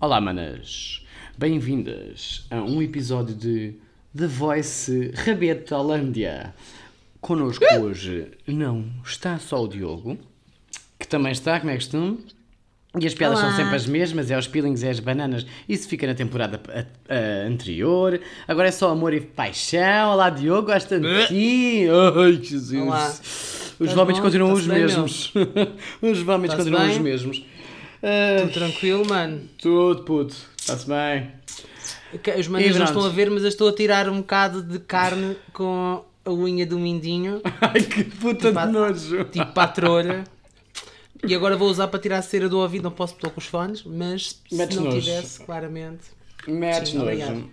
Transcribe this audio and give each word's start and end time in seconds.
Olá, 0.00 0.20
manas! 0.20 1.02
Bem-vindas 1.36 2.46
a 2.50 2.56
um 2.62 2.80
episódio 2.82 3.34
de 3.34 3.74
The 4.16 4.26
Voice 4.26 5.10
Rabeta 5.14 5.76
Holândia. 5.76 6.54
Connosco 7.20 7.64
hoje 7.80 8.28
não 8.46 8.86
está 9.04 9.38
só 9.38 9.62
o 9.62 9.68
Diogo, 9.68 10.18
que 10.98 11.06
também 11.06 11.32
está, 11.32 11.58
como 11.60 11.70
é 11.70 11.74
costume. 11.74 12.18
E 13.00 13.06
as 13.06 13.14
piadas 13.14 13.38
Olá. 13.38 13.48
são 13.50 13.56
sempre 13.56 13.76
as 13.76 13.86
mesmas, 13.86 14.30
é 14.32 14.38
os 14.38 14.48
peelings 14.48 14.82
e 14.82 14.88
as 14.88 14.98
bananas. 14.98 15.46
Isso 15.68 15.88
fica 15.88 16.06
na 16.08 16.14
temporada 16.14 16.60
a- 16.68 17.14
a- 17.14 17.46
anterior. 17.46 18.20
Agora 18.48 18.66
é 18.68 18.72
só 18.72 18.90
amor 18.90 19.12
e 19.14 19.20
paixão. 19.20 20.10
Olá, 20.12 20.28
Diogo, 20.28 20.66
gosta 20.66 20.98
de 20.98 21.26
ti. 21.28 21.84
Ai, 22.16 22.32
Jesus. 22.42 22.82
Olá. 22.82 23.06
Os 23.08 23.86
Estás 23.88 23.94
vómitos 23.94 24.20
continuam 24.20 24.52
os 24.54 24.66
mesmos. 24.66 25.32
os 26.02 26.18
vómitos 26.22 26.56
continuam 26.56 26.90
os 26.90 26.98
mesmos. 26.98 27.44
Tudo 28.00 28.52
tranquilo, 28.52 29.06
mano. 29.08 29.42
tudo, 29.60 30.02
puto. 30.04 30.34
Está-se 30.58 30.86
bem. 30.86 31.30
Os 32.38 32.48
manos 32.48 32.76
não 32.76 32.84
estão 32.84 33.04
a 33.04 33.08
ver, 33.08 33.30
mas 33.30 33.42
eu 33.42 33.48
estou 33.48 33.68
a 33.68 33.72
tirar 33.72 34.08
um 34.08 34.18
bocado 34.18 34.62
de 34.62 34.78
carne 34.80 35.36
com 35.52 36.02
a 36.24 36.30
unha 36.30 36.66
do 36.66 36.78
mindinho, 36.78 37.40
Ai, 37.60 37.82
que 37.82 38.04
puta 38.04 38.48
Tipo, 38.48 38.60
de 38.66 38.72
nojo. 38.72 39.24
tipo 39.24 39.52
para 39.52 39.62
a 39.62 39.68
trolha. 39.68 40.24
E 41.26 41.34
agora 41.34 41.56
vou 41.56 41.68
usar 41.68 41.86
para 41.88 42.00
tirar 42.00 42.18
a 42.18 42.22
cera 42.22 42.48
do 42.48 42.58
ouvido, 42.58 42.82
não 42.84 42.90
posso 42.90 43.14
pôr 43.16 43.30
com 43.30 43.38
os 43.40 43.46
fones, 43.46 43.82
mas 43.84 44.40
se 44.48 44.54
Metes 44.56 44.76
não 44.76 44.84
nojo. 44.84 45.00
tivesse, 45.00 45.40
claramente, 45.44 46.04
Metes 46.48 46.94
nojo. 46.94 47.48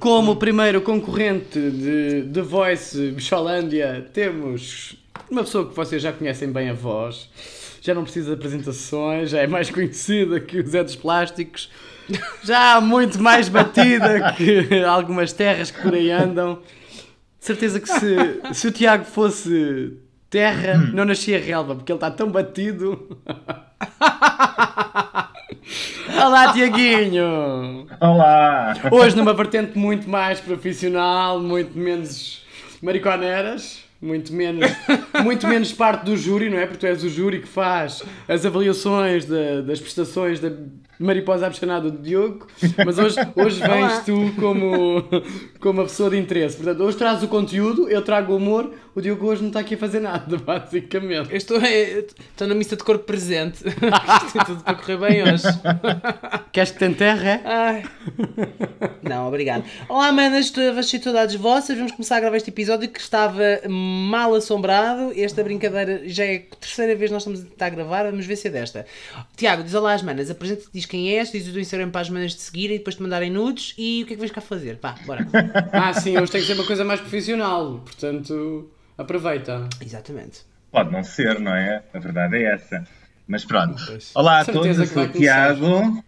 Como 0.00 0.36
primeiro 0.36 0.80
concorrente 0.80 1.58
de 1.70 2.22
The 2.32 2.40
Voice 2.42 3.10
Bicholândia, 3.12 4.08
temos 4.12 4.96
uma 5.30 5.44
pessoa 5.44 5.68
que 5.68 5.76
vocês 5.76 6.02
já 6.02 6.12
conhecem 6.12 6.50
bem 6.50 6.70
a 6.70 6.72
voz, 6.74 7.28
já 7.80 7.94
não 7.94 8.02
precisa 8.02 8.28
de 8.28 8.34
apresentações, 8.34 9.30
já 9.30 9.40
é 9.40 9.46
mais 9.46 9.70
conhecida 9.70 10.38
que 10.38 10.60
o 10.60 10.66
Zé 10.66 10.84
dos 10.84 10.96
Plásticos, 10.96 11.70
já 12.44 12.74
há 12.74 12.80
muito 12.80 13.20
mais 13.22 13.48
batida 13.48 14.34
que 14.36 14.84
algumas 14.84 15.32
terras 15.32 15.70
que 15.70 15.80
por 15.80 15.94
aí 15.94 16.10
andam. 16.10 16.60
De 17.38 17.46
certeza 17.46 17.80
que 17.80 17.88
se, 17.88 18.40
se 18.52 18.68
o 18.68 18.70
Tiago 18.70 19.04
fosse 19.04 19.96
terra, 20.28 20.76
não 20.92 21.06
nascia 21.06 21.40
relva, 21.40 21.74
porque 21.74 21.90
ele 21.90 21.96
está 21.96 22.10
tão 22.10 22.30
batido. 22.30 23.18
Olá, 26.22 26.52
Tiaguinho! 26.52 27.86
Olá! 27.98 28.74
Hoje 28.90 29.16
numa 29.16 29.32
vertente 29.32 29.78
muito 29.78 30.08
mais 30.08 30.38
profissional, 30.38 31.40
muito 31.40 31.78
menos 31.78 32.44
mariconeiras, 32.82 33.82
muito 34.00 34.32
menos, 34.32 34.70
muito 35.22 35.46
menos 35.46 35.72
parte 35.72 36.04
do 36.04 36.16
júri, 36.16 36.48
não 36.48 36.58
é? 36.58 36.66
Porque 36.66 36.78
tu 36.78 36.86
és 36.86 37.02
o 37.04 37.08
júri 37.08 37.40
que 37.40 37.48
faz 37.48 38.02
as 38.28 38.46
avaliações 38.46 39.26
da- 39.26 39.60
das 39.60 39.78
prestações 39.80 40.40
da 40.40 40.50
mariposa 40.98 41.46
abscanada 41.46 41.90
do 41.90 41.98
Diogo, 41.98 42.46
mas 42.84 42.98
hoje, 42.98 43.16
hoje 43.36 43.60
vens 43.60 44.04
tu 44.04 44.32
como, 44.38 45.02
como 45.58 45.80
uma 45.80 45.86
pessoa 45.86 46.10
de 46.10 46.18
interesse. 46.18 46.56
Portanto, 46.56 46.82
hoje 46.82 46.96
traz 46.96 47.22
o 47.22 47.28
conteúdo, 47.28 47.88
eu 47.88 48.02
trago 48.02 48.32
o 48.32 48.36
humor, 48.36 48.70
o 48.94 49.00
Diogo 49.00 49.26
hoje 49.26 49.42
não 49.42 49.48
está 49.48 49.60
aqui 49.60 49.74
a 49.74 49.78
fazer 49.78 50.00
nada, 50.00 50.36
basicamente. 50.38 51.30
Eu 51.30 51.36
estou, 51.36 51.60
eh, 51.60 52.04
estou 52.30 52.46
na 52.46 52.54
missa 52.54 52.76
de 52.76 52.82
corpo 52.82 53.04
presente. 53.04 53.62
Tem 54.32 54.44
tudo 54.44 54.62
para 54.64 54.74
correr 54.74 54.96
bem 54.96 55.22
hoje. 55.22 55.44
Queres 56.52 56.72
que 56.72 56.78
te 56.78 56.84
enterre? 56.84 57.28
é? 57.28 57.40
Ai. 57.44 57.84
Não, 59.02 59.28
obrigado. 59.28 59.64
Olá, 59.88 60.10
manas, 60.12 60.46
estou 60.46 60.62
a 60.70 60.82
cheio 60.82 60.98
de 60.98 61.04
saudades 61.04 61.36
vossas. 61.36 61.76
Vamos 61.76 61.92
começar 61.92 62.16
a 62.16 62.20
gravar 62.20 62.36
este 62.36 62.50
episódio 62.50 62.88
que 62.88 63.00
estava 63.00 63.60
mal 63.68 64.34
assombrado. 64.34 65.12
Esta 65.16 65.44
brincadeira 65.44 66.02
já 66.08 66.24
é 66.24 66.46
a 66.50 66.56
terceira 66.56 66.96
vez 66.96 67.10
que 67.10 67.14
nós 67.14 67.22
estamos 67.22 67.40
a 67.40 67.44
tentar 67.44 67.70
gravar. 67.70 68.04
Vamos 68.04 68.26
ver 68.26 68.36
se 68.36 68.48
é 68.48 68.50
desta. 68.50 68.86
Tiago, 69.36 69.62
diz 69.62 69.74
olá 69.74 69.94
às 69.94 70.02
manas. 70.02 70.30
Apresenta-te, 70.30 70.68
diz 70.72 70.86
quem 70.86 71.16
és, 71.16 71.30
diz 71.30 71.46
o 71.46 71.52
teu 71.52 71.60
Instagram 71.60 71.90
para 71.90 72.00
as 72.00 72.10
manas 72.10 72.34
de 72.34 72.40
seguir 72.40 72.72
e 72.72 72.78
depois 72.78 72.96
te 72.96 73.02
mandarem 73.02 73.30
nudes. 73.30 73.74
E 73.78 74.02
o 74.02 74.06
que 74.06 74.14
é 74.14 74.16
que 74.16 74.20
vais 74.20 74.32
cá 74.32 74.40
fazer? 74.40 74.78
Pá, 74.78 74.96
bora. 75.06 75.26
Ah, 75.72 75.92
sim, 75.92 76.18
hoje 76.18 76.32
tem 76.32 76.40
que 76.40 76.46
ser 76.48 76.54
uma 76.54 76.64
coisa 76.64 76.84
mais 76.84 77.00
profissional, 77.00 77.80
portanto, 77.84 78.68
aproveita. 79.00 79.68
Exatamente. 79.80 80.40
Pode 80.70 80.92
não 80.92 81.02
ser, 81.02 81.38
não 81.40 81.54
é? 81.54 81.82
A 81.92 81.98
verdade 81.98 82.36
é 82.36 82.54
essa. 82.54 82.84
Mas 83.26 83.44
pronto. 83.44 83.80
Pois. 83.86 84.10
Olá 84.14 84.40
a 84.40 84.44
Certeza 84.44 84.64
todos, 84.64 84.78
eu 84.78 84.86
que 84.86 84.92
sou 84.94 85.02
o. 85.04 85.08
Tiago. 85.08 86.04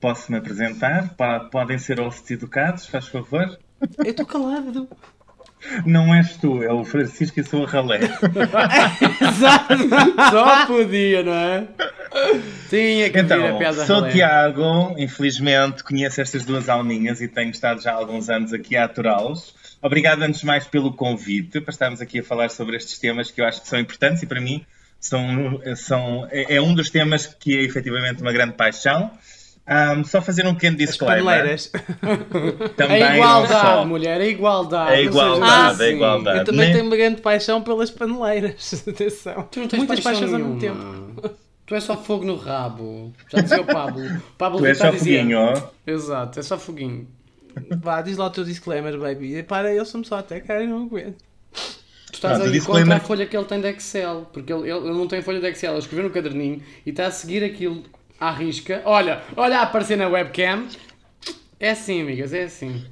Posso-me 0.00 0.38
apresentar? 0.38 1.14
Pa- 1.16 1.40
Podem 1.40 1.78
ser 1.78 1.98
hosts 2.00 2.30
educados, 2.30 2.86
faz 2.86 3.08
favor? 3.08 3.58
Eu 3.98 4.04
estou 4.10 4.26
calado. 4.26 4.88
Não 5.86 6.14
és 6.14 6.36
tu, 6.36 6.62
é 6.62 6.70
o 6.72 6.84
Francisco 6.84 7.40
e 7.40 7.44
sou 7.44 7.64
a 7.64 7.68
Ralé. 7.68 8.00
Exato. 9.20 9.74
Só 10.30 10.66
podia, 10.66 11.22
não 11.22 11.32
é? 11.32 11.66
Tinha 12.68 13.10
que 13.10 13.22
vir 13.22 13.32
a 13.32 13.36
Então, 13.46 13.58
piada 13.58 13.84
sou 13.86 13.96
o 13.96 14.00
ralé. 14.00 14.12
Tiago, 14.12 14.94
infelizmente 14.98 15.82
conheço 15.82 16.20
estas 16.20 16.44
duas 16.44 16.68
alminhas 16.68 17.20
e 17.20 17.28
tenho 17.28 17.50
estado 17.50 17.80
já 17.82 17.92
há 17.92 17.94
alguns 17.94 18.28
anos 18.28 18.52
aqui 18.52 18.76
a 18.76 18.84
aturá-los. 18.84 19.54
Obrigado 19.86 20.22
antes 20.22 20.40
de 20.40 20.46
mais 20.46 20.64
pelo 20.66 20.92
convite 20.92 21.60
para 21.60 21.70
estarmos 21.70 22.00
aqui 22.00 22.18
a 22.18 22.22
falar 22.24 22.50
sobre 22.50 22.76
estes 22.76 22.98
temas 22.98 23.30
que 23.30 23.40
eu 23.40 23.44
acho 23.46 23.62
que 23.62 23.68
são 23.68 23.78
importantes 23.78 24.22
e 24.22 24.26
para 24.26 24.40
mim 24.40 24.64
são, 24.98 25.60
são, 25.76 26.26
é, 26.30 26.56
é 26.56 26.60
um 26.60 26.74
dos 26.74 26.90
temas 26.90 27.26
que 27.26 27.56
é 27.56 27.62
efetivamente 27.62 28.20
uma 28.22 28.32
grande 28.32 28.54
paixão. 28.54 29.10
Ahm, 29.68 30.04
só 30.04 30.22
fazer 30.22 30.46
um 30.46 30.54
pequeno 30.54 30.76
As 30.76 30.86
disclaimer. 30.90 31.24
paneleiras. 31.24 31.72
Também 32.76 33.02
A 33.02 33.08
não 33.10 33.16
igualdade, 33.16 33.60
só. 33.66 33.84
mulher, 33.84 34.20
a 34.20 34.26
igualdade. 34.26 34.92
A 34.92 34.96
não 34.96 35.02
igualdade, 35.02 35.76
sejas 35.76 35.80
a 35.80 35.88
igualdade. 35.88 36.38
Eu 36.38 36.44
também 36.44 36.60
Nem- 36.66 36.72
tenho 36.72 36.86
uma 36.86 36.96
grande 36.96 37.20
paixão 37.20 37.60
pelas 37.62 37.90
paneleiras. 37.90 38.84
Atenção. 38.88 39.48
Tu 39.50 39.60
não 39.60 39.68
tens 39.68 39.78
Muitas 39.78 40.00
paixões 40.00 40.32
ao 40.32 40.38
mesmo 40.38 40.58
tempo. 40.60 41.36
Tu 41.66 41.74
és 41.74 41.82
só 41.82 41.96
fogo 41.96 42.24
no 42.24 42.36
rabo. 42.36 43.12
Já 43.28 43.40
dizia 43.40 43.60
o 43.60 43.64
Pablo. 43.66 44.04
Pablo 44.38 44.58
Tu 44.60 44.66
és 44.66 44.78
só 44.78 44.90
dizia- 44.90 45.18
foguinho, 45.20 45.38
ó. 45.40 45.70
Exato, 45.84 46.38
é 46.38 46.42
só 46.44 46.56
foguinho. 46.56 47.08
Vá, 47.80 48.02
diz 48.02 48.16
lá 48.16 48.26
o 48.26 48.30
teu 48.30 48.44
disclaimer, 48.44 48.98
baby. 48.98 49.36
E 49.36 49.42
para, 49.42 49.72
eu 49.72 49.84
sou-me 49.84 50.06
só 50.06 50.18
até 50.18 50.40
cara 50.40 50.62
e 50.62 50.66
não 50.66 50.84
aguento. 50.84 51.24
Tu 51.52 52.14
estás 52.14 52.40
o 52.40 52.50
disclaimer- 52.50 52.94
contra 52.96 53.04
a 53.04 53.06
folha 53.06 53.26
que 53.26 53.36
ele 53.36 53.44
tem 53.46 53.60
de 53.60 53.68
Excel. 53.68 54.28
Porque 54.32 54.52
ele, 54.52 54.62
ele, 54.70 54.78
ele 54.78 54.92
não 54.96 55.06
tem 55.08 55.22
folha 55.22 55.40
de 55.40 55.46
Excel, 55.48 55.72
ele 55.72 55.78
escreveu 55.80 56.04
no 56.04 56.10
caderninho 56.10 56.62
e 56.84 56.90
está 56.90 57.06
a 57.06 57.10
seguir 57.10 57.42
aquilo 57.44 57.82
à 58.20 58.30
risca. 58.30 58.82
Olha, 58.84 59.22
olha 59.36 59.58
a 59.58 59.62
aparecer 59.62 59.96
na 59.96 60.08
webcam. 60.08 60.66
É 61.58 61.70
assim, 61.70 62.02
amigas, 62.02 62.32
é 62.32 62.44
assim. 62.44 62.84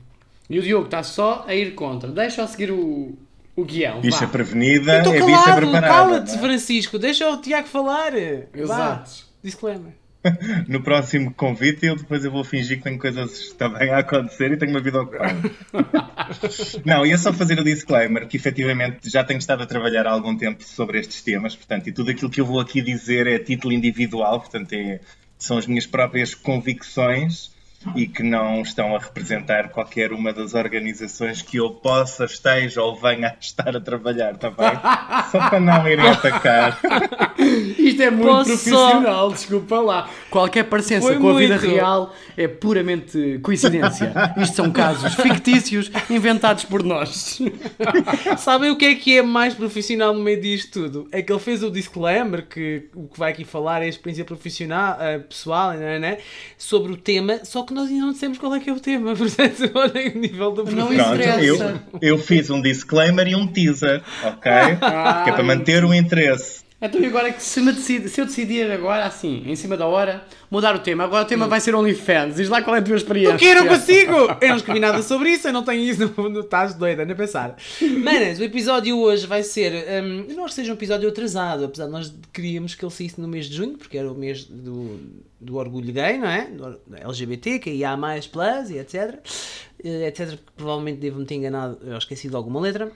E 0.49 0.59
o 0.59 0.63
Diogo 0.63 0.87
está 0.87 1.03
só 1.03 1.45
a 1.47 1.55
ir 1.55 1.75
contra. 1.75 2.11
Deixa-o 2.11 2.47
seguir 2.49 2.71
o, 2.71 3.17
o 3.57 3.65
guião. 3.65 4.01
Bicha 4.01 4.27
vá. 4.27 4.33
prevenida 4.33 4.93
Eu 4.95 4.99
estou 4.99 5.15
é 5.15 5.21
bicha 5.27 5.45
calado, 5.45 5.61
preparada. 5.61 5.87
cala-te, 5.95 6.29
não 6.33 6.35
é? 6.35 6.39
Francisco. 6.39 6.99
Deixa 6.99 7.31
o 7.31 7.37
Tiago 7.41 7.69
falar. 7.69 8.13
Vá. 8.13 8.19
Exato. 8.61 9.11
Disclaimer. 9.43 9.93
No 10.69 10.83
próximo 10.83 11.33
convite, 11.35 11.87
eu 11.87 11.97
depois 11.97 12.25
eu 12.25 12.31
vou 12.31 12.45
fingir 12.45 12.79
que 12.79 12.85
tenho 12.85 12.99
coisas 12.99 13.53
também 13.53 13.91
a 13.91 13.99
acontecer 13.99 14.53
e 14.53 14.57
tenho 14.57 14.71
uma 14.73 14.81
vida 14.81 15.01
ocupada. 15.01 15.51
Não, 16.85 17.05
ia 17.05 17.19
só 17.19 17.33
fazer 17.33 17.59
o 17.59 17.65
disclaimer 17.65 18.27
que 18.27 18.37
efetivamente 18.37 19.11
já 19.11 19.23
tenho 19.23 19.39
estado 19.39 19.63
a 19.63 19.67
trabalhar 19.67 20.07
há 20.07 20.11
algum 20.11 20.37
tempo 20.37 20.63
sobre 20.65 20.99
estes 20.99 21.23
temas, 21.23 21.55
portanto, 21.55 21.89
e 21.89 21.93
tudo 21.93 22.11
aquilo 22.11 22.31
que 22.31 22.41
eu 22.41 22.47
vou 22.47 22.61
aqui 22.61 22.81
dizer 22.81 23.27
é 23.27 23.37
a 23.37 23.45
título 23.45 23.73
individual, 23.73 24.41
portanto, 24.41 24.73
é- 24.73 25.01
são 25.39 25.59
as 25.59 25.67
minhas 25.67 25.87
próprias 25.87 26.35
convicções 26.35 27.54
e 27.95 28.07
que 28.07 28.23
não 28.23 28.63
estão 28.63 28.95
a 28.95 28.99
representar 28.99 29.69
qualquer 29.69 30.13
uma 30.13 30.33
das 30.33 30.55
organizações 30.55 31.43
que 31.43 31.59
eu 31.59 31.71
possa, 31.71 32.25
esteja 32.25 32.83
ou 32.83 32.97
venha 32.97 33.29
a 33.29 33.37
estar 33.41 33.77
a 33.77 33.81
trabalhar, 33.81 34.35
está 34.35 34.51
bem? 34.51 34.73
Só 35.31 35.49
para 35.49 35.61
não 35.61 35.89
irem 35.89 36.09
atacar. 36.09 36.79
Isto 37.79 38.03
é 38.03 38.11
muito 38.11 38.29
Posso 38.29 38.51
profissional, 38.51 39.33
desculpa 39.33 39.81
lá. 39.81 40.09
Qualquer 40.31 40.65
parecença 40.65 41.07
Foi 41.07 41.19
com 41.19 41.31
a 41.31 41.39
vida 41.39 41.59
muito. 41.59 41.71
real 41.71 42.15
é 42.37 42.49
puramente 42.49 43.39
coincidência. 43.43 44.13
Isto 44.37 44.57
são 44.57 44.71
casos 44.71 45.15
fictícios 45.15 45.91
inventados 46.09 46.65
por 46.65 46.83
nós. 46.83 47.41
Sabem 48.39 48.71
o 48.71 48.77
que 48.77 48.87
é 48.87 48.95
que 48.95 49.19
é 49.19 49.23
mais 49.23 49.55
profissional 49.55 50.15
no 50.15 50.21
meio 50.21 50.41
disto 50.41 50.85
tudo? 50.85 51.09
É 51.13 51.23
que 51.23 51.33
ele 51.33 51.41
fez 51.41 51.63
o 51.63 51.71
disclaimer, 51.71 52.47
que 52.47 52.89
o 52.95 53.09
que 53.09 53.19
vai 53.19 53.33
aqui 53.33 53.45
falar 53.45 53.83
é 53.83 53.87
a 53.87 53.89
experiência 53.89 54.25
profissional, 54.25 54.97
eh, 55.01 55.19
pessoal, 55.19 55.73
né, 55.73 55.99
né, 55.99 56.19
sobre 56.57 56.93
o 56.93 56.97
tema, 56.97 57.45
só 57.45 57.63
que 57.63 57.74
nós 57.75 57.89
ainda 57.89 58.07
não 58.07 58.13
dissemos 58.13 58.39
qual 58.39 58.55
é 58.55 58.61
que 58.61 58.71
é 58.71 58.73
o 58.73 58.81
tema, 58.81 59.15
portanto, 59.17 59.71
olhem 59.75 60.13
o 60.13 60.19
nível 60.19 60.53
do 60.53 60.65
Não 60.65 60.93
interessa. 60.93 61.43
eu, 61.45 61.81
eu 62.01 62.19
fiz 62.19 62.49
um 62.49 62.63
disclaimer 62.63 63.27
e 63.29 63.35
um 63.35 63.47
teaser, 63.47 64.03
ok? 64.23 64.53
que 65.25 65.31
é 65.31 65.33
para 65.33 65.43
manter 65.43 65.85
o 65.85 65.93
interesse. 65.93 66.64
Então 66.85 67.01
e 67.01 67.07
agora 67.07 67.33
que 67.33 67.43
se, 67.43 67.61
me 67.61 67.73
decidi- 67.73 68.09
se 68.09 68.21
eu 68.21 68.27
decidir 68.27 68.71
agora, 68.71 69.05
assim, 69.07 69.43
em 69.47 69.57
cima 69.57 69.77
da 69.77 69.87
hora, 69.87 70.23
mudar 70.51 70.75
o 70.75 70.79
tema, 70.79 71.05
agora 71.05 71.25
o 71.25 71.27
tema 71.27 71.47
vai 71.49 71.61
ser 71.61 71.75
OnlyFans. 71.75 72.37
Diz 72.37 72.49
lá 72.49 72.63
qual 72.63 72.77
é 72.77 72.79
a 72.79 72.83
tua 72.83 72.97
experiência. 72.97 73.33
Porque 73.33 73.47
eu 73.47 73.55
não 73.57 73.67
consigo! 73.69 74.13
Eu 74.41 74.49
não 74.51 74.57
escrevi 74.57 74.81
nada 74.81 75.03
sobre 75.03 75.31
isso, 75.31 75.49
eu 75.49 75.53
não 75.53 75.63
tenho 75.63 75.83
isso 75.83 76.13
Estás 76.41 76.75
doida, 76.75 77.05
nem 77.05 77.17
pensar. 77.17 77.57
Manas, 78.03 78.39
o 78.39 78.45
episódio 78.45 78.99
hoje 78.99 79.27
vai 79.27 79.43
ser. 79.43 79.73
hum, 80.03 80.27
eu 80.29 80.37
não 80.37 80.45
acho 80.45 80.55
que 80.55 80.61
seja 80.61 80.73
um 80.73 80.77
episódio 80.77 81.09
atrasado, 81.09 81.65
apesar 81.65 81.87
de 81.87 81.93
nós 81.93 82.13
queríamos 82.33 82.75
que 82.75 82.85
ele 82.85 82.93
saísse 82.93 83.21
no 83.21 83.29
mês 83.29 83.47
de 83.47 83.57
junho, 83.57 83.77
porque 83.79 83.97
era 83.99 84.11
o 84.11 84.15
mês 84.15 84.45
do, 84.45 84.99
do 85.41 85.57
orgulho 85.57 85.93
gay, 85.93 86.19
não 86.19 86.29
é? 86.29 86.47
Do, 86.47 86.79
LGBT, 86.97 87.59
que 87.59 87.71
ia 87.71 87.97
mais 87.97 88.27
plus 88.27 88.71
e 88.71 88.79
etc. 88.79 89.19
Eh, 89.83 90.09
etc. 90.09 90.39
Provavelmente 90.57 90.99
devo-me 90.99 91.25
ter 91.25 91.37
enganado, 91.37 91.79
eu 91.83 91.97
esqueci 91.97 92.29
de 92.29 92.37
alguma 92.37 92.61
letra. 92.61 92.91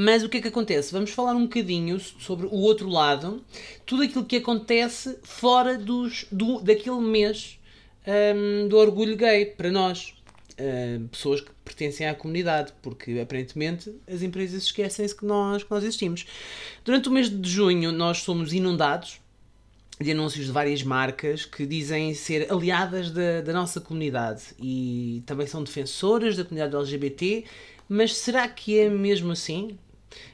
Mas 0.00 0.22
o 0.22 0.28
que 0.28 0.36
é 0.36 0.40
que 0.40 0.46
acontece? 0.46 0.92
Vamos 0.92 1.10
falar 1.10 1.34
um 1.34 1.42
bocadinho 1.42 1.98
sobre 1.98 2.46
o 2.46 2.54
outro 2.54 2.88
lado, 2.88 3.44
tudo 3.84 4.04
aquilo 4.04 4.24
que 4.24 4.36
acontece 4.36 5.18
fora 5.24 5.76
dos, 5.76 6.24
do, 6.30 6.60
daquele 6.60 7.00
mês 7.00 7.58
hum, 8.06 8.68
do 8.68 8.76
orgulho 8.76 9.16
gay 9.16 9.46
para 9.46 9.72
nós. 9.72 10.14
hum, 10.60 11.08
pessoas 11.08 11.40
que 11.40 11.50
pertencem 11.64 12.06
à 12.06 12.14
comunidade, 12.14 12.72
porque 12.80 13.18
aparentemente 13.18 13.92
as 14.06 14.22
empresas 14.22 14.62
esquecem-se 14.62 15.16
que 15.16 15.26
nós, 15.26 15.64
que 15.64 15.70
nós 15.72 15.82
existimos. 15.82 16.26
Durante 16.84 17.08
o 17.08 17.12
mês 17.12 17.28
de 17.28 17.50
junho, 17.50 17.90
nós 17.90 18.18
somos 18.18 18.52
inundados 18.52 19.20
de 20.00 20.12
anúncios 20.12 20.46
de 20.46 20.52
várias 20.52 20.80
marcas 20.80 21.44
que 21.44 21.66
dizem 21.66 22.14
ser 22.14 22.52
aliadas 22.52 23.10
da, 23.10 23.40
da 23.40 23.52
nossa 23.52 23.80
comunidade 23.80 24.54
e 24.60 25.24
também 25.26 25.48
são 25.48 25.64
defensoras 25.64 26.36
da 26.36 26.44
comunidade 26.44 26.76
LGBT, 26.76 27.44
mas 27.88 28.16
será 28.16 28.46
que 28.46 28.78
é 28.78 28.88
mesmo 28.88 29.32
assim? 29.32 29.76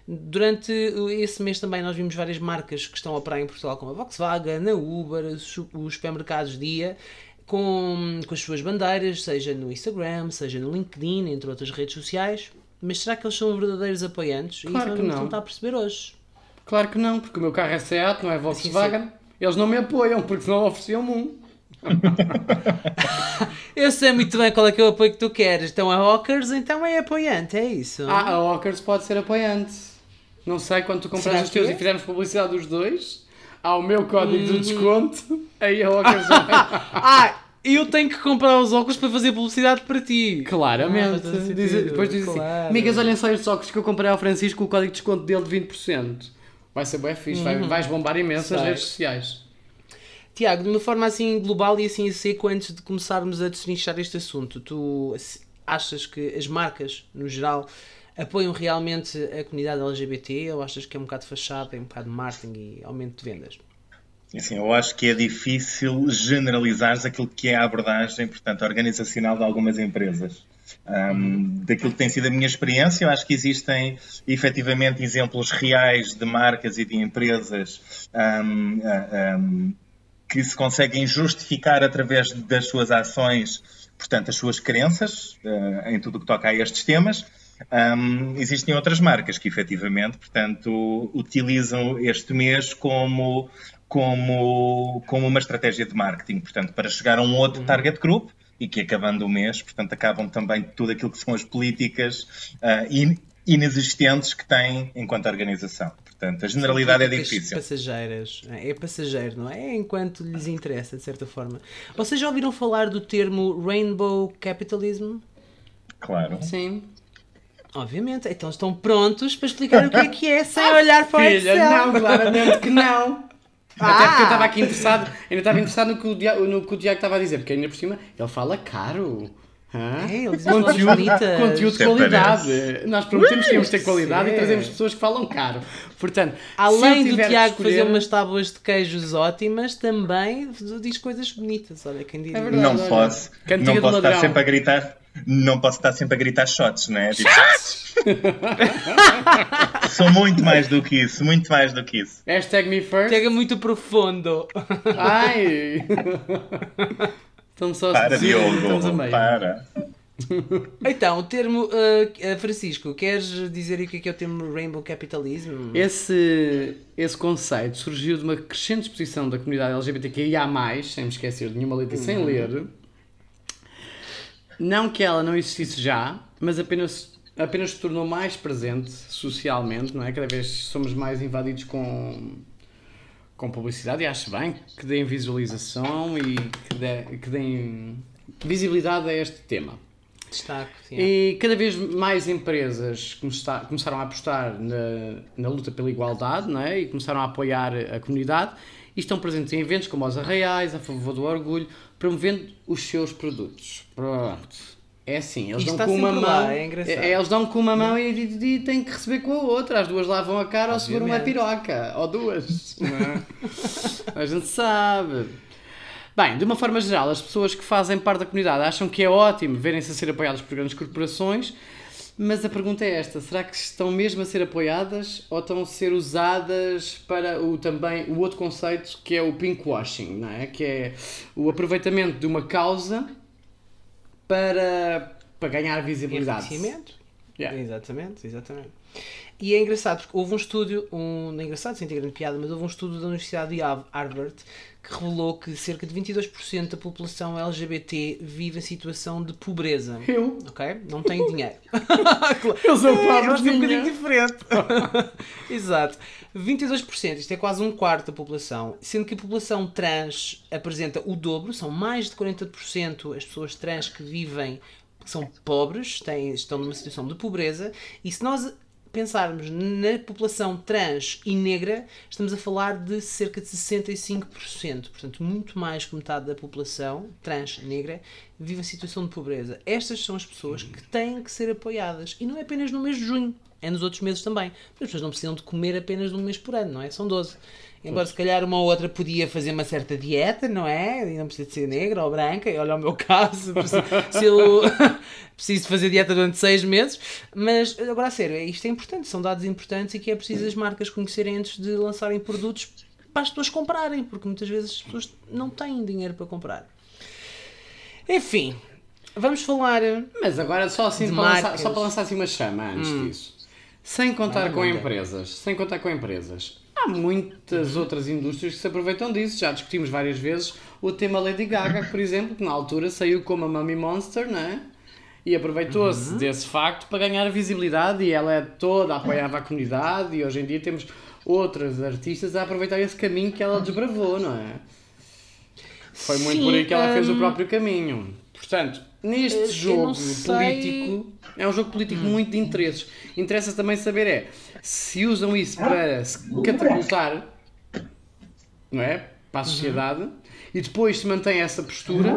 Durante 0.06 0.73
esse 0.73 1.43
mês 1.43 1.59
também 1.59 1.82
nós 1.82 1.97
vimos 1.97 2.15
várias 2.15 2.38
marcas 2.38 2.87
que 2.87 2.97
estão 2.97 3.15
a 3.15 3.19
operar 3.19 3.41
em 3.41 3.47
Portugal, 3.47 3.76
como 3.76 3.91
a 3.91 3.94
Volkswagen, 3.94 4.69
a 4.69 4.75
Uber, 4.75 5.25
os 5.25 5.59
os 5.73 5.94
supermercados 5.94 6.59
Dia, 6.59 6.97
com, 7.47 8.21
com 8.26 8.35
as 8.35 8.41
suas 8.41 8.61
bandeiras, 8.61 9.23
seja 9.23 9.55
no 9.55 9.71
Instagram, 9.71 10.31
seja 10.31 10.59
no 10.59 10.71
LinkedIn, 10.73 11.29
entre 11.31 11.50
outras 11.50 11.71
redes 11.71 11.94
sociais. 11.94 12.53
Mas 12.81 13.00
será 13.00 13.17
que 13.17 13.26
eles 13.26 13.37
são 13.37 13.59
verdadeiros 13.59 14.03
apoiantes? 14.03 14.62
Claro 14.62 14.76
isso 14.76 14.97
que 14.97 15.03
vamos 15.03 15.15
não. 15.15 15.25
tentar 15.25 15.43
perceber 15.43 15.75
hoje. 15.75 16.15
Claro 16.65 16.88
que 16.88 16.99
não, 16.99 17.21
porque 17.21 17.38
o 17.38 17.43
meu 17.43 17.53
carro 17.53 17.73
é 17.73 17.79
Seat, 17.79 18.23
não 18.23 18.31
é 18.31 18.38
Volkswagen. 18.38 19.11
Eles 19.41 19.56
não 19.56 19.67
me 19.67 19.76
apoiam, 19.76 20.23
porque 20.23 20.44
senão 20.44 20.67
ofereciam-me 20.67 21.11
um. 21.11 21.44
Eu 23.75 23.91
sei 23.91 24.12
muito 24.12 24.38
bem 24.38 24.53
qual 24.53 24.67
é 24.67 24.73
que 24.73 24.81
é 24.81 24.85
o 24.85 24.88
apoio 24.88 25.11
que 25.12 25.19
tu 25.19 25.29
queres. 25.31 25.71
Então 25.71 25.91
a 25.91 25.97
Hawkers, 25.97 26.50
então 26.53 26.85
é 26.87 26.99
apoiante, 26.99 27.56
é 27.56 27.65
isso? 27.65 28.05
Ah, 28.09 28.31
a 28.31 28.38
Walkers 28.38 28.81
pode 28.81 29.05
ser 29.05 29.17
apoiante. 29.19 29.73
Não 30.47 30.59
sei, 30.59 30.82
quando 30.82 31.00
tu 31.03 31.09
compras 31.09 31.25
Será 31.32 31.43
os 31.43 31.50
teus 31.50 31.69
é? 31.69 31.73
e 31.73 31.75
fizermos 31.76 32.03
publicidade 32.03 32.53
dos 32.53 32.67
dois, 32.67 33.25
há 33.62 33.76
o 33.76 33.82
meu 33.82 34.05
código 34.05 34.37
Uhum. 34.38 34.44
de 34.53 34.61
desconto, 34.61 35.43
aí 35.61 35.82
a 35.82 35.91
Walkers 35.91 36.29
vai. 36.29 36.47
Ah, 36.93 37.35
eu 37.65 37.87
tenho 37.87 38.09
que 38.11 38.19
comprar 38.19 38.59
os 38.61 38.73
óculos 38.73 38.97
para 38.99 39.09
fazer 39.11 39.32
publicidade 39.32 39.81
para 39.82 40.00
ti. 40.03 40.44
Claramente. 40.47 41.26
Ah, 41.26 41.53
Diz- 41.55 41.73
depois 41.85 42.09
diz 42.11 42.29
assim: 42.29 42.38
claro. 42.38 42.69
Amigas, 42.69 42.99
olhem 42.99 43.17
só 43.17 43.31
estes 43.31 43.49
óculos 43.49 43.71
que 43.71 43.79
eu 43.79 43.82
comprei 43.82 44.11
ao 44.11 44.19
Francisco 44.19 44.59
com 44.59 44.65
o 44.65 44.69
código 44.69 44.93
de 44.93 44.99
desconto 44.99 45.25
dele 45.25 45.43
de 45.43 45.61
20%. 45.61 46.26
Vai 46.75 46.85
ser 46.85 46.99
bem 46.99 47.15
fixe, 47.15 47.43
vai- 47.43 47.59
vais 47.62 47.87
bombar 47.87 48.17
imenso 48.19 48.55
as 48.55 48.61
redes 48.61 48.82
sociais. 48.85 49.44
Tiago, 50.35 50.65
de 50.65 50.69
uma 50.69 50.81
forma 50.81 51.07
assim 51.07 51.39
global 51.39 51.79
e 51.79 51.87
assim 51.87 52.09
a 52.09 52.13
seco, 52.13 52.49
antes 52.49 52.75
de 52.75 52.83
começarmos 52.83 53.41
a 53.41 53.49
destrinchar 53.49 53.99
este 54.01 54.17
assunto, 54.17 54.61
tu 54.61 55.15
achas 55.67 56.07
que 56.07 56.35
as 56.35 56.47
marcas, 56.47 57.09
no 57.15 57.29
geral, 57.29 57.69
apoiam 58.17 58.53
realmente 58.53 59.17
a 59.17 59.45
comunidade 59.45 59.81
LGBT 59.81 60.53
ou 60.53 60.63
achas 60.63 60.87
que 60.87 60.97
é 60.97 61.01
um 61.01 61.05
bocado 61.05 61.25
fachada, 61.25 61.77
é 61.77 61.81
um 61.81 61.85
bocado 61.85 62.11
marketing 62.11 62.79
e 62.79 62.85
aumento 62.85 63.23
de 63.25 63.31
vendas? 63.31 63.59
Assim, 64.37 64.57
eu 64.57 64.73
acho 64.73 64.97
que 64.97 65.11
é 65.11 65.15
difícil 65.15 66.09
generalizar 66.11 66.99
aquilo 67.07 67.29
que 67.29 67.49
é 67.49 67.55
a 67.55 67.63
abordagem, 67.63 68.27
portanto, 68.27 68.63
organizacional 68.63 69.37
de 69.37 69.45
algumas 69.45 69.79
empresas. 69.79 70.45
Um, 70.87 71.63
daquilo 71.65 71.93
que 71.93 71.99
tem 71.99 72.09
sido 72.09 72.27
a 72.27 72.31
minha 72.31 72.47
experiência, 72.47 73.05
eu 73.05 73.11
acho 73.11 73.25
que 73.27 73.35
existem 73.35 73.97
efetivamente 74.27 75.05
exemplos 75.05 75.53
reais 75.53 76.15
de 76.15 76.25
marcas 76.25 76.79
e 76.79 76.85
de 76.85 76.97
empresas 76.97 78.09
um, 78.13 78.81
um, 79.39 79.75
que 80.35 80.43
se 80.43 80.57
conseguem 80.57 81.07
justificar 81.07 81.85
através 81.85 82.33
das 82.33 82.67
suas 82.67 82.91
ações, 82.91 83.63
portanto, 83.97 84.31
as 84.31 84.35
suas 84.35 84.59
crenças 84.59 85.39
uh, 85.45 85.89
em 85.89 86.01
tudo 86.01 86.17
o 86.17 86.21
que 86.21 86.27
toca 86.27 86.49
a 86.49 86.55
estes 86.55 86.83
temas. 86.83 87.25
Um, 87.71 88.35
existem 88.37 88.75
outras 88.75 88.99
marcas 88.99 89.39
que 89.39 89.47
efetivamente, 89.47 90.19
portanto, 90.19 91.09
utilizam 91.15 92.01
este 92.01 92.35
mês 92.35 92.75
como, 92.75 93.49
como, 93.87 95.05
como 95.07 95.29
uma 95.29 95.39
estratégia 95.39 95.87
de 95.87 95.95
marketing, 95.95 96.41
portanto, 96.41 96.73
para 96.73 96.89
chegar 96.89 97.21
a 97.21 97.23
um 97.23 97.37
outro 97.37 97.63
target 97.63 98.01
group 98.01 98.31
e 98.59 98.67
que 98.67 98.81
acabando 98.81 99.25
o 99.25 99.29
mês, 99.29 99.63
portanto, 99.63 99.93
acabam 99.93 100.29
também 100.29 100.65
tudo 100.65 100.91
aquilo 100.91 101.13
que 101.13 101.19
são 101.19 101.33
as 101.33 101.45
políticas 101.45 102.23
uh, 102.55 102.91
in, 102.91 103.17
inexistentes 103.47 104.35
que 104.35 104.45
têm 104.45 104.91
enquanto 104.97 105.27
organização. 105.27 105.93
Portanto, 106.25 106.44
a 106.44 106.49
generalidade 106.49 107.05
é 107.05 107.09
difícil. 107.09 107.56
Passageiras. 107.56 108.43
É 108.50 108.73
passageiro, 108.75 109.38
não 109.38 109.50
é? 109.50 109.59
É 109.59 109.75
enquanto 109.75 110.25
lhes 110.25 110.47
interessa, 110.47 110.97
de 110.97 111.03
certa 111.03 111.26
forma. 111.26 111.61
Vocês 111.97 112.21
já 112.21 112.26
ouviram 112.26 112.50
falar 112.50 112.88
do 112.88 113.00
termo 113.00 113.61
Rainbow 113.61 114.32
Capitalism? 114.41 115.19
Claro. 116.00 116.38
Sim. 116.43 116.82
Obviamente. 117.75 118.29
Então 118.29 118.49
estão 118.49 118.73
prontos 118.73 119.37
para 119.37 119.47
explicar 119.47 119.87
o 119.87 119.91
que 119.91 119.97
é 119.97 120.09
que 120.09 120.26
é 120.26 120.43
sem 120.44 120.65
olhar 120.73 121.06
para 121.09 121.21
o 121.21 121.29
Filha, 121.29 121.53
Excel. 121.53 121.71
não, 121.71 122.00
claramente 122.00 122.59
que 122.61 122.71
não. 122.71 123.29
Ah! 123.79 123.91
Até 123.97 124.06
porque 124.06 124.23
eu 124.23 124.25
estava 124.25 124.44
aqui 124.44 124.61
interessado, 124.61 125.12
ainda 125.31 125.41
estava 125.41 125.59
interessado 125.59 125.88
no 125.88 126.00
que, 126.00 126.06
o 126.06 126.15
Diago, 126.15 126.44
no 126.44 126.65
que 126.65 126.75
o 126.75 126.76
Diago 126.76 126.99
estava 126.99 127.17
a 127.17 127.19
dizer, 127.19 127.38
porque 127.38 127.53
ainda 127.55 127.69
por 127.69 127.76
cima 127.76 127.99
ele 128.19 128.29
fala 128.29 128.56
caro. 128.56 129.29
É, 129.75 130.15
ele 130.15 130.37
diz 130.37 130.47
as 130.47 130.53
palavras 130.53 130.85
bonitas. 130.85 131.41
conteúdo 131.41 131.76
de 131.76 131.82
Até 131.82 131.85
qualidade. 131.87 132.81
Nós 132.87 133.05
prometemos 133.06 133.47
que 133.47 133.53
íamos 133.55 133.69
ter 133.71 133.79
qualidade 133.82 134.29
sim. 134.29 134.35
e 134.35 134.38
trazemos 134.38 134.69
pessoas 134.69 134.94
que 134.94 135.00
falam 135.00 135.26
caro. 135.26 135.61
Portanto, 135.99 136.35
Além 136.56 137.09
do 137.09 137.17
Tiago 137.17 137.50
escolher- 137.53 137.71
fazer 137.79 137.82
umas 137.82 138.06
tábuas 138.06 138.53
de 138.53 138.61
queijos 138.61 139.15
ótimas, 139.15 139.75
também 139.75 140.50
diz 140.81 140.99
coisas 140.99 141.32
bonitas. 141.32 141.85
Olha, 141.87 142.05
quem 142.05 142.23
diria. 142.23 142.38
É 142.38 142.43
verdade. 142.43 142.62
Não 142.62 142.76
olha, 142.76 142.88
posso, 142.88 143.31
cantiga 143.47 143.75
não 143.75 143.81
posso 143.81 143.97
estar 143.97 144.21
sempre 144.21 144.41
a 144.41 144.44
gritar. 144.44 144.97
Não 145.26 145.61
posso 145.61 145.79
estar 145.79 145.93
sempre 145.93 146.17
a 146.17 146.19
gritar 146.19 146.47
shots, 146.47 146.88
não 146.88 147.00
é? 147.00 147.11
Tipo, 147.11 147.31
Sou 149.91 150.11
muito 150.11 150.43
mais 150.44 150.67
do 150.67 150.82
que 150.82 150.97
isso, 151.03 151.25
muito 151.25 151.49
mais 151.50 151.73
do 151.73 151.85
que 151.85 152.03
isso. 152.03 152.21
Hashtag 152.26 152.69
me 152.69 152.81
first. 152.81 153.15
É 153.15 153.29
muito 153.29 153.56
profundo. 153.59 154.49
Ai! 154.99 155.85
Estamos 157.55 157.79
só 157.79 157.91
a 157.91 157.93
Para, 157.93 158.19
seduzir, 158.19 158.37
Diogo, 158.39 158.56
estamos 158.56 158.85
a 158.85 158.93
meio. 158.93 159.11
para. 159.11 159.67
Então, 160.85 161.19
o 161.19 161.23
termo. 161.25 161.65
uh, 161.65 162.39
Francisco, 162.39 162.95
queres 162.95 163.51
dizer 163.53 163.79
aí 163.79 163.85
o 163.85 163.89
que 163.89 163.97
é, 163.97 164.01
que 164.01 164.09
é 164.09 164.12
o 164.12 164.15
termo 164.15 164.53
Rainbow 164.53 164.83
Capitalism? 164.83 165.71
Esse, 165.75 166.77
esse 166.97 167.17
conceito 167.17 167.77
surgiu 167.77 168.17
de 168.17 168.25
uma 168.25 168.37
crescente 168.37 168.83
exposição 168.83 169.29
da 169.29 169.39
comunidade 169.39 169.73
LGBTQIA+, 169.75 170.49
sem 170.85 171.05
me 171.05 171.11
esquecer 171.11 171.49
de 171.49 171.56
nenhuma 171.56 171.77
letra 171.77 171.97
sem 171.97 172.25
ler. 172.25 172.67
Não 174.59 174.89
que 174.89 175.03
ela 175.03 175.23
não 175.23 175.37
existisse 175.37 175.81
já, 175.81 176.21
mas 176.39 176.59
apenas, 176.61 177.12
apenas 177.37 177.71
se 177.73 177.79
tornou 177.81 178.07
mais 178.07 178.37
presente 178.37 178.90
socialmente, 178.90 179.97
não 179.97 180.05
é? 180.05 180.12
Cada 180.12 180.28
vez 180.28 180.47
somos 180.47 180.95
mais 180.95 181.21
invadidos 181.21 181.64
com, 181.64 182.37
com 183.45 183.51
publicidade 183.51 184.03
e 184.03 184.07
acho 184.07 184.31
bem 184.31 184.55
que 184.77 184.87
deem 184.87 185.05
visualização 185.05 186.17
e 186.19 186.37
que, 186.37 186.75
dê, 186.77 187.03
que 187.19 187.29
deem 187.31 188.03
visibilidade 188.45 189.09
a 189.09 189.13
este 189.13 189.39
tema. 189.41 189.79
Destaque, 190.31 190.73
sim. 190.89 190.97
E 190.99 191.37
cada 191.41 191.55
vez 191.55 191.77
mais 191.77 192.27
empresas 192.29 193.15
começa- 193.15 193.61
começaram 193.69 194.01
a 194.01 194.03
apostar 194.03 194.59
na, 194.59 195.21
na 195.37 195.49
luta 195.49 195.71
pela 195.71 195.89
igualdade 195.91 196.51
não 196.51 196.61
é? 196.61 196.81
e 196.81 196.87
começaram 196.89 197.21
a 197.21 197.25
apoiar 197.25 197.73
a 197.77 198.01
comunidade 198.01 198.53
e 198.97 199.01
estão 199.01 199.19
presentes 199.19 199.53
em 199.53 199.61
eventos 199.61 199.87
como 199.89 200.05
os 200.07 200.17
Arraiais, 200.19 200.75
a 200.75 200.79
favor 200.79 201.13
do 201.15 201.23
orgulho, 201.25 201.69
promovendo 201.99 202.47
os 202.67 202.83
seus 202.83 203.13
produtos. 203.13 203.85
Pronto. 203.95 204.57
É 205.06 205.18
assim, 205.18 205.52
eles 205.52 205.64
dão 205.64 205.76
com 205.87 205.94
uma 205.96 206.12
mão. 206.12 206.23
lá, 206.23 206.54
é 206.54 206.66
é- 206.87 207.12
eles 207.14 207.28
dão 207.28 207.44
com 207.44 207.58
uma 207.58 207.76
mão 207.76 207.99
e, 207.99 208.11
e- 208.11 208.54
e 208.54 208.58
têm 208.61 208.82
que 208.82 208.90
receber 208.90 209.20
com 209.20 209.32
a 209.34 209.38
outra. 209.42 209.80
As 209.80 209.88
duas 209.88 210.06
lavam 210.06 210.38
a 210.38 210.46
cara 210.46 210.73
ou 210.73 210.80
seguram 210.80 211.04
uma 211.06 211.16
Obviamente. 211.16 211.34
piroca. 211.56 211.92
Ou 211.99 212.08
duas. 212.08 212.76
é? 212.80 213.20
a 214.18 214.25
gente 214.25 214.46
sabe. 214.46 215.26
Bem, 216.16 216.38
de 216.38 216.44
uma 216.44 216.56
forma 216.56 216.80
geral, 216.80 217.11
as 217.11 217.20
pessoas 217.20 217.54
que 217.54 217.62
fazem 217.64 217.99
parte 217.99 218.20
da 218.20 218.25
comunidade 218.26 218.62
acham 218.64 218.88
que 218.88 219.02
é 219.02 219.08
ótimo 219.11 219.56
verem-se 219.56 219.90
a 219.90 219.94
ser 219.94 220.08
apoiadas 220.08 220.40
por 220.40 220.54
grandes 220.54 220.73
corporações, 220.73 221.52
mas 222.16 222.42
a 222.44 222.49
pergunta 222.49 222.82
é 222.84 222.90
esta: 222.94 223.20
será 223.20 223.42
que 223.44 223.54
estão 223.56 223.90
mesmo 223.90 224.23
a 224.23 224.25
ser 224.25 224.40
apoiadas 224.40 225.26
ou 225.28 225.40
estão 225.40 225.61
a 225.61 225.66
ser 225.66 225.92
usadas 225.92 226.94
para 227.06 227.42
o, 227.42 227.58
também, 227.58 228.04
o 228.11 228.20
outro 228.20 228.38
conceito 228.38 228.99
que 229.04 229.14
é 229.16 229.20
o 229.23 229.32
pinkwashing, 229.34 230.14
não 230.20 230.30
é? 230.30 230.46
Que 230.46 230.64
é 230.64 230.94
o 231.37 231.50
aproveitamento 231.50 232.18
de 232.18 232.26
uma 232.26 232.42
causa 232.42 233.06
para, 234.28 235.16
para 235.38 235.49
ganhar 235.49 235.81
visibilidade. 235.83 236.47
Enriquecimento. 236.54 236.95
Yeah. 237.38 237.59
Exatamente, 237.61 238.26
exatamente. 238.26 238.71
E 239.40 239.54
é 239.54 239.61
engraçado 239.61 240.02
porque 240.02 240.16
houve 240.16 240.35
um 240.35 240.37
estúdio, 240.37 240.87
um, 240.93 241.33
não 241.33 241.40
é 241.40 241.45
engraçado, 241.45 241.76
sem 241.76 241.88
ter 241.88 241.97
grande 241.97 242.12
piada, 242.12 242.38
mas 242.38 242.49
houve 242.50 242.62
um 242.62 242.66
estudo 242.69 243.00
da 243.00 243.07
Universidade 243.09 243.57
de 243.57 243.61
Har- 243.61 243.85
Harvard 243.93 244.35
que 244.81 244.93
revelou 244.95 245.38
que 245.38 245.57
cerca 245.57 245.85
de 245.87 245.93
22% 245.99 246.69
da 246.69 246.76
população 246.76 247.37
LGBT 247.38 248.19
vive 248.21 248.59
em 248.59 248.62
situação 248.62 249.25
de 249.25 249.33
pobreza. 249.33 250.00
Eu? 250.07 250.38
Ok? 250.47 250.76
Não 250.88 251.02
tem 251.02 251.26
dinheiro. 251.26 251.54
Eu 252.62 252.76
sou 252.76 252.90
É, 252.90 252.97
pobre 252.97 253.28
mas 253.31 253.47
é 253.47 253.50
um 253.50 253.54
bocadinho 253.57 253.85
diferente. 253.85 254.35
Exato. 255.50 255.99
22%, 256.35 257.19
isto 257.19 257.33
é 257.33 257.37
quase 257.37 257.62
um 257.62 257.71
quarto 257.71 258.07
da 258.07 258.12
população, 258.12 258.76
sendo 258.81 259.05
que 259.05 259.14
a 259.14 259.17
população 259.17 259.69
trans 259.69 260.45
apresenta 260.50 261.00
o 261.07 261.14
dobro, 261.14 261.53
são 261.53 261.71
mais 261.71 262.07
de 262.07 262.17
40% 262.17 263.17
as 263.17 263.25
pessoas 263.25 263.55
trans 263.55 263.88
que 263.88 264.03
vivem, 264.03 264.61
que 264.99 265.09
são 265.09 265.31
pobres, 265.45 266.00
têm, 266.00 266.31
estão 266.31 266.59
numa 266.59 266.75
situação 266.75 267.07
de 267.07 267.14
pobreza, 267.14 267.71
e 268.05 268.11
se 268.11 268.25
nós 268.25 268.53
pensarmos 268.95 269.50
na 269.50 269.99
população 269.99 270.57
trans 270.57 271.21
e 271.26 271.35
negra, 271.35 271.85
estamos 272.09 272.33
a 272.33 272.37
falar 272.37 272.79
de 272.79 273.00
cerca 273.00 273.41
de 273.41 273.47
65%. 273.49 274.88
Portanto, 274.91 275.23
muito 275.23 275.59
mais 275.59 275.85
que 275.85 275.97
metade 275.97 276.26
da 276.26 276.35
população 276.35 277.11
trans 277.21 277.59
negra 277.59 278.00
vive 278.38 278.61
a 278.61 278.64
situação 278.64 279.05
de 279.05 279.12
pobreza. 279.12 279.61
Estas 279.67 280.05
são 280.05 280.14
as 280.14 280.25
pessoas 280.25 280.62
que 280.62 280.81
têm 280.85 281.23
que 281.23 281.31
ser 281.31 281.50
apoiadas. 281.50 282.17
E 282.21 282.26
não 282.26 282.38
é 282.38 282.43
apenas 282.43 282.71
no 282.71 282.81
mês 282.81 282.97
de 282.97 283.05
junho, 283.05 283.35
é 283.64 283.71
nos 283.71 283.83
outros 283.83 284.02
meses 284.02 284.23
também. 284.23 284.52
As 284.75 284.78
pessoas 284.78 285.02
não 285.02 285.11
precisam 285.11 285.35
de 285.35 285.42
comer 285.42 285.76
apenas 285.76 286.12
num 286.12 286.23
mês 286.23 286.37
por 286.37 286.54
ano, 286.54 286.75
não 286.75 286.83
é? 286.83 286.90
São 286.90 287.09
12. 287.09 287.37
Embora 287.85 288.06
se 288.06 288.14
calhar 288.14 288.42
uma 288.42 288.59
ou 288.59 288.64
outra 288.64 288.88
podia 288.88 289.28
fazer 289.28 289.52
uma 289.52 289.62
certa 289.64 289.94
dieta, 289.94 290.49
não 290.49 290.66
é? 290.66 291.06
E 291.12 291.18
não 291.18 291.26
precisa 291.26 291.47
de 291.47 291.54
ser 291.54 291.68
negra 291.68 292.02
ou 292.02 292.11
branca, 292.11 292.49
e 292.50 292.56
olha 292.56 292.76
o 292.76 292.78
meu 292.78 292.94
caso, 292.94 293.52
se 294.11 294.25
eu 294.25 294.62
preciso 295.37 295.68
fazer 295.68 295.90
dieta 295.90 296.14
durante 296.14 296.38
seis 296.38 296.64
meses. 296.64 296.99
Mas 297.35 297.78
agora 297.78 298.09
a 298.09 298.11
sério, 298.11 298.38
isto 298.38 298.64
é 298.64 298.71
importante, 298.71 299.06
são 299.06 299.21
dados 299.21 299.44
importantes 299.44 299.94
e 299.94 299.99
que 299.99 300.11
é 300.11 300.16
preciso 300.16 300.47
as 300.47 300.54
marcas 300.54 300.88
conhecerem 300.88 301.37
antes 301.37 301.59
de 301.59 301.73
lançarem 301.76 302.18
produtos 302.18 302.73
para 303.12 303.21
as 303.21 303.28
pessoas 303.28 303.50
comprarem, 303.50 304.02
porque 304.02 304.26
muitas 304.26 304.49
vezes 304.49 304.71
as 304.71 304.83
pessoas 304.83 305.14
não 305.30 305.50
têm 305.50 305.85
dinheiro 305.85 306.14
para 306.14 306.25
comprar. 306.25 306.66
Enfim, 308.09 308.56
vamos 309.14 309.42
falar. 309.42 309.83
Mas 310.23 310.38
agora 310.38 310.71
só 310.71 310.87
assim 310.87 311.14
para 311.14 311.23
lançar, 311.23 311.59
só 311.59 311.71
para 311.71 311.83
lançar 311.83 312.02
assim 312.02 312.14
uma 312.14 312.26
chama 312.26 312.71
antes 312.71 312.88
disso. 312.88 313.34
Sem 313.85 314.14
contar 314.14 314.47
Ah, 314.47 314.50
com 314.50 314.64
empresas, 314.64 315.29
sem 315.29 315.55
contar 315.55 315.79
com 315.79 315.91
empresas. 315.91 316.59
Há 316.75 316.88
muitas 316.88 317.76
outras 317.76 318.09
indústrias 318.09 318.55
que 318.55 318.61
se 318.61 318.67
aproveitam 318.67 319.12
disso. 319.12 319.38
Já 319.38 319.53
discutimos 319.53 319.91
várias 319.91 320.19
vezes 320.19 320.55
o 320.81 320.91
tema 320.91 321.21
Lady 321.21 321.45
Gaga, 321.45 321.85
por 321.91 322.00
exemplo, 322.00 322.35
que 322.35 322.43
na 322.43 322.50
altura 322.50 322.91
saiu 322.91 323.23
como 323.23 323.45
a 323.45 323.49
Mummy 323.49 323.76
Monster, 323.76 324.26
não 324.26 324.38
é? 324.38 324.59
E 325.25 325.37
aproveitou-se 325.37 326.14
desse 326.14 326.47
facto 326.47 326.88
para 326.88 326.99
ganhar 326.99 327.31
visibilidade 327.31 328.03
e 328.03 328.11
ela 328.11 328.33
é 328.33 328.41
toda 328.41 328.97
apoiava 328.97 329.38
a 329.38 329.43
comunidade 329.43 330.17
e 330.17 330.25
hoje 330.25 330.41
em 330.41 330.47
dia 330.47 330.61
temos 330.61 330.87
outras 331.25 331.83
artistas 331.83 332.35
a 332.35 332.43
aproveitar 332.43 332.81
esse 332.81 332.97
caminho 332.97 333.33
que 333.33 333.43
ela 333.43 333.61
desbravou, 333.61 334.19
não 334.19 334.35
é? 334.35 334.55
Foi 335.93 336.17
muito 336.19 336.38
Sim, 336.38 336.45
por 336.45 336.55
aí 336.55 336.64
que 336.64 336.75
ela 336.75 336.93
fez 336.93 337.09
o 337.09 337.12
hum, 337.12 337.19
próprio 337.19 337.47
caminho. 337.47 338.14
Portanto, 338.33 338.81
neste 339.04 339.38
eu 339.38 339.52
jogo 339.52 339.94
político, 340.25 341.12
é 341.37 341.46
um 341.46 341.52
jogo 341.52 341.70
político 341.70 342.00
muito 342.00 342.30
de 342.30 342.38
interesses. 342.38 342.87
Interessa 343.16 343.52
também 343.52 343.76
saber 343.76 344.06
é 344.06 344.26
se 344.62 345.04
usam 345.06 345.37
isso 345.37 345.58
para 345.58 346.02
se 346.04 346.18
catapultar, 346.42 347.28
não 348.73 348.82
é? 348.82 349.11
Para 349.30 349.42
a 349.42 349.44
sociedade 349.44 350.08
e 350.54 350.61
depois 350.61 350.99
se 350.99 351.06
mantém 351.06 351.40
essa 351.40 351.62
postura 351.62 352.16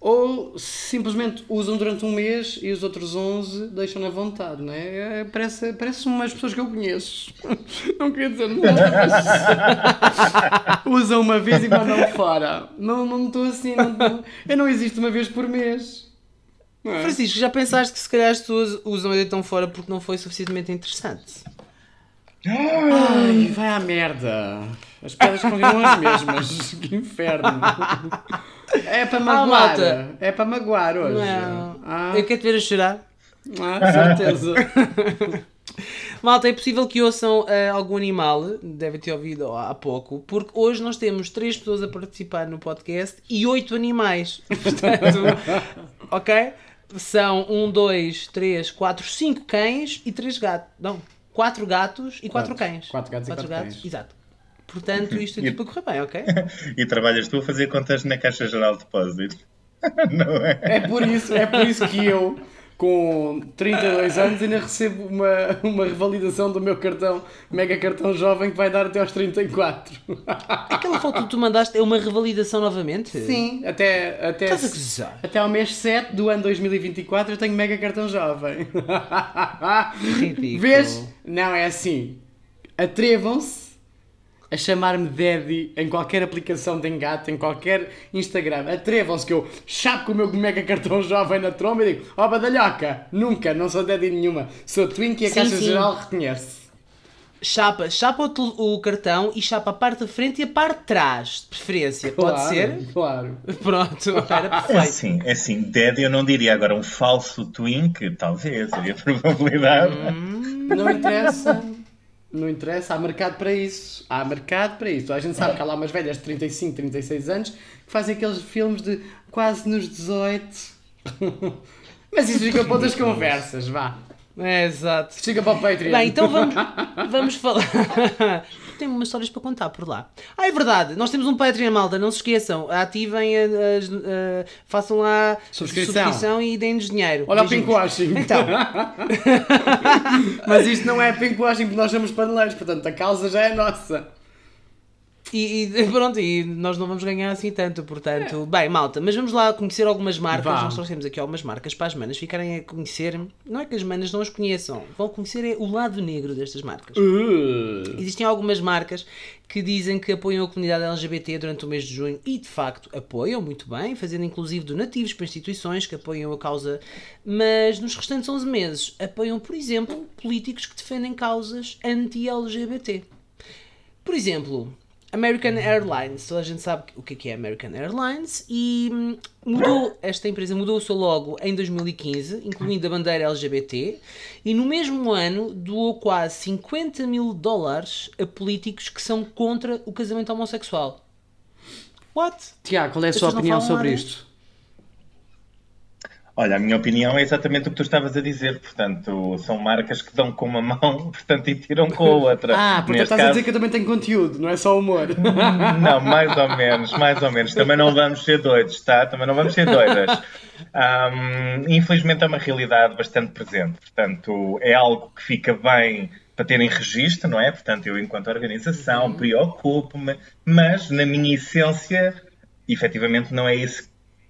ou 0.00 0.56
simplesmente 0.58 1.44
usam 1.48 1.76
durante 1.76 2.04
um 2.04 2.12
mês 2.12 2.58
e 2.62 2.70
os 2.70 2.82
outros 2.84 3.16
11 3.16 3.68
deixam 3.68 4.00
na 4.00 4.08
vontade, 4.08 4.62
não 4.62 4.72
é? 4.72 5.20
É, 5.20 5.24
Parece, 5.24 5.72
parece 5.72 6.06
umas 6.06 6.32
pessoas 6.32 6.54
que 6.54 6.60
eu 6.60 6.66
conheço. 6.66 7.32
Não 7.98 8.12
queria 8.12 8.30
dizer 8.30 8.48
nada. 8.48 8.92
mas 10.86 11.02
Usam 11.04 11.20
uma 11.20 11.40
vez 11.40 11.64
e 11.64 11.68
mandam 11.68 12.06
fora. 12.12 12.68
Não 12.78 13.04
não 13.04 13.26
estou 13.26 13.44
assim. 13.44 13.74
Não, 13.74 13.92
não- 13.92 14.24
eu 14.48 14.56
não 14.56 14.68
existo 14.68 15.00
uma 15.00 15.10
vez 15.10 15.28
por 15.28 15.48
mês. 15.48 16.06
É? 16.84 17.02
Francisco, 17.02 17.36
já 17.38 17.50
pensaste 17.50 17.92
que 17.92 17.98
se 17.98 18.08
calhar 18.08 18.30
as 18.30 18.38
pessoas 18.38 18.78
usam 18.84 19.10
a 19.10 19.14
deitam 19.14 19.42
fora 19.42 19.66
porque 19.66 19.90
não 19.90 20.00
foi 20.00 20.16
suficientemente 20.16 20.70
interessante? 20.70 21.42
Ai, 22.46 23.50
vai 23.54 23.68
à 23.68 23.80
merda. 23.80 24.60
As 25.02 25.14
pedras 25.14 25.42
continuam 25.42 25.84
as 25.84 25.98
mesmas. 25.98 26.74
Que 26.80 26.94
inferno. 26.94 27.60
É 28.86 29.06
para 29.06 29.20
magoar. 29.20 29.46
malta. 29.48 30.08
é 30.20 30.32
para 30.32 30.44
magoar 30.44 30.96
hoje. 30.96 31.14
Não. 31.24 31.80
Ah, 31.84 32.12
Eu 32.16 32.24
quero 32.24 32.40
te 32.40 32.50
ver 32.52 32.56
a 32.56 32.60
chorar. 32.60 33.06
ah, 33.60 33.92
certeza. 34.16 34.54
Malta, 36.20 36.48
é 36.48 36.52
possível 36.52 36.88
que 36.88 37.00
ouçam 37.00 37.44
eh, 37.48 37.68
algum 37.68 37.96
animal, 37.96 38.56
devem 38.60 38.98
ter 39.00 39.12
ouvido 39.12 39.54
há 39.56 39.72
pouco, 39.74 40.18
porque 40.26 40.50
hoje 40.52 40.82
nós 40.82 40.96
temos 40.96 41.30
três 41.30 41.56
pessoas 41.56 41.80
a 41.82 41.86
participar 41.88 42.48
no 42.48 42.58
podcast 42.58 43.22
e 43.30 43.46
oito 43.46 43.76
animais. 43.76 44.42
Portanto, 44.62 45.18
ok? 46.10 46.52
São 46.96 47.46
um, 47.48 47.70
dois, 47.70 48.26
três, 48.26 48.70
quatro, 48.72 49.06
cinco 49.06 49.42
cães 49.44 50.02
e 50.04 50.10
três 50.10 50.38
gatos. 50.38 50.68
Não, 50.80 51.00
quatro 51.32 51.64
gatos 51.64 52.18
e 52.22 52.28
quatro, 52.28 52.54
Quatro. 52.56 52.72
cães. 52.72 52.88
Quatro 52.88 53.12
gatos 53.12 53.28
e 53.28 53.30
quatro 53.30 53.48
cães. 53.48 53.84
Exato. 53.84 54.16
Portanto, 54.68 55.16
isto 55.16 55.40
é 55.40 55.50
tudo 55.50 55.64
para 55.64 55.82
correr 55.82 55.92
bem, 55.92 56.02
ok? 56.02 56.24
E 56.76 56.86
trabalhas 56.86 57.26
tu 57.26 57.38
a 57.38 57.42
fazer 57.42 57.66
contas 57.68 58.04
na 58.04 58.18
Caixa 58.18 58.46
Geral 58.46 58.74
de 58.74 58.80
Depósitos. 58.80 59.38
Não 60.12 60.36
é? 60.44 60.58
É 60.62 60.80
por 60.80 61.02
isso, 61.06 61.34
é 61.34 61.46
por 61.46 61.66
isso 61.66 61.86
que 61.88 62.04
eu, 62.04 62.38
com 62.76 63.40
32 63.56 64.18
anos, 64.18 64.42
ainda 64.42 64.58
recebo 64.58 65.06
uma, 65.06 65.58
uma 65.62 65.84
revalidação 65.84 66.52
do 66.52 66.60
meu 66.60 66.76
cartão, 66.76 67.24
mega 67.50 67.76
cartão 67.78 68.12
jovem, 68.12 68.50
que 68.50 68.56
vai 68.56 68.68
dar 68.70 68.86
até 68.86 69.00
aos 69.00 69.10
34. 69.12 70.00
Aquela 70.68 71.00
foto 71.00 71.22
que 71.22 71.30
tu 71.30 71.38
mandaste 71.38 71.78
é 71.78 71.82
uma 71.82 71.98
revalidação 71.98 72.60
novamente? 72.60 73.10
Sim, 73.10 73.62
até, 73.64 74.28
até, 74.28 74.46
Estás 74.46 74.64
a 74.64 74.68
gozar? 74.68 75.18
até 75.22 75.38
ao 75.38 75.48
mês 75.48 75.74
7 75.74 76.14
do 76.14 76.28
ano 76.28 76.42
2024 76.42 77.32
eu 77.32 77.38
tenho 77.38 77.54
mega 77.54 77.78
cartão 77.78 78.06
jovem. 78.08 78.66
Ridículo. 80.18 80.60
Vês? 80.60 81.08
Não, 81.24 81.54
é 81.54 81.64
assim. 81.64 82.18
Atrevam-se 82.76 83.67
a 84.50 84.56
chamar-me 84.56 85.08
Daddy 85.08 85.72
em 85.76 85.88
qualquer 85.88 86.22
aplicação 86.22 86.80
de 86.80 86.88
engate, 86.88 87.30
em 87.30 87.36
qualquer 87.36 87.90
Instagram. 88.14 88.64
Atrevam-se 88.72 89.26
que 89.26 89.32
eu 89.32 89.46
chapo 89.66 90.06
com 90.06 90.12
o 90.12 90.14
meu 90.14 90.32
mega 90.32 90.62
cartão 90.62 91.02
jovem 91.02 91.40
na 91.40 91.50
tromba 91.50 91.84
e 91.84 91.94
digo: 91.94 92.06
Ó 92.16 92.26
badalhoca, 92.28 93.06
nunca, 93.12 93.52
não 93.52 93.68
sou 93.68 93.84
Daddy 93.84 94.10
nenhuma. 94.10 94.48
Sou 94.64 94.88
Twink 94.88 95.22
e 95.22 95.26
a 95.26 95.28
Sim, 95.28 95.34
Caixa 95.34 95.56
sim. 95.56 95.64
Geral 95.64 95.94
reconhece. 95.96 96.58
Chapa, 97.40 97.88
chapa 97.88 98.24
o, 98.36 98.74
o 98.74 98.80
cartão 98.80 99.30
e 99.32 99.40
chapa 99.40 99.70
a 99.70 99.72
parte 99.72 100.00
da 100.00 100.08
frente 100.08 100.40
e 100.40 100.44
a 100.44 100.46
parte 100.48 100.78
de 100.80 100.84
trás, 100.86 101.42
de 101.42 101.46
preferência. 101.56 102.10
Pode 102.10 102.32
Claro, 102.32 102.48
ser? 102.48 102.86
Claro. 102.92 103.38
Pronto, 103.62 104.10
era 104.28 104.46
É 104.46 104.50
perfeito. 104.50 104.78
assim, 104.80 105.20
é 105.24 105.32
assim, 105.32 105.62
Dead 105.62 105.98
eu 106.00 106.10
não 106.10 106.24
diria 106.24 106.52
agora 106.52 106.74
um 106.74 106.82
falso 106.82 107.44
twink, 107.46 108.10
talvez, 108.16 108.72
havia 108.72 108.92
probabilidade. 108.96 109.94
Não 110.68 110.90
interessa. 110.90 111.62
Não 112.30 112.48
interessa, 112.48 112.94
há 112.94 112.98
mercado 112.98 113.36
para 113.38 113.52
isso. 113.52 114.04
Há 114.08 114.24
mercado 114.24 114.78
para 114.78 114.90
isso. 114.90 115.12
A 115.12 115.20
gente 115.20 115.36
sabe 115.36 115.56
que 115.56 115.62
há 115.62 115.64
lá 115.64 115.74
umas 115.74 115.90
velhas 115.90 116.18
de 116.18 116.22
35, 116.24 116.76
36 116.76 117.28
anos 117.28 117.50
que 117.50 117.58
fazem 117.92 118.14
aqueles 118.14 118.42
filmes 118.42 118.82
de 118.82 119.00
quase 119.30 119.68
nos 119.68 119.88
18. 119.88 120.46
Mas 122.12 122.28
isso 122.28 122.40
fica 122.40 122.64
para 122.64 122.74
outras 122.74 122.94
conversas, 122.94 123.68
vá. 123.68 123.96
É, 124.36 124.66
exato. 124.66 125.14
Fica 125.14 125.42
para 125.42 125.52
o 125.52 125.60
Patreon. 125.60 125.90
Bem, 125.90 126.08
então 126.08 126.28
vamos, 126.28 126.54
vamos 127.10 127.34
falar. 127.34 127.64
Tenho 128.78 128.92
umas 128.92 129.08
histórias 129.08 129.28
para 129.28 129.42
contar 129.42 129.70
por 129.70 129.88
lá. 129.88 130.08
Ah, 130.36 130.46
é 130.46 130.52
verdade, 130.52 130.94
nós 130.96 131.10
temos 131.10 131.26
um 131.26 131.36
Patreon, 131.36 131.72
malta, 131.72 131.98
não 131.98 132.10
se 132.10 132.18
esqueçam. 132.18 132.70
Ativem, 132.70 133.36
a- 133.36 133.42
as- 133.78 133.90
a- 133.92 134.44
façam 134.66 134.98
lá 134.98 135.36
Subscrição. 135.50 136.40
e 136.40 136.56
deem-nos 136.56 136.88
dinheiro. 136.88 137.24
Olha 137.26 137.42
o 137.42 137.48
pinkwashing. 137.48 138.14
Então, 138.16 138.46
Mas 140.46 140.66
isto 140.66 140.86
não 140.86 141.00
é 141.00 141.12
pinkwashing 141.12 141.64
porque 141.64 141.76
nós 141.80 141.90
somos 141.90 142.10
paneleiros, 142.10 142.54
portanto 142.54 142.86
a 142.86 142.92
causa 142.92 143.28
já 143.28 143.42
é 143.42 143.54
nossa. 143.54 144.06
E, 145.32 145.64
e 145.64 145.84
pronto, 145.90 146.18
e 146.18 146.44
nós 146.44 146.78
não 146.78 146.86
vamos 146.86 147.04
ganhar 147.04 147.30
assim 147.30 147.50
tanto, 147.50 147.82
portanto. 147.82 148.46
Bem, 148.46 148.68
malta, 148.68 149.00
mas 149.00 149.14
vamos 149.14 149.32
lá 149.32 149.52
conhecer 149.52 149.86
algumas 149.86 150.18
marcas. 150.18 150.44
Vá. 150.44 150.62
Nós 150.62 150.74
trouxemos 150.74 151.04
aqui 151.04 151.20
algumas 151.20 151.42
marcas 151.42 151.74
para 151.74 151.86
as 151.86 151.94
manas 151.94 152.18
ficarem 152.18 152.56
a 152.56 152.62
conhecer. 152.62 153.20
Não 153.44 153.60
é 153.60 153.66
que 153.66 153.74
as 153.74 153.82
manas 153.82 154.12
não 154.12 154.20
as 154.20 154.28
conheçam, 154.28 154.84
vão 154.96 155.08
conhecer 155.08 155.44
é 155.44 155.56
o 155.56 155.70
lado 155.70 156.00
negro 156.00 156.34
destas 156.34 156.62
marcas. 156.62 156.96
Uh. 156.96 157.98
Existem 157.98 158.26
algumas 158.26 158.60
marcas 158.60 159.06
que 159.48 159.62
dizem 159.62 159.98
que 159.98 160.12
apoiam 160.12 160.44
a 160.44 160.48
comunidade 160.48 160.84
LGBT 160.84 161.38
durante 161.38 161.64
o 161.64 161.68
mês 161.68 161.84
de 161.84 161.94
junho 161.94 162.20
e 162.24 162.38
de 162.38 162.48
facto 162.48 162.90
apoiam 162.96 163.40
muito 163.40 163.68
bem, 163.68 163.96
fazendo 163.96 164.24
inclusive 164.24 164.64
donativos 164.64 165.14
para 165.14 165.24
instituições 165.24 165.86
que 165.86 165.94
apoiam 165.94 166.30
a 166.32 166.38
causa, 166.38 166.80
mas 167.24 167.80
nos 167.80 167.96
restantes 167.96 168.28
11 168.28 168.46
meses 168.46 168.94
apoiam, 168.98 169.38
por 169.38 169.54
exemplo, 169.54 170.06
políticos 170.22 170.66
que 170.66 170.76
defendem 170.76 171.14
causas 171.14 171.78
anti-LGBT. 171.82 173.04
Por 174.04 174.14
exemplo, 174.14 174.72
American 175.10 175.56
Airlines, 175.56 176.26
toda 176.26 176.40
a 176.40 176.44
gente 176.44 176.60
sabe 176.60 176.84
o 176.94 177.02
que 177.02 177.28
é 177.28 177.32
é 177.32 177.34
American 177.34 177.70
Airlines 177.74 178.44
e 178.48 178.90
hum, 178.92 179.18
mudou, 179.44 179.98
esta 180.02 180.28
empresa 180.28 180.54
mudou 180.54 180.76
o 180.76 180.80
seu 180.80 180.94
logo 180.94 181.36
em 181.40 181.54
2015, 181.54 182.42
incluindo 182.44 182.86
a 182.86 182.90
bandeira 182.90 183.24
LGBT, 183.24 183.98
e 184.44 184.52
no 184.52 184.66
mesmo 184.66 185.10
ano 185.10 185.54
doou 185.54 185.98
quase 185.98 186.34
50 186.36 187.06
mil 187.06 187.32
dólares 187.32 188.10
a 188.20 188.26
políticos 188.26 188.90
que 188.90 189.00
são 189.00 189.24
contra 189.24 189.80
o 189.86 189.92
casamento 189.92 190.30
homossexual. 190.30 191.02
What? 192.14 192.36
Tiago, 192.62 192.92
qual 192.92 193.04
é 193.04 193.08
a 193.08 193.12
sua 193.12 193.30
opinião 193.30 193.60
sobre 193.60 193.90
nada? 193.90 193.94
isto? 193.94 194.27
Olha, 196.40 196.54
a 196.54 196.58
minha 196.60 196.76
opinião 196.76 197.18
é 197.18 197.22
exatamente 197.22 197.66
o 197.66 197.70
que 197.72 197.76
tu 197.78 197.82
estavas 197.82 198.16
a 198.16 198.20
dizer. 198.20 198.60
Portanto, 198.60 199.36
são 199.38 199.58
marcas 199.58 200.00
que 200.00 200.14
dão 200.14 200.30
com 200.30 200.46
uma 200.46 200.62
mão, 200.62 201.10
portanto, 201.10 201.48
e 201.48 201.56
tiram 201.56 201.90
com 201.90 202.04
a 202.04 202.30
outra. 202.30 202.54
Ah, 202.56 202.74
portanto 202.76 202.88
Neste 202.90 203.02
estás 203.02 203.20
a 203.20 203.24
caso- 203.24 203.28
dizer 203.30 203.42
que 203.42 203.50
eu 203.50 203.54
também 203.54 203.70
tenho 203.70 203.84
conteúdo, 203.84 204.38
não 204.38 204.48
é 204.48 204.56
só 204.56 204.78
humor. 204.78 205.08
Não, 205.82 206.00
mais 206.00 206.36
ou 206.36 206.56
menos, 206.56 206.92
mais 206.92 207.20
ou 207.20 207.32
menos. 207.32 207.54
Também 207.54 207.76
não 207.76 207.92
vamos 207.92 208.24
ser 208.24 208.38
doidos, 208.40 208.80
tá? 208.82 209.04
Também 209.04 209.26
não 209.26 209.34
vamos 209.34 209.52
ser 209.52 209.66
doidas. 209.66 210.22
Ahm, 210.72 211.64
infelizmente 211.68 212.22
é 212.22 212.26
uma 212.28 212.38
realidade 212.38 212.96
bastante 212.96 213.32
presente. 213.32 213.80
Portanto, 213.80 214.60
é 214.62 214.74
algo 214.74 215.10
que 215.16 215.22
fica 215.24 215.54
bem 215.54 216.08
para 216.36 216.44
terem 216.44 216.68
registro, 216.68 217.28
não 217.28 217.40
é? 217.40 217.50
Portanto, 217.50 217.88
eu, 217.88 217.98
enquanto 217.98 218.28
organização, 218.28 219.12
preocupo-me, 219.12 220.16
mas 220.44 220.88
na 220.88 221.04
minha 221.04 221.34
essência, 221.34 222.14
efetivamente, 222.68 223.34
não 223.34 223.48
é 223.48 223.56
isso 223.56 223.88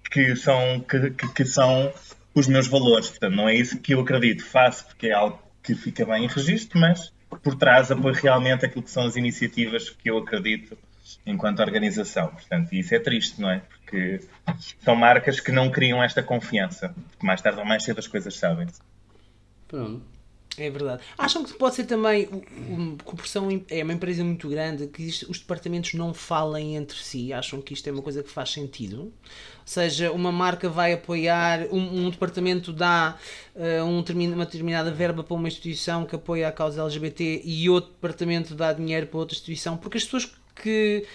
que 0.09 0.35
são, 0.35 0.79
que, 0.81 1.11
que- 1.11 1.33
que 1.33 1.45
são 1.45 1.91
os 2.35 2.47
meus 2.47 2.67
valores. 2.67 3.09
Portanto, 3.09 3.35
não 3.35 3.47
é 3.49 3.55
isso 3.55 3.79
que 3.79 3.93
eu 3.93 3.99
acredito. 4.01 4.43
Faço 4.45 4.85
porque 4.87 5.07
é 5.07 5.13
algo 5.13 5.39
que 5.63 5.75
fica 5.75 6.05
bem 6.05 6.25
em 6.25 6.27
registro, 6.27 6.79
mas 6.79 7.11
por 7.43 7.55
trás 7.55 7.91
apoio 7.91 8.15
realmente 8.15 8.65
aquilo 8.65 8.83
que 8.83 8.89
são 8.91 9.05
as 9.05 9.15
iniciativas 9.15 9.89
que 9.89 10.09
eu 10.09 10.17
acredito 10.17 10.77
enquanto 11.25 11.59
organização. 11.59 12.27
Portanto, 12.29 12.73
isso 12.73 12.93
é 12.95 12.99
triste, 12.99 13.39
não 13.41 13.49
é? 13.49 13.59
Porque 13.59 14.21
são 14.83 14.95
marcas 14.95 15.39
que 15.39 15.51
não 15.51 15.69
criam 15.69 16.03
esta 16.03 16.23
confiança. 16.23 16.95
Mais 17.21 17.41
tarde 17.41 17.59
ou 17.59 17.65
mais 17.65 17.83
cedo 17.83 17.99
as 17.99 18.07
coisas 18.07 18.35
sabem-se. 18.35 18.79
Pronto. 19.67 20.03
É 20.59 20.69
verdade. 20.69 21.01
Acham 21.17 21.43
que 21.43 21.53
pode 21.53 21.75
ser 21.75 21.85
também 21.85 22.27
são 23.25 23.49
em- 23.49 23.65
é 23.69 23.83
uma 23.83 23.93
empresa 23.93 24.23
muito 24.23 24.49
grande 24.49 24.87
que 24.87 25.07
os 25.07 25.39
departamentos 25.39 25.93
não 25.93 26.13
falem 26.13 26.75
entre 26.75 26.97
si? 26.97 27.31
Acham 27.31 27.61
que 27.61 27.73
isto 27.73 27.87
é 27.87 27.91
uma 27.91 28.01
coisa 28.01 28.21
que 28.21 28.29
faz 28.29 28.49
sentido? 28.51 29.03
Ou 29.03 29.11
seja, 29.65 30.11
uma 30.11 30.31
marca 30.31 30.67
vai 30.67 30.93
apoiar, 30.93 31.67
um, 31.71 32.05
um 32.05 32.09
departamento 32.09 32.73
dá 32.73 33.17
eh, 33.55 33.81
um 33.83 33.99
uma 34.33 34.45
determinada 34.45 34.91
verba 34.91 35.23
para 35.23 35.35
uma 35.35 35.47
instituição 35.47 36.05
que 36.05 36.15
apoia 36.15 36.47
a 36.47 36.51
causa 36.51 36.81
LGBT 36.81 37.41
e 37.45 37.69
outro 37.69 37.91
departamento 37.91 38.55
dá 38.55 38.73
dinheiro 38.73 39.07
para 39.07 39.19
outra 39.19 39.35
instituição, 39.35 39.77
porque 39.77 39.97
as 39.97 40.03
pessoas 40.03 40.31
que 40.55 41.05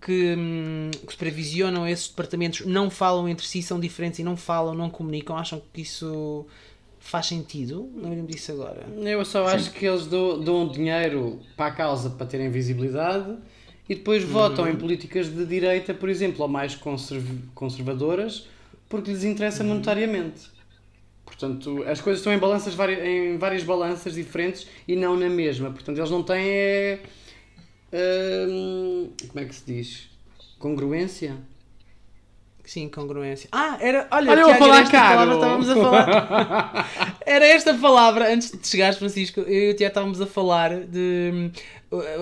que, 0.00 0.34
hum, 0.36 0.90
que 1.06 1.12
supervisionam 1.12 1.86
esses 1.86 2.08
departamentos 2.08 2.64
não 2.64 2.88
falam 2.88 3.28
entre 3.28 3.44
si, 3.44 3.62
são 3.62 3.80
diferentes 3.80 4.20
e 4.20 4.22
não 4.22 4.36
falam, 4.36 4.74
não 4.74 4.88
comunicam, 4.88 5.36
acham 5.36 5.60
que 5.72 5.80
isso 5.82 6.46
faz 7.08 7.26
sentido? 7.26 7.90
Não 7.94 8.10
me 8.10 8.22
disso 8.22 8.52
agora. 8.52 8.86
Eu 9.02 9.24
só 9.24 9.46
acho 9.48 9.72
que 9.72 9.86
eles 9.86 10.06
dão, 10.06 10.40
dão 10.40 10.68
dinheiro 10.68 11.40
para 11.56 11.66
a 11.66 11.70
causa 11.70 12.10
para 12.10 12.26
terem 12.26 12.50
visibilidade 12.50 13.36
e 13.88 13.94
depois 13.94 14.22
votam 14.22 14.68
em 14.68 14.76
políticas 14.76 15.28
de 15.28 15.44
direita, 15.46 15.94
por 15.94 16.08
exemplo, 16.08 16.42
ou 16.42 16.48
mais 16.48 16.74
conserv- 16.74 17.40
conservadoras, 17.54 18.46
porque 18.88 19.10
lhes 19.10 19.24
interessa 19.24 19.64
monetariamente. 19.64 20.50
Portanto, 21.24 21.82
as 21.86 22.00
coisas 22.00 22.20
estão 22.20 22.32
em, 22.32 22.38
balanças, 22.38 22.74
em 23.04 23.36
várias 23.38 23.62
balanças 23.62 24.14
diferentes 24.14 24.66
e 24.86 24.96
não 24.96 25.16
na 25.16 25.28
mesma. 25.28 25.70
Portanto, 25.70 25.98
eles 25.98 26.10
não 26.10 26.22
têm. 26.22 26.44
é, 26.46 27.00
hum, 28.48 29.10
como 29.28 29.40
é 29.40 29.44
que 29.46 29.54
se 29.54 29.62
diz? 29.66 30.08
Congruência? 30.58 31.36
Sim, 32.68 32.86
congruência. 32.90 33.48
Ah, 33.50 33.78
era. 33.80 34.06
Olha, 34.10 34.30
Olha, 34.30 34.40
eu 34.40 34.44
a 34.44 34.48
Tiago, 34.50 34.58
falar 34.58 34.80
esta 34.82 34.90
caro. 34.92 35.34
estávamos 35.34 35.70
a 35.70 35.74
falar. 35.74 36.90
era 37.24 37.46
esta 37.46 37.72
palavra, 37.72 38.30
antes 38.30 38.50
de 38.50 38.68
chegares, 38.68 38.98
Francisco, 38.98 39.40
eu 39.40 39.70
e 39.70 39.70
o 39.70 39.74
Tiago 39.74 39.90
estávamos 39.90 40.20
a 40.20 40.26
falar 40.26 40.80
de 40.80 41.30
hum, 41.32 41.50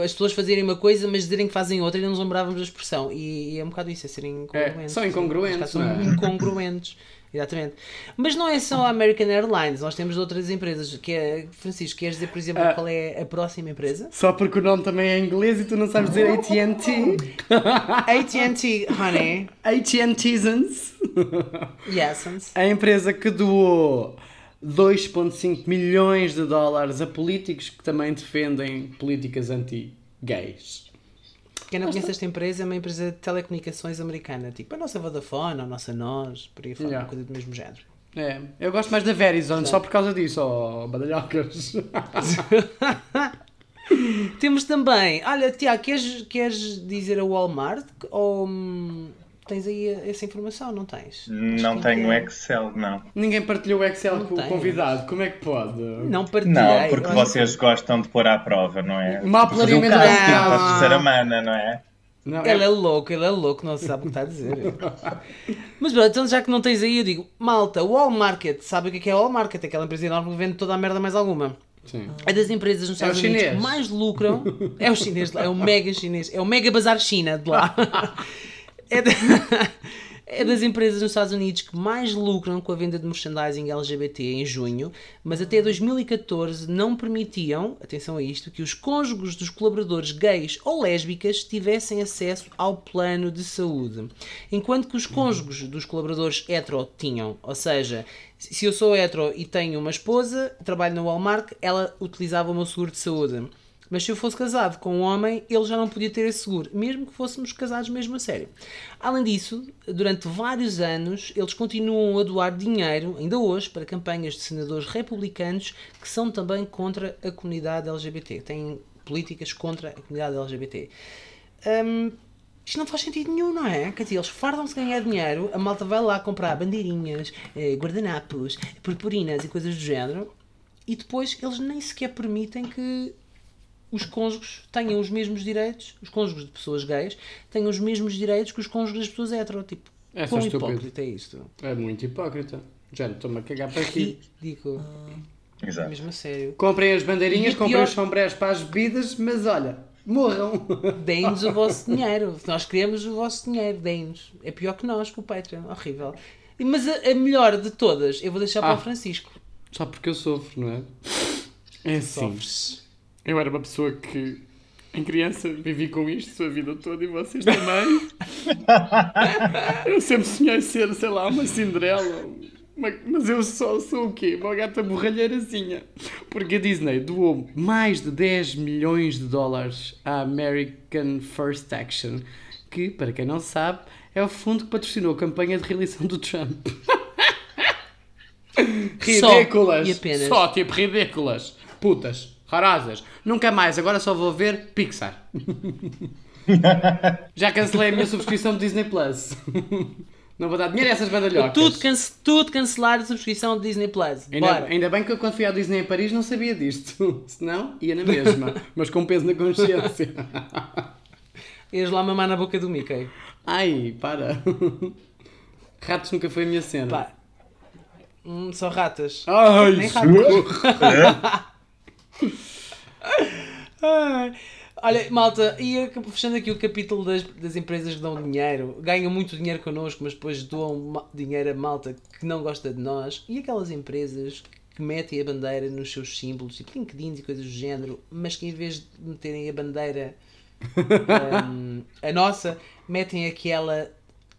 as 0.05 0.13
pessoas 0.13 0.33
fazerem 0.33 0.63
uma 0.63 0.77
coisa, 0.77 1.09
mas 1.09 1.25
dizerem 1.25 1.49
que 1.49 1.53
fazem 1.53 1.83
outra 1.83 1.99
e 1.99 2.03
não 2.05 2.11
nos 2.11 2.21
lembrávamos 2.21 2.61
da 2.61 2.63
expressão. 2.63 3.11
E, 3.11 3.55
e 3.55 3.59
é 3.59 3.65
um 3.65 3.71
bocado 3.71 3.91
isso, 3.91 4.07
é 4.07 4.09
serem 4.09 4.45
incongruentes. 4.45 4.93
são 4.93 5.05
incongruentes, 5.05 5.63
é? 5.63 5.67
São 5.67 6.03
incongruentes. 6.03 6.97
Exatamente. 7.37 7.75
Mas 8.17 8.35
não 8.35 8.49
é 8.49 8.59
só 8.59 8.87
a 8.87 8.89
American 8.89 9.27
Airlines, 9.29 9.81
nós 9.81 9.95
temos 9.95 10.17
outras 10.17 10.51
empresas. 10.51 10.97
Que 10.97 11.13
é, 11.13 11.47
Francisco, 11.53 11.99
queres 11.99 12.17
dizer, 12.17 12.29
por 12.29 12.39
exemplo, 12.39 12.63
Ah. 12.63 12.73
qual 12.75 12.89
é 12.89 13.21
a 13.21 13.25
próxima 13.25 13.71
empresa? 13.71 14.09
Só 14.11 14.33
porque 14.33 14.59
o 14.59 14.63
nome 14.63 14.83
também 14.83 15.09
é 15.09 15.19
inglês 15.19 15.61
e 15.61 15.65
tu 15.65 15.77
não 15.77 15.87
sabes 15.89 16.11
dizer 16.11 16.31
AT&T. 16.31 17.17
AT&T, 18.07 18.87
honey. 18.99 19.49
AT&T's. 19.63 20.95
Yes. 21.89 22.53
A 22.55 22.67
empresa 22.67 23.13
que 23.13 23.31
doou 23.31 24.17
2,5 24.65 25.67
milhões 25.67 26.35
de 26.35 26.45
dólares 26.45 27.01
a 27.01 27.07
políticos 27.07 27.71
que 27.71 27.83
também 27.83 28.13
defendem 28.13 28.89
políticas 28.99 29.51
anti-gays. 29.51 30.86
Quem 31.71 31.81
não 31.81 31.91
conhece 31.91 32.11
esta 32.11 32.25
empresa 32.25 32.63
é 32.63 32.67
uma 32.67 32.77
empresa 32.77 33.11
de 33.11 33.17
telecomunicações 33.19 34.01
americana, 34.01 34.51
tipo 34.53 34.75
a 34.75 34.79
nossa 34.79 34.99
Vodafone, 34.99 35.61
a 35.61 35.67
nossa 35.67 35.93
Nós, 35.93 36.51
por 36.55 36.65
aí 36.65 36.75
fora, 36.75 36.89
Yeah. 36.89 37.05
uma 37.05 37.09
coisa 37.09 37.25
do 37.25 37.33
mesmo 37.33 37.53
género. 37.55 37.81
É, 38.15 38.41
eu 38.61 38.73
gosto 38.73 38.91
mais 38.91 39.05
da 39.05 39.13
Verizon 39.13 39.65
só 39.67 39.79
por 39.81 39.91
causa 39.91 40.15
disso, 40.15 40.41
ó 40.41 40.87
badalhocas. 40.87 41.73
Temos 44.41 44.65
também, 44.65 45.23
olha, 45.25 45.51
Tiago, 45.53 45.83
queres, 45.83 46.23
queres 46.23 46.87
dizer 46.87 47.19
a 47.21 47.25
Walmart 47.25 47.87
ou 48.11 48.47
hum, 48.47 49.09
tens 49.47 49.67
aí 49.67 49.89
essa 50.09 50.25
informação? 50.25 50.73
Não 50.73 50.85
tens? 50.85 51.27
Não 51.29 51.81
tenho 51.81 52.11
é. 52.13 52.25
Excel, 52.25 52.73
não. 52.75 53.03
Ninguém 53.15 53.43
partilhou 53.43 53.81
o 53.81 53.85
Excel 53.85 54.19
Não 54.19 54.27
com 54.27 54.35
o 54.35 54.49
convidado, 54.49 55.07
como 55.07 55.23
é 55.23 55.31
que 55.31 55.45
pode? 55.45 55.81
Não 55.81 56.25
partilhei. 56.25 56.63
Não, 56.63 56.89
porque 56.89 57.09
vocês 57.09 57.57
gostam 57.57 58.01
de 58.01 58.09
pôr 58.09 58.27
à 58.27 58.39
prova, 58.39 58.83
não 58.83 59.01
é? 59.01 59.23
Mal 59.23 59.49
planeamento 59.49 59.95
caso 59.95 60.09
tipo 60.09 60.31
não. 60.31 60.53
a 60.53 60.71
terceira 60.71 60.99
mana, 60.99 61.43
não 61.43 61.53
é? 61.53 61.83
Não, 62.25 62.45
Ele 62.45 62.65
é 62.65 62.69
louco, 62.69 63.13
ele 63.13 63.25
é 63.25 63.31
louco, 63.31 63.65
não 63.65 63.79
sabe 63.79 64.01
o 64.01 64.03
que 64.03 64.09
está 64.09 64.23
a 64.23 64.25
dizer. 64.25 64.75
Mas 65.79 65.93
pronto, 65.93 66.09
então 66.09 66.27
já 66.27 66.43
que 66.43 66.51
não 66.51 66.61
tens 66.61 66.83
aí, 66.83 66.99
eu 66.99 67.05
digo, 67.05 67.27
malta, 67.39 67.85
Walmart, 67.85 68.45
sabe 68.63 68.89
o 68.89 68.91
que 68.91 68.97
é 68.97 69.01
que 69.01 69.11
é 69.11 69.13
a 69.13 69.17
Walmart? 69.17 69.55
Aquela 69.55 69.85
empresa 69.85 70.07
enorme 70.07 70.33
que 70.33 70.37
vende 70.37 70.55
toda 70.55 70.75
a 70.75 70.79
merda 70.79 70.99
mais 70.99 71.15
alguma. 71.15 71.57
Sim. 71.85 72.11
É 72.27 72.33
das 72.33 72.51
empresas 72.51 72.89
nos 72.91 73.01
É 73.01 73.07
o 73.07 73.13
Estados 73.13 73.23
Unidos 73.23 73.43
que 73.43 73.63
mais 73.63 73.89
lucram. 73.89 74.43
É 74.81 74.91
o 74.91 74.97
chinês, 74.97 75.33
é 75.37 75.49
o 75.49 75.55
mega 75.55 75.95
chinês, 75.95 76.35
é 76.35 76.41
o 76.41 76.45
mega 76.45 76.69
bazar 76.69 76.99
China 76.99 77.39
de 77.39 77.49
lá. 77.49 77.75
É, 78.91 79.03
da- 79.03 79.11
é 80.27 80.45
das 80.45 80.63
empresas 80.63 81.01
nos 81.03 81.11
Estados 81.13 81.33
Unidos 81.33 81.63
que 81.63 81.77
mais 81.77 82.15
lucram 82.15 82.61
com 82.61 82.73
a 82.73 82.77
venda 82.77 82.99
de 82.99 83.07
merchandising 83.07 83.71
LGBT 83.71 84.23
em 84.23 84.45
junho, 84.47 84.93
mas 85.23 85.41
até 85.41 85.61
2014 85.63 86.71
não 86.71 86.97
permitiam, 86.97 87.77
atenção 87.83 88.17
a 88.17 88.23
isto, 88.23 88.51
que 88.51 88.63
os 88.63 88.75
cônjuges 88.75 89.37
dos 89.37 89.51
colaboradores 89.51 90.13
gays 90.13 90.59
ou 90.65 90.83
lésbicas 90.83 91.45
tivessem 91.45 92.03
acesso 92.03 92.47
ao 92.57 92.77
plano 92.77 93.31
de 93.31 93.43
saúde. 93.45 94.09
Enquanto 94.51 94.89
que 94.89 94.97
os 94.97 95.07
cônjuges 95.07 95.69
dos 95.69 95.85
colaboradores 95.85 96.45
hetero 96.49 96.89
tinham, 96.97 97.37
ou 97.43 97.55
seja, 97.55 98.05
se 98.39 98.67
eu 98.67 98.73
sou 98.73 98.97
hetero 98.97 99.33
e 99.35 99.45
tenho 99.45 99.79
uma 99.81 99.91
esposa, 99.91 100.55
trabalho 100.65 100.95
na 100.95 101.03
Walmart, 101.03 101.53
ela 101.63 101.95
utilizava 102.01 102.51
o 102.51 102.55
meu 102.55 102.67
seguro 102.67 102.91
de 102.91 102.99
saúde. 102.99 103.49
Mas 103.91 104.05
se 104.05 104.11
eu 104.11 104.17
fosse 104.17 104.37
casado 104.37 104.79
com 104.79 104.97
um 104.97 105.01
homem, 105.01 105.45
ele 105.49 105.65
já 105.65 105.77
não 105.77 105.89
podia 105.89 106.11
ter 106.11 106.27
esse 106.27 106.41
seguro, 106.41 106.71
mesmo 106.73 107.07
que 107.07 107.13
fôssemos 107.13 107.53
casados 107.53 107.89
mesmo 107.89 108.17
a 108.17 108.19
sério. 108.19 108.49
Além 108.99 109.25
disso, 109.25 109.67
durante 109.87 110.27
vários 110.29 110.81
anos, 110.81 111.33
eles 111.37 111.55
continuam 111.55 112.19
a 112.19 112.23
doar 112.23 112.57
dinheiro, 112.57 113.17
ainda 113.19 113.39
hoje, 113.39 113.71
para 113.71 113.85
campanhas 113.85 114.35
de 114.35 114.41
senadores 114.41 114.87
republicanos 114.87 115.75
que 116.01 116.09
são 116.09 116.31
também 116.31 116.65
contra 116.65 117.17
a 117.23 117.31
comunidade 117.31 117.89
LGBT, 117.89 118.41
têm 118.41 118.81
políticas 119.05 119.53
contra 119.53 119.91
a 119.91 119.93
comunidade 119.93 120.37
LGBT. 120.37 120.91
Hum, 121.85 122.13
isto 122.67 122.79
não 122.79 122.87
faz 122.87 123.03
sentido 123.03 123.33
nenhum, 123.33 123.55
não 123.55 123.65
é? 123.65 123.93
Quer 123.93 124.03
dizer, 124.03 124.17
eles 124.17 124.29
fardam-se 124.29 124.75
ganhar 124.75 125.01
dinheiro, 125.01 125.49
a 125.53 125.59
malta 125.59 125.85
vai 125.85 126.01
lá 126.01 126.19
comprar 126.19 126.57
bandeirinhas, 126.57 127.33
eh, 127.55 127.77
guardanapos, 127.77 128.59
purpurinas 128.83 129.45
e 129.45 129.49
coisas 129.49 129.73
do 129.73 129.81
género, 129.81 130.35
e 130.85 130.97
depois 130.97 131.39
eles 131.41 131.61
nem 131.61 131.81
sequer 131.81 132.13
permitem 132.13 132.65
que 132.65 133.15
os 133.91 134.05
cônjuges 134.05 134.63
tenham 134.73 134.99
os 135.01 135.09
mesmos 135.11 135.43
direitos, 135.45 135.95
os 136.03 136.09
cônjuges 136.09 136.45
de 136.45 136.51
pessoas 136.51 136.85
gays 136.85 137.17
tenham 137.51 137.69
os 137.69 137.79
mesmos 137.79 138.15
direitos 138.15 138.53
que 138.53 138.61
os 138.61 138.67
cônjuges 138.67 138.99
das 139.01 139.09
pessoas 139.09 139.33
hetero. 139.33 139.63
Tipo, 139.63 139.91
É 140.15 140.27
quão 140.27 140.41
estúpido. 140.41 140.71
hipócrita 140.73 141.01
é 141.01 141.05
isto? 141.05 141.51
É 141.63 141.75
muito 141.75 142.05
hipócrita. 142.05 142.61
Já 142.93 143.09
estou-me 143.09 143.39
a 143.39 143.43
cagar 143.43 143.71
para 143.73 143.83
aqui. 143.83 144.19
Ridículo. 144.41 144.85
Exato. 145.67 145.89
Mesmo 145.89 146.09
a 146.09 146.13
sério. 146.13 146.53
Comprem 146.57 146.93
as 146.93 147.03
bandeirinhas, 147.03 147.55
E 147.55 147.57
comprem 147.57 147.77
pior- 147.77 147.85
os 147.85 147.91
sombrés 147.91 148.35
para 148.35 148.51
as 148.53 148.63
bebidas, 148.63 149.15
mas 149.17 149.47
olha, 149.47 149.79
morram. 150.05 150.67
Deem-nos 151.05 151.43
o 151.45 151.53
vosso 151.53 151.91
dinheiro. 151.91 152.39
Nós 152.47 152.65
queremos 152.65 153.05
o 153.07 153.15
vosso 153.15 153.51
dinheiro. 153.51 153.79
Deem-nos. 153.79 154.33
É 154.45 154.51
pior 154.51 154.75
que 154.75 154.87
nós, 154.87 155.11
com 155.11 155.21
o 155.21 155.25
Patreon. 155.25 155.65
Horrível. 155.69 156.15
Mas 156.59 156.87
a, 156.89 157.11
a 157.11 157.15
melhor 157.15 157.61
de 157.61 157.71
todas, 157.71 158.23
eu 158.23 158.31
vou 158.31 158.39
deixar 158.39 158.61
para 158.61 158.71
Ah. 158.71 158.75
o 158.77 158.81
Francisco. 158.81 159.31
Só 159.73 159.85
porque 159.87 160.09
eu 160.09 160.15
sofro, 160.15 160.61
não 160.61 160.71
é? 160.71 160.83
É 161.85 161.97
assim. 161.97 162.21
Sofres. 162.21 162.86
Eu 163.27 163.41
era 163.41 163.51
uma 163.51 163.61
pessoa 163.61 163.91
que, 163.93 164.39
em 164.95 165.03
criança, 165.03 165.49
vivi 165.53 165.89
com 165.89 166.09
isto 166.09 166.43
a 166.45 166.49
vida 166.49 166.77
toda 166.77 167.03
e 167.03 167.09
vocês 167.09 167.45
também. 167.45 168.09
eu 169.87 170.01
sempre 170.01 170.27
sonhei 170.27 170.61
ser, 170.61 170.93
sei 170.95 171.09
lá, 171.09 171.27
uma 171.29 171.45
Cinderela. 171.47 172.25
uma- 172.77 172.93
mas 173.07 173.29
eu 173.29 173.43
só 173.43 173.81
sou 173.81 174.09
o 174.09 174.13
quê? 174.13 174.39
Uma 174.41 174.55
gata 174.55 174.83
borralheirazinha. 174.83 175.83
Porque 176.31 176.55
a 176.57 176.59
Disney 176.61 177.01
doou 177.01 177.51
mais 177.55 178.01
de 178.01 178.11
10 178.11 178.55
milhões 178.55 179.19
de 179.19 179.25
dólares 179.25 179.99
à 180.05 180.21
American 180.21 181.21
First 181.21 181.73
Action, 181.73 182.21
que, 182.71 182.91
para 182.91 183.13
quem 183.13 183.25
não 183.25 183.41
sabe, 183.41 183.81
é 184.15 184.23
o 184.23 184.29
fundo 184.29 184.65
que 184.65 184.71
patrocinou 184.71 185.15
a 185.15 185.17
campanha 185.17 185.59
de 185.59 185.65
reeleição 185.65 186.07
do 186.07 186.19
Trump. 186.19 186.67
Ridículas. 189.01 189.87
Só 189.87 189.93
e 189.93 189.93
apenas. 189.97 190.29
Só, 190.29 190.49
tipo, 190.49 190.73
ridículas. 190.73 191.57
Putas. 191.81 192.36
Rarasas. 192.47 193.05
Nunca 193.25 193.51
mais. 193.51 193.79
Agora 193.79 193.99
só 194.01 194.15
vou 194.15 194.33
ver 194.33 194.69
Pixar. 194.75 195.23
Já 197.35 197.51
cancelei 197.53 197.89
a 197.89 197.93
minha 197.93 198.07
subscrição 198.07 198.53
do 198.53 198.59
Disney 198.59 198.85
Plus. 198.85 199.37
Não 200.39 200.49
vou 200.49 200.59
dar 200.59 200.69
dinheiro 200.69 200.91
a 200.91 200.93
essas 200.93 201.09
badalhocas. 201.09 201.55
Tudo, 201.55 201.79
cance 201.79 202.13
tudo 202.23 202.53
cancelar 202.53 203.01
a 203.01 203.05
subscrição 203.05 203.57
de 203.57 203.63
Disney 203.67 203.89
Plus. 203.89 204.29
Ainda, 204.31 204.47
Bora. 204.47 204.67
ainda 204.67 204.91
bem 204.91 205.03
que 205.03 205.11
eu 205.11 205.17
quando 205.19 205.33
fui 205.33 205.47
à 205.47 205.51
Disney 205.51 205.79
em 205.81 205.85
Paris 205.85 206.13
não 206.13 206.23
sabia 206.23 206.55
disto. 206.55 207.25
Senão, 207.27 207.77
ia 207.81 207.95
na 207.95 208.05
mesma. 208.05 208.55
mas 208.75 208.91
com 208.91 209.05
peso 209.07 209.27
na 209.27 209.35
consciência. 209.35 210.15
Ias 211.73 211.91
lá 211.91 212.03
mamar 212.03 212.29
na 212.29 212.37
boca 212.37 212.59
do 212.61 212.69
Mickey. 212.69 213.09
Ai, 213.47 213.95
para. 214.01 214.43
Ratos 215.81 216.13
nunca 216.13 216.29
foi 216.31 216.45
a 216.45 216.47
minha 216.47 216.63
cena. 216.63 216.91
Pá. 216.91 217.13
Hum, 218.25 218.53
só 218.53 218.69
ratas. 218.69 219.25
Ai, 219.27 219.77
Nem 219.77 219.89
ratos. 219.89 221.56
Olha, 224.83 225.11
malta, 225.11 225.57
e 225.59 225.91
fechando 226.11 226.37
aqui 226.37 226.51
o 226.51 226.59
capítulo 226.59 227.05
das, 227.05 227.23
das 227.23 227.57
empresas 227.57 227.95
que 227.95 228.01
dão 228.01 228.23
dinheiro, 228.23 228.77
ganham 228.81 229.11
muito 229.11 229.37
dinheiro 229.37 229.61
connosco, 229.61 230.05
mas 230.05 230.13
depois 230.13 230.43
doam 230.43 231.07
dinheiro 231.15 231.51
a 231.51 231.55
malta 231.55 231.97
que 232.19 232.27
não 232.27 232.43
gosta 232.43 232.73
de 232.73 232.81
nós, 232.81 233.25
e 233.29 233.39
aquelas 233.39 233.71
empresas 233.71 234.43
que 234.75 234.83
metem 234.83 235.21
a 235.21 235.25
bandeira 235.25 235.71
nos 235.71 235.91
seus 235.91 236.19
símbolos, 236.19 236.57
tipo 236.57 236.79
LinkedIn 236.79 237.15
e 237.15 237.23
coisas 237.23 237.45
do 237.45 237.51
género, 237.51 237.99
mas 238.11 238.37
que 238.37 238.47
em 238.47 238.53
vez 238.53 238.81
de 238.81 238.87
meterem 239.01 239.49
a 239.49 239.53
bandeira 239.53 240.15
hum, 241.49 241.83
a 242.03 242.13
nossa, 242.13 242.59
metem 242.87 243.27
aquela 243.27 243.91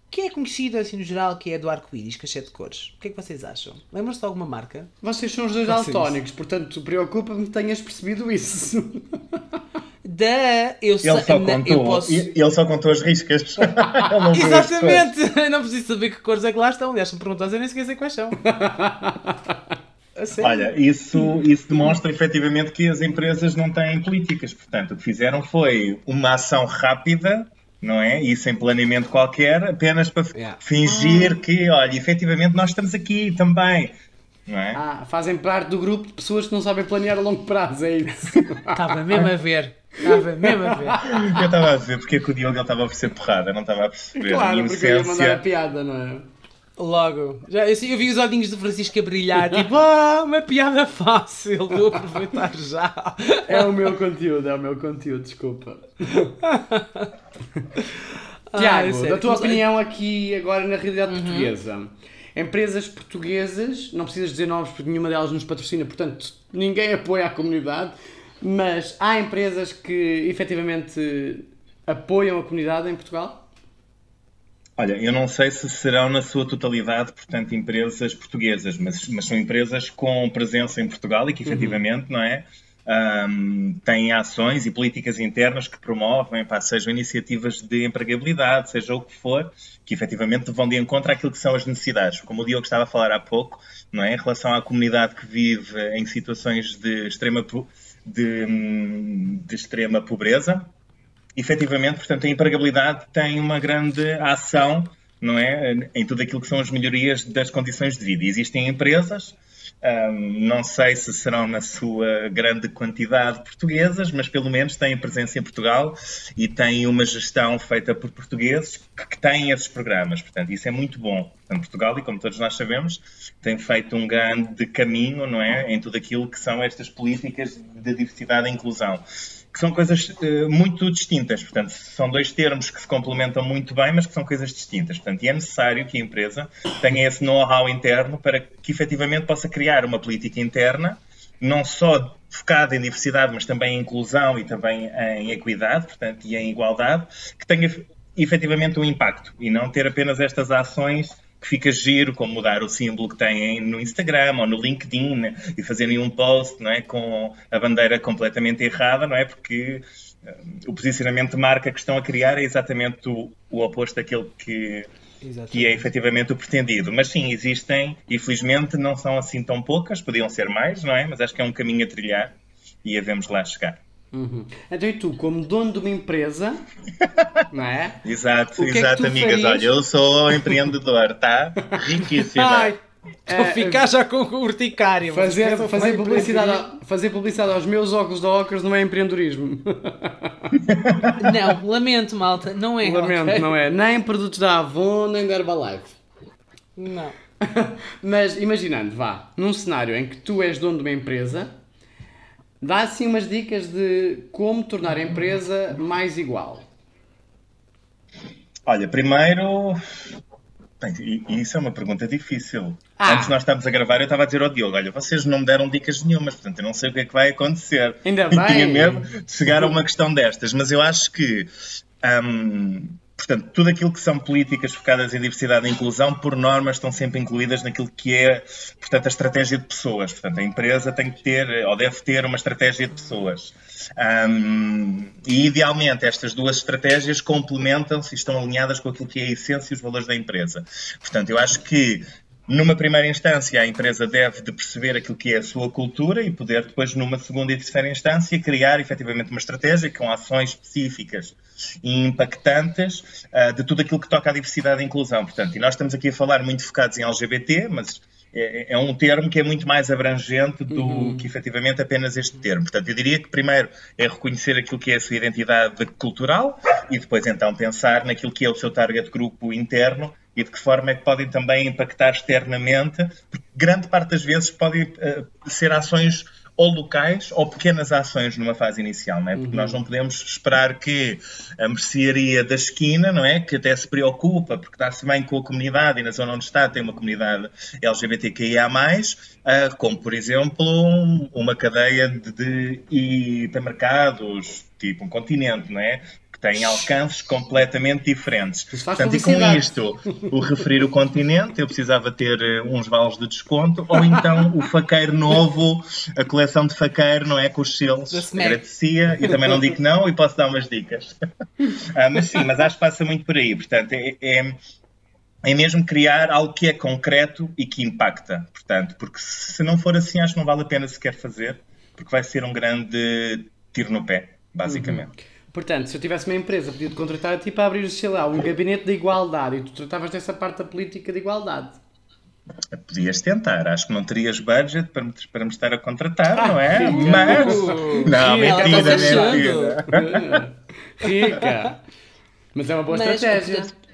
que 0.10 0.22
é 0.22 0.30
conhecida 0.30 0.80
assim 0.80 0.98
no 0.98 1.04
geral, 1.04 1.38
que 1.38 1.52
é 1.52 1.58
do 1.60 1.70
arco-íris, 1.70 2.18
as 2.24 2.30
sete 2.30 2.50
cores. 2.52 2.94
O 2.98 3.02
que 3.02 3.08
é 3.10 3.12
que 3.12 3.18
vocês 3.22 3.44
acham? 3.44 3.74
Lembram-se 3.92 4.20
de 4.20 4.26
alguma 4.26 4.46
marca? 4.46 4.88
Vocês 5.02 5.32
são 5.32 5.46
os 5.46 5.54
dois 5.54 5.68
daltónicos, 5.68 6.32
portanto 6.32 6.82
preocupa-me 6.82 7.46
que 7.46 7.52
tenhas 7.52 7.82
percebido 7.82 8.32
isso. 8.32 8.84
Da. 10.10 10.78
Eu, 10.82 10.98
sei, 10.98 11.12
Ele 11.12 11.22
só 11.22 11.38
na- 11.38 11.46
contou, 11.58 11.74
eu 11.78 11.84
posso. 11.84 12.14
ele 12.14 12.52
só 12.52 12.66
contou 12.66 12.90
as 12.92 13.02
riscas. 13.02 13.44
Exatamente! 14.42 15.20
Eu 15.38 15.50
não 15.52 15.60
preciso 15.62 15.88
saber 15.94 16.10
que 16.12 16.22
cores 16.22 16.44
é 16.46 16.52
que 16.54 16.58
lá 16.58 16.70
estão. 16.70 16.92
Aliás, 16.92 17.10
se 17.10 17.16
me 17.16 17.20
perguntas, 17.20 17.52
eu 17.52 17.60
nem 17.60 17.68
sequer 17.68 17.86
sei 17.86 17.96
quais 17.98 18.14
são. 18.14 18.30
A 20.16 20.26
sério? 20.26 20.50
Olha, 20.50 20.74
isso, 20.80 21.42
isso 21.44 21.68
demonstra 21.70 22.10
efetivamente 22.10 22.72
que 22.72 22.88
as 22.88 23.02
empresas 23.02 23.56
não 23.56 23.72
têm 23.72 24.02
políticas. 24.02 24.54
Portanto, 24.54 24.94
o 24.94 24.98
que 24.98 25.04
fizeram 25.04 25.44
foi 25.44 26.00
uma 26.08 26.34
ação 26.34 26.66
rápida, 26.66 27.46
não 27.82 28.02
é? 28.02 28.22
E 28.22 28.36
sem 28.36 28.56
planeamento 28.56 29.10
qualquer, 29.10 29.64
apenas 29.64 30.10
para 30.10 30.26
Yeah. 30.36 30.58
fingir 30.60 31.38
que, 31.38 31.70
olha, 31.70 31.96
efetivamente 31.96 32.56
nós 32.56 32.70
estamos 32.72 32.94
aqui 32.94 33.32
também. 33.36 33.92
Não 34.48 34.58
é? 34.58 34.74
Ah, 34.76 35.06
fazem 35.10 35.38
parte 35.38 35.70
do 35.70 35.78
grupo 35.78 36.08
de 36.08 36.14
pessoas 36.14 36.48
que 36.48 36.54
não 36.54 36.62
sabem 36.62 36.86
planear 36.86 37.18
a 37.18 37.22
longo 37.22 37.44
prazo, 37.44 37.86
é 37.86 37.98
isso. 37.98 38.40
Estava 38.70 39.04
mesmo 39.04 39.28
a 39.28 39.36
ver. 39.36 39.76
Estava 39.92 40.32
mesmo 40.36 40.64
a 40.66 40.74
ver. 40.76 40.86
Eu 41.40 41.46
estava 41.46 41.72
a 41.74 41.76
ver 41.78 41.98
porque 41.98 42.16
é 42.16 42.20
que 42.20 42.32
o 42.32 42.34
Diogo 42.34 42.60
estava 42.60 42.82
a 42.82 42.86
oferecer 42.86 43.10
porrada, 43.10 43.52
não 43.52 43.62
estava 43.62 43.86
a 43.86 43.90
perceber. 43.90 44.34
a 44.34 44.38
claro, 44.38 44.64
porque 44.66 44.86
eu 44.86 44.98
ia 44.98 45.04
mandar 45.04 45.32
a 45.32 45.38
piada, 45.38 45.84
não 45.84 45.96
é? 45.96 46.22
Logo. 46.78 47.40
Já, 47.50 47.68
eu, 47.68 47.76
eu 47.90 47.98
vi 47.98 48.10
os 48.12 48.18
olhinhos 48.18 48.50
do 48.52 48.58
Francisco 48.58 49.00
a 49.00 49.02
brilhar. 49.02 49.50
Tipo, 49.50 49.74
ah, 49.78 50.22
uma 50.24 50.42
piada 50.42 50.86
fácil. 50.86 51.68
Vou 51.68 51.88
aproveitar 51.88 52.56
já. 52.56 53.16
É 53.48 53.64
o 53.64 53.74
meu 53.74 53.94
conteúdo, 53.96 54.48
é 54.48 54.54
o 54.54 54.60
meu 54.60 54.76
conteúdo, 54.78 55.24
desculpa. 55.24 55.78
Ah, 58.52 58.60
Tiago, 58.60 59.06
é 59.06 59.10
da 59.10 59.18
tua 59.18 59.36
opinião 59.36 59.78
aqui 59.78 60.34
agora 60.36 60.66
na 60.66 60.78
realidade 60.78 61.14
Uhum. 61.14 61.22
portuguesa. 61.22 61.88
Empresas 62.36 62.88
portuguesas, 62.88 63.92
não 63.92 64.06
precisas 64.06 64.30
dizer 64.32 64.46
nomes 64.48 64.70
porque 64.70 64.90
nenhuma 64.90 65.10
delas 65.10 65.32
nos 65.32 65.44
patrocina, 65.44 65.84
portanto 65.86 66.34
ninguém 66.54 66.94
apoia 66.94 67.26
a 67.26 67.30
comunidade, 67.30 67.92
mas 68.42 68.96
há 69.00 69.20
empresas 69.20 69.74
que 69.74 70.28
efetivamente 70.30 71.44
apoiam 71.86 72.40
a 72.40 72.44
comunidade 72.44 72.88
em 72.90 72.96
Portugal? 72.96 73.47
Olha, 74.78 74.94
eu 74.94 75.12
não 75.12 75.28
sei 75.28 75.50
se 75.50 75.68
serão 75.70 76.08
na 76.08 76.22
sua 76.22 76.48
totalidade, 76.48 77.12
portanto, 77.12 77.56
empresas 77.56 78.14
portuguesas, 78.14 78.78
mas, 78.78 79.08
mas 79.08 79.26
são 79.26 79.36
empresas 79.36 79.90
com 79.90 80.30
presença 80.30 80.80
em 80.82 80.88
Portugal 80.88 81.28
e 81.30 81.34
que 81.34 81.42
efetivamente, 81.42 82.12
não 82.12 82.22
é? 82.22 82.46
ahm, 82.88 83.74
têm 83.84 84.14
ações 84.14 84.66
e 84.66 84.72
políticas 84.72 85.20
internas 85.20 85.68
que 85.68 85.78
promovem, 85.78 86.46
pá, 86.46 86.62
sejam 86.62 86.92
iniciativas 86.92 87.62
de 87.62 87.86
empregabilidade, 87.86 88.72
seja 88.72 88.96
o 88.96 89.02
que 89.02 89.14
for, 89.14 89.52
que 89.86 89.94
efetivamente 89.94 90.52
vão 90.52 90.68
de 90.68 90.78
encontro 90.78 91.12
àquilo 91.12 91.32
que 91.32 91.38
são 91.38 91.54
as 91.54 91.66
necessidades. 91.66 92.22
Como 92.22 92.42
o 92.42 92.46
Diogo 92.46 92.64
estava 92.64 92.84
a 92.84 92.88
falar 92.88 93.12
há 93.12 93.20
pouco, 93.20 93.60
não 93.92 94.04
é? 94.04 94.14
Em 94.14 94.18
relação 94.18 94.54
à 94.54 94.62
comunidade 94.62 95.16
que 95.16 95.26
vive 95.26 95.78
em 95.98 96.06
situações 96.06 96.78
de 96.78 97.08
extrema, 97.08 97.46
de, 98.06 98.46
hum, 98.46 99.42
de 99.46 99.56
extrema 99.56 100.02
pobreza, 100.02 100.66
efetivamente, 101.38 101.98
portanto, 101.98 102.26
a 102.26 102.30
empregabilidade 102.30 103.06
tem 103.14 103.40
uma 103.40 103.60
grande 103.60 104.12
ação, 104.14 104.84
não 105.22 105.38
é? 105.38 105.90
Em 105.94 106.06
tudo 106.06 106.24
aquilo 106.24 106.42
que 106.42 106.48
são 106.48 106.60
as 106.60 106.72
melhorias 106.72 107.24
das 107.24 107.52
condições 107.52 107.96
de 107.96 108.04
vida. 108.04 108.26
Existem 108.26 108.68
empresas, 108.68 109.36
hum, 109.84 110.36
não 110.40 110.64
sei 110.64 110.96
se 110.96 111.14
serão 111.14 111.48
na 111.48 111.62
sua 111.62 112.28
grande 112.30 112.68
quantidade 112.68 113.44
portuguesas, 113.44 114.12
mas 114.12 114.28
pelo 114.28 114.50
menos 114.50 114.76
têm 114.76 114.98
presença 114.98 115.38
em 115.38 115.44
Portugal 115.44 115.96
e 116.36 116.48
têm 116.48 116.88
uma 116.88 117.06
gestão 117.06 117.60
feita 117.60 117.94
por 117.94 118.10
portugueses 118.10 118.78
que, 118.96 119.18
têm 119.20 119.52
esses 119.52 119.68
programas. 119.68 120.24
Portanto, 120.24 120.52
isso 120.52 120.68
é 120.68 120.72
muito 120.72 121.00
bom. 121.00 121.24
Portanto, 121.24 121.60
Portugal, 121.60 122.00
e 122.00 122.02
como 122.02 122.20
todos 122.20 122.40
nós 122.40 122.56
sabemos, 122.56 123.32
tem 123.44 123.60
feito 123.60 123.96
um 123.96 124.08
grande 124.08 124.66
caminho, 124.66 125.28
não 125.28 125.40
é? 125.40 125.72
Em 125.72 125.80
tudo 125.80 125.98
aquilo 125.98 126.28
que 126.28 126.40
são 126.40 126.64
estas 126.64 126.90
políticas 126.90 127.56
de 127.76 127.94
diversidade 127.94 128.50
e 128.50 128.52
inclusão 128.52 129.04
que 129.54 129.60
são 129.60 129.72
coisas 129.72 130.14
eh, 130.22 130.48
muito 130.48 130.92
distintas. 130.92 131.42
Portanto, 131.42 131.70
são 131.70 132.10
dois 132.10 132.32
termos 132.32 132.70
que 132.70 132.80
se 132.80 132.88
complementam 132.88 133.44
muito 133.44 133.74
bem, 133.74 133.92
mas 133.92 134.06
que 134.06 134.14
são 134.14 134.24
coisas 134.24 134.54
distintas. 134.54 134.98
Portanto, 134.98 135.24
é 135.24 135.34
necessário 135.34 135.86
que 135.86 135.98
a 135.98 136.02
empresa 136.02 136.50
tenha 136.82 137.08
esse 137.08 137.24
know-how 137.24 137.68
interno 137.68 138.18
para 138.18 138.40
que 138.40 138.72
efetivamente 138.72 139.26
possa 139.26 139.50
criar 139.50 139.84
uma 139.86 140.00
política 140.00 140.40
interna, 140.40 140.98
não 141.40 141.64
só 141.66 142.16
focada 142.30 142.76
em 142.76 142.82
diversidade, 142.82 143.34
mas 143.34 143.46
também 143.46 143.78
em 143.78 143.82
inclusão 143.82 144.38
e 144.38 144.44
também 144.44 144.92
em 145.18 145.32
equidade, 145.32 145.88
portanto, 145.88 146.26
e 146.26 146.36
em 146.36 146.50
igualdade, 146.50 147.08
que 147.40 147.48
tenha 147.48 147.70
efetivamente 148.18 148.80
um 148.80 148.84
impacto 148.84 149.34
e 149.40 149.50
não 149.50 149.70
ter 149.70 149.88
apenas 149.88 150.20
estas 150.20 150.52
ações 150.52 151.16
que 151.40 151.48
fica 151.48 151.72
giro, 151.72 152.14
como 152.14 152.34
mudar 152.34 152.64
o 152.64 152.70
símbolo 152.70 153.10
que 153.10 153.16
têm 153.16 153.62
no 153.62 153.80
Instagram 153.80 154.38
ou 154.40 154.48
no 154.48 154.60
LinkedIn 154.60 155.36
e 155.58 155.64
fazerem 155.64 156.00
um 156.00 156.10
post 156.10 156.62
não 156.62 156.72
é, 156.72 156.82
com 156.82 157.34
a 157.52 157.60
bandeira 157.60 158.00
completamente 158.00 158.64
errada, 158.64 159.06
não 159.08 159.16
é? 159.16 159.26
Porque 159.26 159.82
eh, 160.26 160.36
o 160.68 160.74
posicionamento 160.74 161.32
de 161.32 161.38
marca 161.38 161.72
que 161.72 161.80
estão 161.80 161.98
a 161.98 162.02
criar 162.02 162.38
é 162.38 162.44
exatamente 162.44 163.08
o, 163.08 163.32
o 163.50 163.64
oposto 163.64 163.96
daquele 163.96 164.30
que, 164.38 164.86
que 165.50 165.66
é 165.66 165.74
efetivamente 165.74 166.34
o 166.34 166.36
pretendido. 166.36 166.92
Mas 166.92 167.10
sim, 167.10 167.32
existem, 167.32 167.96
e 168.10 168.18
felizmente 168.18 168.78
não 168.78 168.96
são 168.96 169.18
assim 169.18 169.44
tão 169.44 169.62
poucas, 169.62 170.02
podiam 170.02 170.28
ser 170.30 170.50
mais, 170.50 170.84
não 170.84 170.96
é? 170.96 171.06
Mas 171.06 171.22
acho 171.22 171.34
que 171.34 171.42
é 171.42 171.46
um 171.46 171.54
caminho 171.54 171.86
a 171.86 171.90
trilhar 171.90 172.34
e 172.84 172.98
havemos 172.98 173.28
lá 173.28 173.44
chegar. 173.46 173.87
Uhum. 174.14 174.46
Então 174.72 174.88
e 174.90 174.94
tu, 174.94 175.12
como 175.14 175.44
dono 175.46 175.72
de 175.74 175.80
uma 175.80 175.90
empresa, 175.90 176.56
não 177.52 177.64
é? 177.64 177.96
Exato, 178.06 178.54
O 178.62 178.66
que 178.66 178.70
é 178.70 178.72
que 178.72 178.78
exato, 178.80 179.04
tu 179.04 179.08
amigas. 179.08 179.32
farias? 179.42 179.46
Olha, 179.52 179.66
eu 179.66 179.84
sou 179.84 180.32
empreendedor, 180.32 181.14
tá? 181.16 181.54
Riquíssima. 181.72 182.46
Ai, 182.46 182.80
estou 183.28 183.46
a 183.46 183.48
É, 183.50 183.52
ficar 183.54 183.86
já 183.88 184.06
com 184.06 184.18
urticária. 184.38 185.12
Fazer, 185.14 185.58
fazer, 185.68 185.94
publicidade, 185.98 186.50
a- 186.52 186.72
fazer 186.86 187.10
publicidade 187.10 187.52
aos 187.52 187.66
meus 187.66 187.92
óculos 187.92 188.22
da 188.22 188.30
Ockers 188.30 188.64
não 188.64 188.74
é 188.74 188.82
empreendedorismo. 188.82 189.62
Não, 191.34 191.68
lamento, 191.70 192.16
malta. 192.16 192.54
Não 192.54 192.80
é. 192.80 192.90
Lamento, 192.90 193.30
ok? 193.30 193.40
não 193.40 193.56
é? 193.56 193.70
Nem 193.70 194.02
produtos 194.02 194.40
da 194.40 194.60
Avon, 194.60 195.08
nem 195.10 195.28
da 195.28 195.34
Herbalife. 195.36 195.84
Não. 196.76 197.12
Mas 198.02 198.38
imaginando, 198.38 198.96
vá, 198.96 199.32
num 199.38 199.54
cenário 199.54 199.96
em 199.96 200.08
que 200.08 200.18
tu 200.18 200.42
és 200.42 200.58
dono 200.58 200.78
de 200.78 200.82
uma 200.84 200.92
empresa, 200.92 201.50
dá 202.62 202.82
assim 202.82 203.08
umas 203.08 203.28
dicas 203.30 203.68
de 203.68 204.24
como 204.32 204.64
tornar 204.64 204.98
a 204.98 205.02
empresa 205.04 205.76
mais 205.78 206.18
igual. 206.18 206.64
Olha, 208.66 208.88
primeiro. 208.88 209.74
Bem, 210.80 210.94
e- 211.00 211.24
e 211.30 211.42
isso 211.42 211.58
é 211.58 211.60
uma 211.60 211.72
pergunta 211.72 212.08
difícil. 212.08 212.78
Ah. 213.00 213.14
Antes 213.14 213.26
de 213.26 213.32
nós 213.32 213.42
estarmos 213.42 213.66
a 213.66 213.72
gravar, 213.72 213.98
eu 213.98 214.04
estava 214.04 214.24
a 214.24 214.26
dizer 214.26 214.42
ao 214.44 214.50
Diogo: 214.50 214.76
olha, 214.76 214.92
vocês 214.92 215.26
não 215.26 215.40
me 215.40 215.46
deram 215.46 215.68
dicas 215.70 216.04
nenhumas, 216.04 216.36
portanto 216.36 216.60
eu 216.60 216.64
não 216.66 216.74
sei 216.74 216.90
o 216.90 216.94
que 216.94 217.00
é 217.00 217.06
que 217.06 217.14
vai 217.14 217.30
acontecer. 217.30 217.96
Ainda 218.06 218.24
E 218.32 218.36
bem. 218.36 218.46
Tinha 218.46 218.68
medo 218.68 219.00
de 219.24 219.32
chegar 219.32 219.64
a 219.64 219.68
uma 219.68 219.82
questão 219.84 220.14
destas, 220.14 220.54
mas 220.54 220.72
eu 220.72 220.82
acho 220.82 221.12
que. 221.12 221.48
hum, 222.24 222.88
portanto, 223.18 223.50
tudo 223.52 223.70
aquilo 223.70 223.92
que 223.92 224.00
são 224.00 224.18
políticas 224.20 224.74
focadas 224.74 225.14
em 225.14 225.20
diversidade 225.20 225.68
e 225.68 225.72
inclusão, 225.72 226.14
por 226.14 226.36
norma, 226.36 226.72
estão 226.72 226.92
sempre 226.92 227.20
incluídas 227.20 227.64
naquilo 227.64 227.90
que 227.90 228.14
é, 228.14 228.44
portanto, 228.80 229.06
a 229.06 229.10
estratégia 229.10 229.58
de 229.58 229.66
pessoas. 229.66 230.14
Portanto, 230.14 230.40
a 230.40 230.44
empresa 230.44 230.92
tem 230.92 231.12
que 231.12 231.24
ter, 231.24 231.66
ou 231.66 231.76
deve 231.76 232.00
ter, 232.02 232.24
uma 232.24 232.36
estratégia 232.36 232.88
de 232.88 232.94
pessoas. 232.94 233.54
Hum, 234.30 235.10
e, 235.26 235.48
idealmente, 235.48 236.06
estas 236.06 236.34
duas 236.34 236.58
estratégias 236.58 237.20
complementam-se 237.20 238.14
e 238.14 238.18
estão 238.18 238.40
alinhadas 238.40 238.80
com 238.80 238.90
aquilo 238.90 239.08
que 239.10 239.20
é 239.20 239.24
a 239.24 239.32
essência 239.32 239.74
e 239.74 239.76
os 239.76 239.82
valores 239.82 240.08
da 240.08 240.16
empresa. 240.16 240.64
Portanto, 241.00 241.30
eu 241.32 241.40
acho 241.40 241.62
que 241.62 242.06
numa 242.48 242.78
primeira 242.78 243.06
instância, 243.08 243.60
a 243.60 243.68
empresa 243.68 244.08
deve 244.08 244.42
de 244.42 244.54
perceber 244.54 244.96
aquilo 244.96 245.18
que 245.18 245.34
é 245.34 245.40
a 245.40 245.44
sua 245.44 245.70
cultura 245.70 246.22
e 246.22 246.32
poder 246.32 246.66
depois, 246.68 246.96
numa 246.96 247.20
segunda 247.20 247.52
e 247.52 247.58
terceira 247.58 247.90
instância, 247.90 248.40
criar 248.40 248.80
efetivamente 248.80 249.32
uma 249.32 249.40
estratégia 249.40 249.92
com 249.92 250.10
ações 250.10 250.52
específicas 250.52 251.36
e 251.84 252.06
impactantes 252.06 253.26
uh, 253.34 253.54
de 253.56 253.64
tudo 253.64 253.82
aquilo 253.82 254.00
que 254.00 254.10
toca 254.10 254.30
à 254.30 254.34
diversidade 254.34 254.82
e 254.82 254.86
inclusão. 254.86 255.26
Portanto, 255.26 255.56
e 255.56 255.60
nós 255.60 255.74
estamos 255.74 255.94
aqui 255.94 256.10
a 256.10 256.14
falar 256.14 256.44
muito 256.44 256.64
focados 256.66 256.98
em 256.98 257.04
LGBT, 257.04 257.68
mas 257.70 258.02
é, 258.34 258.74
é, 258.74 258.78
um 258.78 258.94
termo 258.94 259.30
que 259.30 259.40
é 259.40 259.44
muito 259.44 259.68
mais 259.68 259.90
abrangente 259.90 260.64
do 260.64 260.82
uhum. 260.82 261.18
que 261.18 261.26
efetivamente 261.26 261.82
apenas 261.82 262.18
este 262.18 262.38
termo. 262.38 262.64
Portanto, 262.64 262.88
eu 262.90 262.96
diria 262.96 263.20
que 263.20 263.30
primeiro 263.30 263.70
é 263.98 264.08
reconhecer 264.08 264.58
aquilo 264.58 264.80
que 264.80 264.92
é 264.92 264.96
a 264.96 265.00
sua 265.00 265.16
identidade 265.16 265.86
cultural 265.98 266.60
e 266.92 267.00
depois 267.00 267.26
então 267.26 267.54
pensar 267.56 268.06
naquilo 268.06 268.32
que 268.32 268.46
é 268.46 268.50
o 268.50 268.56
seu 268.56 268.70
target 268.70 269.10
grupo 269.10 269.54
interno 269.54 270.14
e 270.36 270.44
de 270.44 270.52
que 270.52 270.60
forma 270.60 270.92
é 270.92 270.96
que 270.96 271.04
podem 271.04 271.28
também 271.28 271.68
impactar 271.68 272.12
externamente, 272.12 273.04
porque 273.32 273.46
grande 273.56 273.88
parte 273.88 274.12
das 274.12 274.24
vezes 274.24 274.52
podem 274.52 274.84
uh, 274.84 275.26
ser 275.48 275.72
ações 275.72 276.26
ou 276.58 276.74
locais 276.74 277.32
ou 277.32 277.48
pequenas 277.48 277.92
ações 277.92 278.36
numa 278.36 278.56
fase 278.56 278.82
inicial, 278.82 279.22
não 279.22 279.32
é? 279.32 279.36
Porque 279.36 279.56
uhum. 279.56 279.62
nós 279.62 279.72
não 279.72 279.84
podemos 279.84 280.16
esperar 280.24 280.80
que 280.80 281.20
a 281.60 281.70
mercearia 281.70 282.44
da 282.44 282.56
esquina, 282.56 283.12
não 283.12 283.24
é? 283.24 283.40
Que 283.40 283.58
até 283.58 283.76
se 283.76 283.88
preocupa 283.88 284.58
porque 284.58 284.74
está-se 284.74 285.06
bem 285.06 285.22
com 285.22 285.38
a 285.38 285.44
comunidade 285.44 286.00
e 286.00 286.04
na 286.04 286.10
zona 286.10 286.34
onde 286.34 286.46
está 286.46 286.68
tem 286.68 286.82
uma 286.82 286.94
comunidade 286.94 287.50
LGBTQIA+, 287.82 288.68
uh, 288.68 289.76
como 289.78 289.98
por 289.98 290.16
exemplo 290.16 290.66
uma 291.32 291.56
cadeia 291.56 292.10
de, 292.10 292.32
de 292.32 292.82
hipermercados, 292.90 294.66
tipo 294.80 295.06
um 295.06 295.10
continente, 295.10 295.72
não 295.72 295.80
é? 295.80 296.02
Que 296.38 296.42
têm 296.42 296.64
alcances 296.64 297.22
completamente 297.22 298.06
diferentes. 298.06 298.64
Portanto, 298.64 299.16
e 299.16 299.20
com 299.20 299.58
isto, 299.58 300.00
o 300.32 300.40
referir 300.40 300.84
o 300.84 300.90
continente, 300.90 301.60
eu 301.60 301.66
precisava 301.66 302.12
ter 302.12 302.40
eh, 302.40 302.62
uns 302.62 302.88
vales 302.88 303.18
de 303.18 303.28
desconto, 303.28 303.84
ou 303.90 304.04
então 304.06 304.56
o 304.56 304.62
faqueiro 304.62 305.14
novo, 305.14 305.84
a 306.16 306.24
coleção 306.24 306.68
de 306.68 306.76
faqueiro, 306.76 307.28
não 307.28 307.40
é? 307.40 307.50
Com 307.50 307.62
os 307.62 307.78
selos. 307.78 308.14
Agradecia 308.34 309.18
e 309.20 309.28
também 309.28 309.50
não 309.50 309.60
digo 309.60 309.82
não 309.82 310.08
e 310.08 310.14
posso 310.14 310.38
dar 310.38 310.48
umas 310.48 310.68
dicas. 310.70 311.18
ah, 311.96 312.10
mas 312.10 312.26
sim, 312.26 312.44
mas 312.44 312.60
acho 312.60 312.76
que 312.76 312.82
passa 312.82 313.04
muito 313.04 313.26
por 313.26 313.36
aí. 313.36 313.56
Portanto, 313.56 313.94
é, 313.94 314.16
é 314.22 314.54
é 315.44 315.54
mesmo 315.54 315.86
criar 315.86 316.30
algo 316.32 316.54
que 316.54 316.68
é 316.68 316.74
concreto 316.74 317.50
e 317.58 317.66
que 317.66 317.84
impacta. 317.84 318.46
Portanto, 318.52 318.96
porque 318.98 319.20
se 319.20 319.64
não 319.64 319.78
for 319.78 319.96
assim, 319.96 320.20
acho 320.20 320.34
que 320.34 320.40
não 320.40 320.46
vale 320.46 320.64
a 320.64 320.66
pena 320.66 320.88
sequer 320.88 321.14
fazer, 321.14 321.60
porque 321.96 322.12
vai 322.12 322.24
ser 322.24 322.44
um 322.44 322.52
grande 322.52 323.46
tiro 323.72 323.92
no 323.92 324.06
pé, 324.06 324.30
basicamente. 324.54 325.20
Uhum. 325.20 325.37
Portanto, 325.52 325.88
se 325.88 325.98
eu 325.98 326.02
tivesse 326.02 326.28
uma 326.28 326.36
empresa, 326.36 326.72
podia-te 326.72 326.96
contratar 326.96 327.34
a 327.34 327.38
ti 327.38 327.50
para 327.52 327.66
abrir, 327.66 327.90
sei 327.90 328.10
lá, 328.10 328.28
um 328.28 328.40
gabinete 328.40 328.86
de 328.86 328.94
igualdade 328.94 329.58
e 329.58 329.62
tu 329.64 329.72
tratavas 329.72 330.10
dessa 330.12 330.34
parte 330.34 330.60
da 330.60 330.64
política 330.64 331.12
de 331.12 331.20
igualdade. 331.20 331.72
Podias 332.88 333.22
tentar, 333.22 333.68
acho 333.68 333.88
que 333.88 333.94
não 333.94 334.04
terias 334.04 334.40
budget 334.40 334.90
para 334.90 335.04
me, 335.04 335.14
para 335.32 335.46
me 335.46 335.52
estar 335.52 335.74
a 335.74 335.78
contratar, 335.78 336.40
ah, 336.40 336.48
não 336.48 336.60
é? 336.60 336.78
Rica. 336.78 336.92
Mas. 336.92 337.56
Não, 338.06 338.38
mentira, 338.38 338.98
mentira. 338.98 340.58
Rica! 340.98 341.82
Mas 342.54 342.70
é 342.70 342.76
uma 342.76 342.84
boa 342.84 342.98
Mas, 342.98 343.16
estratégia. 343.16 343.56
Portanto, 343.56 343.87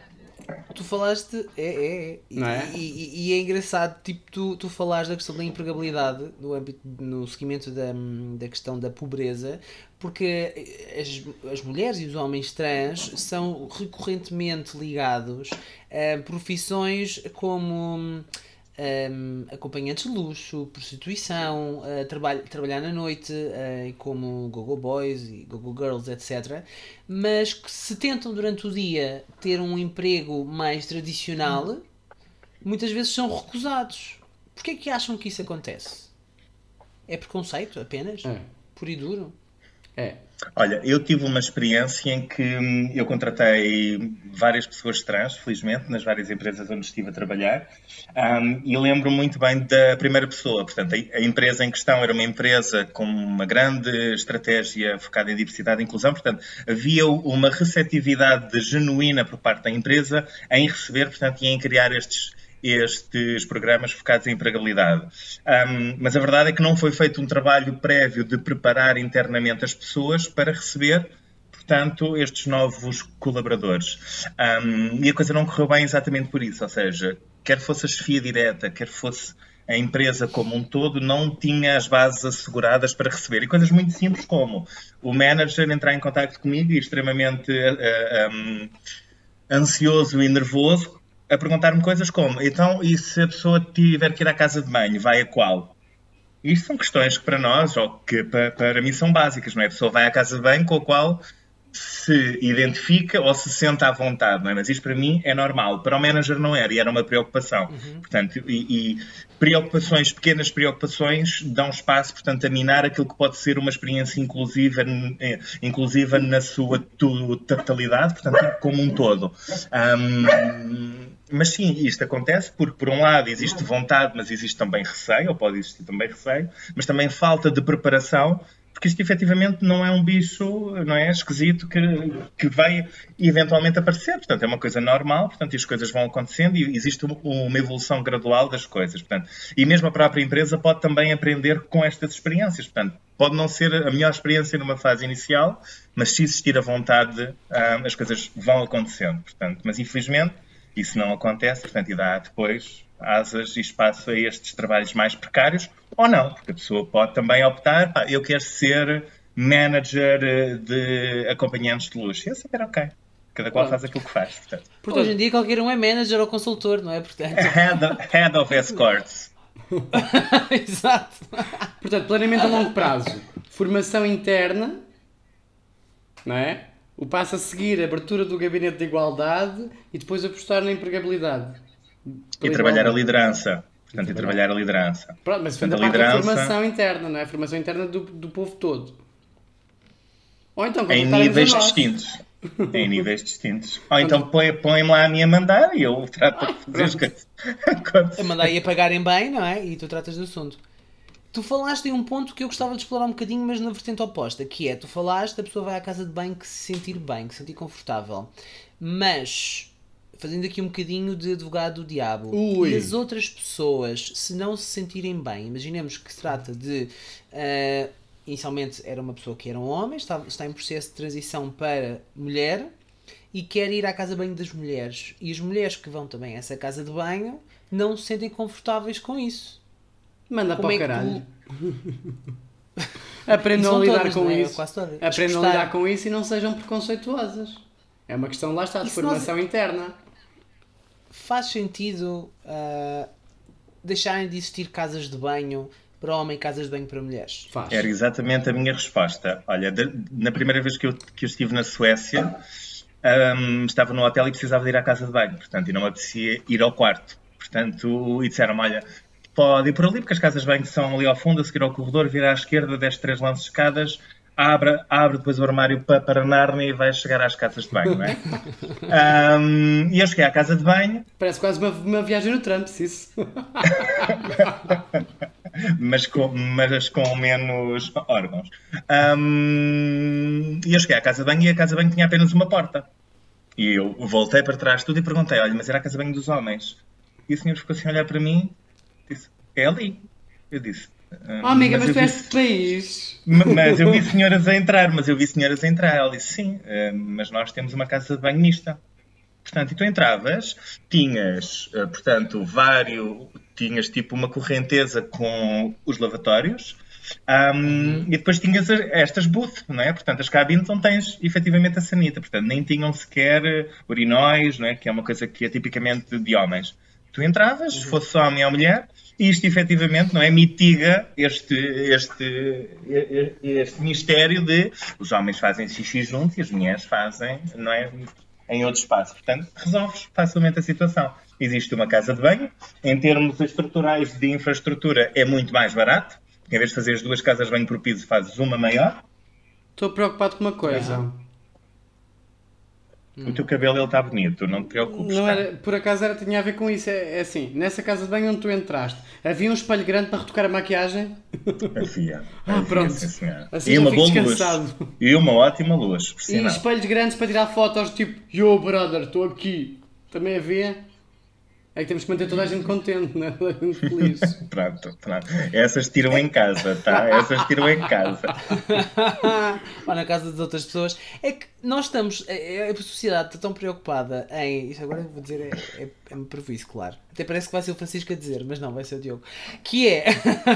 Tu 0.75 0.83
falaste, 0.83 1.47
é, 1.57 1.63
é, 1.63 2.13
é. 2.13 2.19
Não 2.29 2.47
é? 2.47 2.71
E, 2.73 2.79
e, 2.79 3.29
e, 3.29 3.33
é 3.33 3.41
engraçado, 3.41 4.01
tipo, 4.03 4.31
tu, 4.31 4.57
tu 4.57 4.69
falaste 4.69 5.09
da 5.09 5.15
questão 5.15 5.35
da 5.35 5.43
empregabilidade 5.43 6.29
no 6.39 6.53
âmbito, 6.53 6.79
no 6.99 7.27
seguimento 7.27 7.69
da, 7.71 7.93
da 8.37 8.47
questão 8.47 8.79
da 8.79 8.89
pobreza, 8.89 9.59
porque 9.99 10.53
as, 10.99 11.51
as 11.51 11.61
mulheres 11.61 11.99
e 11.99 12.05
os 12.05 12.15
homens 12.15 12.51
trans 12.51 13.13
são 13.17 13.67
recorrentemente 13.67 14.77
ligados 14.77 15.49
a 15.91 16.21
profissões 16.23 17.21
como 17.33 18.23
um, 18.77 19.45
acompanhantes 19.51 20.05
de 20.05 20.09
luxo, 20.09 20.67
prostituição, 20.73 21.79
uh, 21.79 22.05
trabalho, 22.07 22.43
trabalhar 22.43 22.81
na 22.81 22.91
noite, 22.91 23.31
uh, 23.31 23.93
como 23.97 24.47
gogo 24.49 24.75
boys 24.75 25.23
e 25.29 25.45
gogo 25.47 25.75
girls, 25.77 26.09
etc. 26.11 26.63
Mas 27.07 27.53
que 27.53 27.69
se 27.69 27.95
tentam 27.95 28.33
durante 28.33 28.65
o 28.65 28.71
dia 28.71 29.23
ter 29.39 29.61
um 29.61 29.77
emprego 29.77 30.43
mais 30.43 30.85
tradicional, 30.85 31.77
muitas 32.63 32.91
vezes 32.91 33.13
são 33.13 33.33
recusados. 33.35 34.19
Porquê 34.55 34.71
é 34.71 34.75
que 34.75 34.89
acham 34.89 35.17
que 35.17 35.27
isso 35.27 35.41
acontece? 35.41 36.09
É 37.07 37.17
preconceito 37.17 37.79
apenas? 37.79 38.23
É. 38.25 38.41
Puro 38.75 38.89
e 38.89 38.95
duro? 38.95 39.33
É. 39.95 40.17
Olha, 40.55 40.81
eu 40.83 40.99
tive 40.99 41.25
uma 41.25 41.39
experiência 41.39 42.11
em 42.11 42.27
que 42.27 42.41
hum, 42.41 42.91
eu 42.93 43.05
contratei 43.05 44.13
várias 44.33 44.67
pessoas 44.67 45.01
trans, 45.01 45.35
felizmente, 45.37 45.89
nas 45.89 46.03
várias 46.03 46.29
empresas 46.29 46.69
onde 46.69 46.85
estive 46.85 47.09
a 47.09 47.11
trabalhar, 47.11 47.67
um, 48.15 48.61
e 48.63 48.77
lembro 48.77 49.09
muito 49.09 49.39
bem 49.39 49.59
da 49.59 49.95
primeira 49.97 50.27
pessoa. 50.27 50.65
Portanto, 50.65 50.93
a, 50.93 51.17
a, 51.17 51.21
empresa 51.21 51.65
em 51.65 51.71
questão 51.71 52.03
era 52.03 52.13
uma 52.13 52.23
empresa 52.23 52.85
com 52.85 53.03
uma 53.03 53.45
grande 53.45 54.13
estratégia 54.13 54.99
focada 54.99 55.31
em 55.31 55.35
diversidade 55.35 55.81
e 55.81 55.85
inclusão, 55.85 56.13
portanto, 56.13 56.43
havia 56.67 57.07
uma 57.07 57.49
receptividade 57.49 58.59
genuína 58.61 59.25
por 59.25 59.37
parte 59.37 59.63
da 59.63 59.69
empresa 59.69 60.27
em 60.51 60.67
receber, 60.67 61.09
portanto, 61.09 61.41
e 61.41 61.47
em 61.47 61.57
criar 61.57 61.91
estes 61.91 62.42
estes 62.63 63.45
programas 63.45 63.91
focados 63.91 64.25
em 64.25 64.31
empregabilidade. 64.31 65.05
Um, 65.45 65.97
mas 65.99 66.15
a 66.15 66.19
verdade 66.19 66.49
é 66.49 66.53
que 66.53 66.61
não 66.61 66.77
foi 66.77 66.91
feito 66.91 67.21
um 67.21 67.27
trabalho 67.27 67.73
prévio 67.73 68.23
de 68.23 68.37
preparar 68.37 68.97
internamente 68.97 69.65
as 69.65 69.73
pessoas 69.73 70.27
para 70.27 70.51
receber 70.51 71.09
portanto, 71.51 72.17
estes 72.17 72.45
novos 72.45 73.01
colaboradores. 73.19 74.25
Um, 74.37 75.03
e 75.03 75.09
a 75.09 75.13
coisa 75.13 75.33
não 75.33 75.45
correu 75.45 75.67
bem 75.67 75.83
exatamente 75.83 76.29
por 76.29 76.43
isso, 76.43 76.61
ou 76.63 76.69
seja, 76.69 77.17
quer 77.43 77.59
fosse 77.59 77.85
a 77.85 77.89
chefia 77.89 78.19
direta, 78.19 78.69
quer 78.69 78.87
fosse 78.87 79.33
a 79.67 79.77
empresa 79.77 80.27
como 80.27 80.55
um 80.55 80.63
todo, 80.63 80.99
não 80.99 81.33
tinha 81.33 81.77
as 81.77 81.87
bases 81.87 82.25
asseguradas 82.25 82.93
para 82.93 83.09
receber. 83.09 83.43
E 83.43 83.47
coisas 83.47 83.71
muito 83.71 83.91
simples 83.93 84.25
como 84.25 84.67
o 85.01 85.13
manager 85.13 85.69
entrar 85.71 85.93
em 85.93 85.99
contato 85.99 86.37
comigo 86.39 86.73
e 86.73 86.77
extremamente 86.77 87.49
uh, 87.49 88.29
um, 88.29 88.69
ansioso 89.49 90.21
e 90.21 90.27
nervoso 90.27 91.01
a 91.29 91.37
perguntar-me 91.37 91.81
coisas 91.81 92.09
como: 92.09 92.41
então, 92.41 92.81
e 92.83 92.97
se 92.97 93.21
a 93.21 93.27
pessoa 93.27 93.59
tiver 93.59 94.13
que 94.13 94.23
ir 94.23 94.27
à 94.27 94.33
casa 94.33 94.61
de 94.61 94.69
banho, 94.69 94.99
vai 94.99 95.21
a 95.21 95.25
qual? 95.25 95.75
Isto 96.43 96.67
são 96.67 96.77
questões 96.77 97.17
que 97.17 97.23
para 97.23 97.39
nós, 97.39 97.77
ou 97.77 97.99
que 97.99 98.23
para, 98.23 98.51
para 98.51 98.81
mim 98.81 98.91
são 98.91 99.13
básicas, 99.13 99.55
não 99.55 99.63
é? 99.63 99.67
A 99.67 99.69
pessoa 99.69 99.91
vai 99.91 100.05
à 100.05 100.11
casa 100.11 100.35
de 100.35 100.41
banho 100.41 100.65
com 100.65 100.75
a 100.75 100.81
qual 100.81 101.21
se 101.73 102.37
identifica 102.39 103.19
ou 103.19 103.33
se 103.33 103.49
sente 103.49 103.83
à 103.83 103.91
vontade, 103.91 104.43
não 104.43 104.51
é? 104.51 104.53
Mas 104.53 104.69
isto 104.69 104.83
para 104.83 104.93
mim 104.93 105.21
é 105.25 105.33
normal. 105.33 105.81
Para 105.81 105.97
o 105.97 105.99
manager 105.99 106.37
não 106.37 106.55
era 106.55 106.71
e 106.71 106.77
era 106.77 106.89
uma 106.89 107.03
preocupação. 107.03 107.67
Uhum. 107.69 107.99
Portanto, 107.99 108.43
e, 108.47 108.91
e, 108.91 108.97
preocupações, 109.39 110.13
pequenas 110.13 110.51
preocupações, 110.51 111.41
dão 111.41 111.69
espaço, 111.69 112.13
portanto, 112.13 112.45
a 112.45 112.49
minar 112.49 112.85
aquilo 112.85 113.07
que 113.07 113.17
pode 113.17 113.37
ser 113.37 113.57
uma 113.57 113.71
experiência 113.71 114.21
inclusiva, 114.21 114.83
eh, 115.19 115.39
inclusiva 115.63 116.19
na 116.19 116.41
sua 116.41 116.77
totalidade, 116.77 118.13
portanto, 118.13 118.59
como 118.59 118.79
um 118.79 118.91
todo. 118.91 119.33
Um, 119.97 121.12
mas 121.33 121.49
sim, 121.49 121.73
isto 121.85 122.03
acontece 122.03 122.51
porque, 122.51 122.77
por 122.77 122.89
um 122.89 123.01
lado, 123.01 123.29
existe 123.29 123.63
vontade, 123.63 124.13
mas 124.15 124.29
existe 124.31 124.57
também 124.57 124.83
receio, 124.83 125.29
ou 125.29 125.35
pode 125.35 125.57
existir 125.57 125.83
também 125.83 126.07
receio, 126.07 126.49
mas 126.75 126.85
também 126.85 127.09
falta 127.09 127.49
de 127.49 127.61
preparação 127.61 128.39
porque 128.73 128.87
isto 128.87 128.99
efetivamente 128.99 129.59
não 129.61 129.85
é 129.85 129.91
um 129.91 130.03
bicho, 130.03 130.71
não 130.85 130.95
é 130.95 131.09
esquisito 131.09 131.67
que, 131.67 131.79
que 132.37 132.49
vai 132.49 132.85
eventualmente 133.19 133.79
aparecer. 133.79 134.13
Portanto, 134.13 134.43
é 134.43 134.47
uma 134.47 134.57
coisa 134.57 134.81
normal, 134.81 135.29
portanto, 135.29 135.53
e 135.53 135.55
as 135.55 135.63
coisas 135.63 135.91
vão 135.91 136.05
acontecendo 136.05 136.57
e 136.57 136.75
existe 136.75 137.05
uma 137.05 137.57
evolução 137.57 138.01
gradual 138.03 138.49
das 138.49 138.65
coisas. 138.65 139.01
Portanto, 139.01 139.29
e 139.55 139.65
mesmo 139.65 139.87
a 139.87 139.91
própria 139.91 140.23
empresa 140.23 140.57
pode 140.57 140.81
também 140.81 141.13
aprender 141.13 141.61
com 141.61 141.85
estas 141.85 142.11
experiências. 142.11 142.67
Portanto, 142.67 142.97
pode 143.17 143.35
não 143.35 143.47
ser 143.47 143.73
a 143.73 143.91
melhor 143.91 144.09
experiência 144.09 144.57
numa 144.57 144.75
fase 144.75 145.05
inicial, 145.05 145.61
mas 145.95 146.09
se 146.09 146.23
existir 146.23 146.57
a 146.57 146.61
vontade, 146.61 147.33
ah, 147.51 147.81
as 147.85 147.93
coisas 147.95 148.31
vão 148.35 148.63
acontecendo. 148.63 149.21
Portanto, 149.21 149.61
mas 149.63 149.77
infelizmente 149.77 150.33
isso 150.75 150.97
não 150.97 151.13
acontece, 151.13 151.61
portanto, 151.61 151.89
e 151.89 151.95
dá 151.95 152.19
depois 152.19 152.83
asas 152.99 153.57
e 153.57 153.61
espaço 153.61 154.11
a 154.11 154.17
estes 154.17 154.53
trabalhos 154.53 154.93
mais 154.93 155.13
precários, 155.13 155.69
ou 155.95 156.07
não, 156.07 156.33
porque 156.33 156.51
a 156.51 156.53
pessoa 156.53 156.85
pode 156.85 157.13
também 157.13 157.43
optar, 157.43 157.91
pá, 157.91 158.05
eu 158.07 158.21
quero 158.21 158.41
ser 158.41 159.05
manager 159.35 160.23
eh, 160.23 160.55
de 160.55 161.27
acompanhantes 161.29 161.89
de 161.89 161.97
luxo. 161.97 162.27
E 162.27 162.31
eu 162.31 162.35
saber, 162.35 162.61
ok. 162.61 162.89
Cada 163.33 163.49
qual 163.49 163.67
faz 163.67 163.83
aquilo 163.83 164.03
que 164.03 164.11
faz. 164.11 164.35
Portanto. 164.35 164.69
Porque 164.81 164.99
hoje 164.99 165.11
em 165.11 165.17
dia 165.17 165.31
qualquer 165.31 165.59
um 165.59 165.69
é 165.69 165.75
manager 165.75 166.19
ou 166.19 166.27
consultor, 166.27 166.83
não 166.83 166.91
é? 166.91 167.01
Portanto... 167.01 167.33
Head, 167.41 167.83
of, 167.83 167.97
head 168.11 168.37
of 168.37 168.53
escorts. 168.53 169.33
Exato. 170.51 171.25
Portanto, 171.81 172.07
planeamento 172.07 172.45
a 172.45 172.49
longo 172.49 172.71
prazo. 172.71 173.21
Formação 173.49 174.05
interna, 174.05 174.79
não 176.23 176.35
é? 176.35 176.67
O 176.95 177.05
passo 177.05 177.35
a 177.35 177.39
seguir, 177.39 177.83
abertura 177.83 178.23
do 178.23 178.37
gabinete 178.37 178.77
de 178.77 178.83
igualdade 178.85 179.69
e 179.91 179.97
depois 179.97 180.23
apostar 180.23 180.63
na 180.63 180.71
empregabilidade. 180.71 181.59
E 182.41 182.49
trabalhar 182.51 182.87
a 182.87 182.91
liderança. 182.91 183.63
Portanto, 183.85 184.09
e 184.09 184.13
trabalhar 184.13 184.49
a 184.51 184.53
liderança. 184.53 185.17
Pronto, 185.23 185.43
mas 185.43 185.57
Portanto, 185.57 185.81
a, 185.81 185.85
liderança... 185.85 186.23
formação 186.23 186.65
interna, 186.65 187.09
não 187.09 187.19
é? 187.19 187.23
A 187.23 187.27
formação 187.27 187.57
interna 187.59 187.87
do, 187.87 187.99
do 188.01 188.29
povo 188.29 188.55
todo. 188.55 188.93
Ou 190.55 190.65
então, 190.65 190.89
em 190.91 191.05
níveis 191.05 191.53
distintos. 191.53 192.19
Em 192.73 192.89
níveis 192.89 193.23
distintos. 193.23 193.79
Ou 193.89 193.99
então 193.99 194.29
põe- 194.29 194.51
põe-me 194.51 194.89
lá 194.89 195.05
a 195.05 195.09
mim 195.09 195.23
a 195.23 195.27
mandar 195.27 195.73
e 195.77 195.83
eu 195.83 196.05
trato 196.11 196.45
de 196.45 196.53
fazer 196.65 196.83
as 196.83 196.95
coisas. 196.95 197.27
A 198.19 198.23
mandar 198.23 198.49
e 198.49 198.57
a 198.57 198.61
pagarem 198.61 199.01
bem, 199.01 199.31
não 199.31 199.43
é? 199.45 199.63
E 199.65 199.77
tu 199.77 199.87
tratas 199.87 200.17
do 200.17 200.23
assunto. 200.23 200.57
Tu 201.33 201.41
falaste 201.41 201.87
em 201.87 201.91
um 201.91 202.03
ponto 202.03 202.35
que 202.35 202.43
eu 202.43 202.47
gostava 202.47 202.75
de 202.75 202.83
explorar 202.83 203.05
um 203.05 203.09
bocadinho, 203.09 203.43
mas 203.43 203.59
na 203.59 203.71
vertente 203.71 204.03
oposta, 204.03 204.45
que 204.45 204.67
é, 204.67 204.75
tu 204.75 204.87
falaste, 204.87 205.41
a 205.41 205.43
pessoa 205.43 205.65
vai 205.65 205.75
à 205.75 205.81
casa 205.81 206.05
de 206.05 206.11
banho 206.11 206.35
que 206.35 206.47
se 206.47 206.71
sentir 206.73 206.99
bem, 206.99 207.27
que 207.27 207.33
se 207.33 207.39
sentir 207.39 207.55
confortável. 207.55 208.29
Mas, 208.79 209.73
fazendo 210.19 210.45
aqui 210.45 210.61
um 210.61 210.67
bocadinho 210.67 211.15
de 211.15 211.31
advogado 211.31 211.81
do 211.81 211.87
diabo, 211.87 212.29
Ui. 212.29 212.69
e 212.69 212.75
as 212.75 212.93
outras 212.93 213.27
pessoas, 213.27 214.11
se 214.13 214.35
não 214.35 214.55
se 214.55 214.65
sentirem 214.65 215.19
bem, 215.19 215.47
imaginemos 215.47 215.97
que 215.97 216.13
se 216.13 216.21
trata 216.21 216.53
de... 216.53 216.87
ah, 217.33 217.89
inicialmente 218.27 218.83
era 218.85 219.01
uma 219.01 219.13
pessoa 219.13 219.35
que 219.35 219.49
era 219.49 219.59
um 219.59 219.67
homem, 219.67 219.97
está, 219.97 220.23
está 220.27 220.45
em 220.45 220.53
processo 220.53 220.89
de 220.89 220.93
transição 220.93 221.49
para 221.49 221.99
mulher, 222.15 222.71
e 223.33 223.41
quer 223.41 223.71
ir 223.71 223.87
à 223.87 223.91
casa 223.91 224.11
de 224.11 224.19
banho 224.19 224.35
das 224.35 224.53
mulheres. 224.53 225.15
E 225.19 225.31
as 225.31 225.39
mulheres 225.39 225.75
que 225.75 225.89
vão 225.89 226.05
também 226.05 226.35
a 226.35 226.37
essa 226.37 226.55
casa 226.55 226.83
de 226.83 226.91
banho 226.91 227.39
não 227.71 227.97
se 227.97 228.03
sentem 228.03 228.29
confortáveis 228.29 228.99
com 228.99 229.17
isso. 229.17 229.62
Manda 230.33 230.55
Como 230.55 230.67
para 230.67 230.73
é 230.73 230.75
o 230.75 230.79
que 230.79 230.87
caralho. 230.87 231.25
tu- 231.47 232.33
Aprendam 233.31 233.77
a 233.77 233.79
lidar 233.79 233.97
todas, 233.99 234.13
com 234.15 234.23
não 234.25 234.31
é? 234.31 234.41
isso. 234.41 234.61
Aprendam 234.61 235.43
a 235.43 235.47
lidar 235.47 235.71
com 235.71 235.87
isso 235.87 236.07
e 236.07 236.11
não 236.11 236.23
sejam 236.23 236.53
preconceituosas. 236.53 237.55
É 238.07 238.15
uma 238.15 238.27
questão, 238.27 238.53
lá 238.53 238.63
está, 238.65 238.83
de 238.83 238.89
formação 238.89 239.37
interna. 239.39 239.93
Faz 241.09 241.45
sentido 241.47 242.29
ah, 242.45 243.07
deixarem 243.83 244.27
de 244.27 244.35
existir 244.37 244.69
casas 244.71 245.07
de 245.09 245.17
banho 245.17 245.69
para 246.01 246.15
homem 246.17 246.35
e 246.35 246.39
casas 246.39 246.65
de 246.65 246.71
banho 246.71 246.85
para 246.87 247.01
mulheres? 247.01 247.47
Faz. 247.51 247.71
Era 247.71 247.87
exatamente 247.87 248.49
a 248.49 248.53
minha 248.53 248.73
resposta. 248.73 249.41
Olha, 249.47 249.71
de- 249.71 249.93
na 250.11 250.31
primeira 250.31 250.61
vez 250.61 250.77
que 250.77 250.87
eu, 250.87 250.93
que 251.15 251.23
eu 251.23 251.27
estive 251.27 251.53
na 251.53 251.63
Suécia, 251.63 252.35
hum, 253.37 253.65
estava 253.65 253.93
no 253.93 254.03
hotel 254.03 254.27
e 254.27 254.31
precisava 254.31 254.63
de 254.65 254.71
ir 254.71 254.75
à 254.75 254.81
casa 254.83 255.05
de 255.05 255.11
banho, 255.11 255.37
portanto, 255.37 255.69
e 255.69 255.73
não 255.73 255.81
me 255.81 255.87
apetecia 255.87 256.41
ir 256.49 256.61
ao 256.61 256.73
quarto. 256.73 257.17
Portanto, 257.37 258.23
e 258.23 258.27
disseram 258.27 258.57
olha, 258.57 258.83
pode 259.35 259.69
ir 259.69 259.73
por 259.73 259.85
ali, 259.85 259.99
porque 259.99 260.13
as 260.13 260.19
casas 260.19 260.41
de 260.43 260.47
banho 260.47 260.65
são 260.65 260.95
ali 260.95 261.05
ao 261.05 261.15
fundo, 261.15 261.41
a 261.41 261.43
seguir 261.43 261.63
ao 261.63 261.73
corredor, 261.73 262.07
vira 262.07 262.31
à 262.31 262.33
esquerda, 262.33 262.77
desce 262.77 262.99
três 262.99 263.19
lances 263.19 263.43
de 263.43 263.49
escadas, 263.49 263.99
abre, 264.35 264.79
abre 264.89 265.17
depois 265.17 265.39
o 265.39 265.43
armário 265.43 265.81
para, 265.81 266.01
para 266.01 266.25
Nárnia 266.25 266.69
e 266.69 266.73
vai 266.73 266.91
chegar 266.93 267.21
às 267.21 267.35
casas 267.35 267.65
de 267.65 267.71
banho, 267.71 267.95
não 267.95 268.05
é? 268.05 268.17
Hum, 269.39 269.89
e 269.91 269.99
eu 269.99 270.07
cheguei 270.07 270.25
à 270.25 270.31
casa 270.31 270.55
de 270.55 270.63
banho, 270.63 271.03
Parece 271.17 271.39
quase 271.39 271.59
uma, 271.59 271.69
uma 271.69 272.01
viagem 272.01 272.31
no 272.31 272.39
Trump, 272.39 272.67
se 272.67 272.83
isso. 272.83 273.11
mas 275.79 276.05
com, 276.07 276.27
mas 276.27 276.89
com 276.89 277.15
menos 277.15 277.91
órgãos. 278.07 278.49
Hum, 279.17 280.59
e 280.65 280.73
eu 280.73 280.79
cheguei 280.79 280.97
à 280.97 281.01
casa 281.01 281.23
de 281.23 281.31
banho 281.31 281.43
e 281.43 281.49
a 281.49 281.55
casa 281.55 281.75
de 281.75 281.81
banho 281.81 281.93
tinha 281.93 282.05
apenas 282.05 282.31
uma 282.33 282.47
porta. 282.47 282.85
E 283.57 283.77
eu 283.77 283.95
voltei 284.07 284.43
para 284.43 284.57
trás 284.57 284.81
de 284.81 284.87
tudo 284.87 284.99
e 284.99 285.03
perguntei: 285.03 285.39
olha, 285.39 285.53
mas 285.53 285.69
era 285.69 285.77
a 285.77 285.81
casa 285.81 285.97
de 285.97 286.03
banho 286.03 286.13
dos 286.13 286.27
homens? 286.27 286.77
E 287.27 287.33
o 287.33 287.37
senhor 287.37 287.55
ficou 287.55 287.75
assim 287.75 287.87
a 287.87 287.91
olhar 287.91 288.05
para 288.05 288.19
mim 288.19 288.51
disse: 289.09 289.29
é 289.55 289.65
ali. 289.65 289.99
Eu 290.51 290.59
disse: 290.59 290.87
"Hum, 291.11 291.41
Oh, 291.43 291.47
amiga, 291.47 291.77
mas, 291.77 291.87
eu 291.89 291.93
tu 291.93 291.99
vi- 291.99 292.05
és 292.05 293.21
Mas 293.25 293.79
eu 293.79 293.91
vi 293.91 294.01
senhoras 294.01 294.47
a 294.47 294.55
entrar, 294.55 294.91
mas 294.91 295.07
eu 295.07 295.15
vi 295.17 295.27
senhoras 295.27 295.63
a 295.63 295.67
entrar. 295.67 295.95
Ela 295.95 296.11
disse: 296.11 296.33
sim, 296.33 296.59
eh, 296.65 296.91
mas 296.91 297.31
nós 297.31 297.51
temos 297.51 297.73
uma 297.73 297.85
casa 297.85 298.15
de 298.15 298.21
banho 298.21 298.39
mista. 298.39 298.79
Portanto, 299.43 299.73
e 299.73 299.75
tu 299.75 299.83
entravas, 299.83 300.55
tinhas, 300.89 301.69
eh, 301.73 301.85
portanto, 301.85 302.43
vários, 302.45 303.27
tinhas 303.55 303.89
tipo 303.89 304.15
uma 304.15 304.29
correnteza 304.29 305.01
com 305.01 305.75
os 305.85 305.97
lavatórios, 305.97 306.77
ahm, 307.27 308.05
e 308.07 308.11
depois 308.17 308.39
tinhas 308.39 308.69
estas 308.69 309.25
booths, 309.25 309.65
não 309.67 309.83
é? 309.83 309.91
Portanto, 309.91 310.21
as 310.21 310.29
cabines 310.29 310.69
onde 310.69 310.81
tens 310.81 311.19
efetivamente 311.21 311.77
a 311.77 311.81
sanita, 311.81 312.21
portanto, 312.21 312.45
nem 312.47 312.63
tinham 312.63 312.91
sequer 312.93 313.43
eh, 313.45 313.67
urinóis, 313.89 314.57
não 314.59 314.67
é? 314.67 314.75
Que 314.75 314.87
é 314.87 314.91
uma 314.91 315.03
coisa 315.03 315.27
que 315.27 315.43
é 315.45 315.49
tipicamente 315.49 316.17
de 316.17 316.35
homens. 316.35 316.77
Tu 317.13 317.21
entravas, 317.21 317.81
fosse 317.83 318.17
homem 318.17 318.43
ou 318.43 318.51
mulher, 318.51 318.87
e 319.19 319.29
isto 319.29 319.45
efetivamente 319.45 320.13
não 320.13 320.21
é, 320.21 320.31
mitiga 320.31 321.07
este, 321.15 321.55
este, 321.55 322.69
este 323.43 323.81
mistério 323.81 324.43
de 324.43 324.71
os 324.97 325.11
homens 325.11 325.37
fazem 325.37 325.67
xixi 325.67 326.01
juntos 326.01 326.37
e 326.37 326.41
as 326.41 326.49
mulheres 326.49 326.83
fazem, 326.83 327.39
não 327.55 327.71
é? 327.71 327.91
Em 328.49 328.65
outro 328.65 328.81
espaço. 328.81 329.13
Portanto, 329.13 329.47
resolves 329.55 330.09
facilmente 330.13 330.57
a 330.57 330.61
situação. 330.61 331.13
Existe 331.39 331.75
uma 331.75 331.87
casa 331.87 332.13
de 332.15 332.21
banho, 332.21 332.51
em 332.83 332.99
termos 332.99 333.39
estruturais 333.39 334.17
de 334.17 334.31
infraestrutura 334.31 335.11
é 335.13 335.23
muito 335.23 335.53
mais 335.53 335.73
barato, 335.73 336.17
em 336.51 336.57
vez 336.57 336.71
de 336.71 336.75
fazeres 336.75 337.01
duas 337.03 337.21
casas 337.21 337.47
de 337.47 337.53
banho 337.53 337.67
por 337.67 337.79
piso, 337.79 338.07
fazes 338.07 338.39
uma 338.39 338.57
maior. 338.57 339.03
Estou 339.71 339.91
preocupado 339.91 340.35
com 340.35 340.43
uma 340.43 340.53
coisa. 340.53 341.13
O 343.15 343.31
teu 343.31 343.45
cabelo 343.45 343.77
ele 343.77 343.85
está 343.85 344.01
bonito, 344.01 344.47
não 344.47 344.63
te 344.63 344.69
preocupes. 344.69 345.15
Não 345.15 345.25
tá? 345.25 345.31
era, 345.33 345.55
por 345.57 345.75
acaso 345.75 346.03
era, 346.03 346.15
tinha 346.15 346.39
a 346.39 346.41
ver 346.41 346.55
com 346.55 346.67
isso. 346.67 346.89
É, 346.89 347.17
é 347.17 347.21
assim, 347.21 347.51
nessa 347.53 347.83
casa 347.83 348.05
de 348.05 348.09
banho 348.09 348.29
onde 348.31 348.39
tu 348.41 348.49
entraste, 348.49 348.99
havia 349.23 349.51
um 349.51 349.53
espelho 349.53 349.85
grande 349.85 350.09
para 350.09 350.19
retocar 350.19 350.45
a 350.45 350.49
maquiagem? 350.49 351.15
Havia. 351.75 352.23
Ah, 352.45 352.57
Havia, 352.57 352.65
pronto. 352.67 352.91
sim. 352.91 353.25
Assim 353.51 353.71
e 353.73 353.77
uma 353.77 353.91
boa 353.91 354.07
luz. 354.07 354.13
descansado. 354.13 354.89
E 354.99 355.15
uma 355.15 355.31
ótima 355.31 355.75
luz, 355.75 356.13
E 356.27 356.45
espelhos 356.45 356.85
grandes 356.85 357.15
para 357.15 357.27
tirar 357.27 357.47
fotos, 357.47 357.91
tipo, 357.91 358.19
yo 358.33 358.57
brother, 358.59 359.03
estou 359.03 359.23
aqui. 359.25 359.79
Também 360.11 360.35
havia. 360.35 360.75
É 361.75 361.81
que 361.81 361.87
temos 361.87 362.03
que 362.03 362.11
manter 362.11 362.29
toda 362.29 362.43
a 362.43 362.45
gente 362.45 362.63
contente, 362.65 363.17
né? 363.17 363.31
Toda 363.31 363.49
a 363.49 363.65
gente 363.65 363.79
feliz. 363.79 364.19
Pronto, 364.49 364.95
pronto. 365.01 365.25
Essas 365.51 365.89
tiram 365.89 366.15
em 366.15 366.29
casa, 366.29 366.75
tá? 366.75 367.09
Essas 367.09 367.43
tiram 367.47 367.67
em 367.67 367.79
casa. 367.87 368.21
Ou 369.87 369.95
na 369.95 370.05
casa 370.05 370.29
das 370.29 370.39
outras 370.39 370.65
pessoas. 370.65 370.97
É 371.23 371.31
que 371.31 371.47
nós 371.63 371.85
estamos. 371.85 372.23
é- 372.27 372.69
A 372.69 372.75
sociedade 372.75 373.29
está 373.29 373.39
tão 373.39 373.53
preocupada 373.53 374.27
em. 374.31 374.69
Isto 374.69 374.83
agora 374.83 374.99
eu 375.01 375.09
vou 375.09 375.21
dizer 375.23 375.41
é, 375.41 375.81
é, 375.83 375.87
é 376.09 376.15
um 376.15 376.25
prejuízo, 376.25 376.67
claro. 376.67 376.95
Até 377.11 377.23
parece 377.23 377.47
que 377.47 377.53
vai 377.53 377.61
ser 377.61 377.71
o 377.71 377.75
Francisco 377.75 378.11
a 378.11 378.15
dizer, 378.15 378.43
mas 378.43 378.59
não, 378.59 378.73
vai 378.73 378.83
ser 378.83 378.95
o 378.95 378.99
Diogo. 378.99 379.23
Que 379.63 379.87
é. 379.87 380.05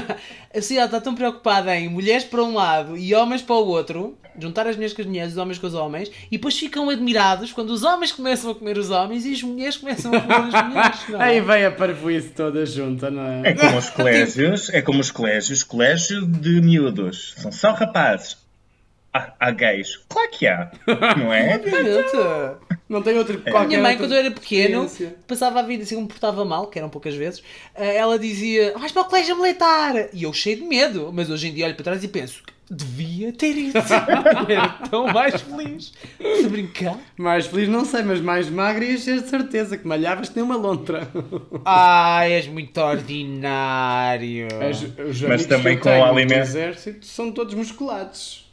a 0.54 0.60
sociedade 0.60 0.88
está 0.88 1.00
tão 1.00 1.14
preocupada 1.14 1.74
em 1.76 1.88
mulheres 1.88 2.24
para 2.24 2.42
um 2.42 2.54
lado 2.54 2.96
e 2.96 3.14
homens 3.14 3.42
para 3.42 3.56
o 3.56 3.66
outro. 3.66 4.16
Juntar 4.40 4.66
as 4.68 4.76
mulheres 4.76 4.92
com 4.94 5.02
as 5.02 5.06
mulheres, 5.08 5.32
os 5.32 5.38
homens 5.38 5.58
com 5.58 5.66
os 5.66 5.74
homens. 5.74 6.10
E 6.30 6.36
depois 6.36 6.56
ficam 6.58 6.88
admirados 6.90 7.52
quando 7.52 7.70
os 7.70 7.82
homens 7.82 8.12
começam 8.12 8.50
a 8.50 8.54
comer 8.54 8.78
os 8.78 8.90
homens 8.90 9.24
e 9.26 9.32
as 9.32 9.42
mulheres 9.42 9.76
começam 9.76 10.12
a 10.14 10.20
comer 10.20 10.34
as 10.56 10.66
mulheres. 10.68 11.08
Não 11.08 11.20
é? 11.22 11.24
Aí 11.24 11.40
vem 11.40 11.64
a 11.64 11.70
parvoíce 11.70 12.28
toda 12.30 12.64
junta, 12.66 13.10
não 13.10 13.44
É 13.44 13.50
é? 13.50 13.54
como 13.54 13.78
os 13.78 13.90
colégios, 13.90 14.70
é 14.70 14.82
como 14.82 15.00
os 15.00 15.10
colégios, 15.10 15.62
colégio 15.62 16.26
de 16.26 16.60
miúdos. 16.60 17.34
São 17.38 17.50
só 17.50 17.72
rapazes. 17.72 18.36
Há, 19.18 19.34
há 19.48 19.50
gays. 19.50 19.96
Claro 20.08 20.30
que 20.30 20.46
há, 20.46 20.70
não 21.16 21.32
é? 21.32 21.58
Não 22.88 23.02
tem 23.02 23.18
outro 23.18 23.42
A 23.44 23.50
qualquer 23.50 23.66
minha 23.68 23.82
mãe, 23.82 23.98
quando 23.98 24.12
eu 24.14 24.18
era 24.18 24.30
pequeno, 24.30 24.90
passava 25.26 25.60
a 25.60 25.62
vida 25.62 25.82
assim, 25.82 26.00
me 26.00 26.08
portava 26.08 26.42
mal, 26.42 26.68
que 26.68 26.78
eram 26.78 26.88
poucas 26.88 27.14
vezes, 27.14 27.42
eh, 27.74 27.96
ela 27.96 28.18
dizia: 28.18 28.72
Vais 28.78 28.90
para 28.92 29.02
o 29.02 29.04
colégio 29.04 29.36
militar! 29.36 30.08
E 30.14 30.22
eu 30.22 30.32
cheio 30.32 30.56
de 30.56 30.62
medo, 30.62 31.10
mas 31.12 31.28
hoje 31.28 31.48
em 31.48 31.52
dia 31.52 31.66
olho 31.66 31.74
para 31.74 31.84
trás 31.84 32.02
e 32.02 32.08
penso: 32.08 32.42
Devia 32.70 33.30
ter 33.30 33.54
ido. 33.58 33.78
era 34.48 34.68
tão 34.90 35.06
mais 35.08 35.38
feliz. 35.42 35.92
Se 36.18 36.48
brincar. 36.48 36.96
Mais 37.18 37.46
feliz 37.46 37.68
não 37.68 37.84
sei, 37.84 38.02
mas 38.02 38.22
mais 38.22 38.48
magra 38.48 38.82
ias 38.82 39.02
ser 39.02 39.20
de 39.20 39.28
certeza, 39.28 39.76
que 39.76 39.86
malhavas 39.86 40.32
nem 40.34 40.42
uma 40.42 40.56
lontra. 40.56 41.06
Ai, 41.66 42.32
és 42.32 42.46
muito 42.46 42.78
ordinário. 42.80 44.48
As- 44.66 45.20
Mas 45.28 45.44
também 45.46 45.76
que 45.76 45.82
com 45.82 45.90
o 45.90 46.04
alimento. 46.04 46.32
exército 46.40 47.04
são 47.04 47.30
todos 47.32 47.52
musculados. 47.52 48.47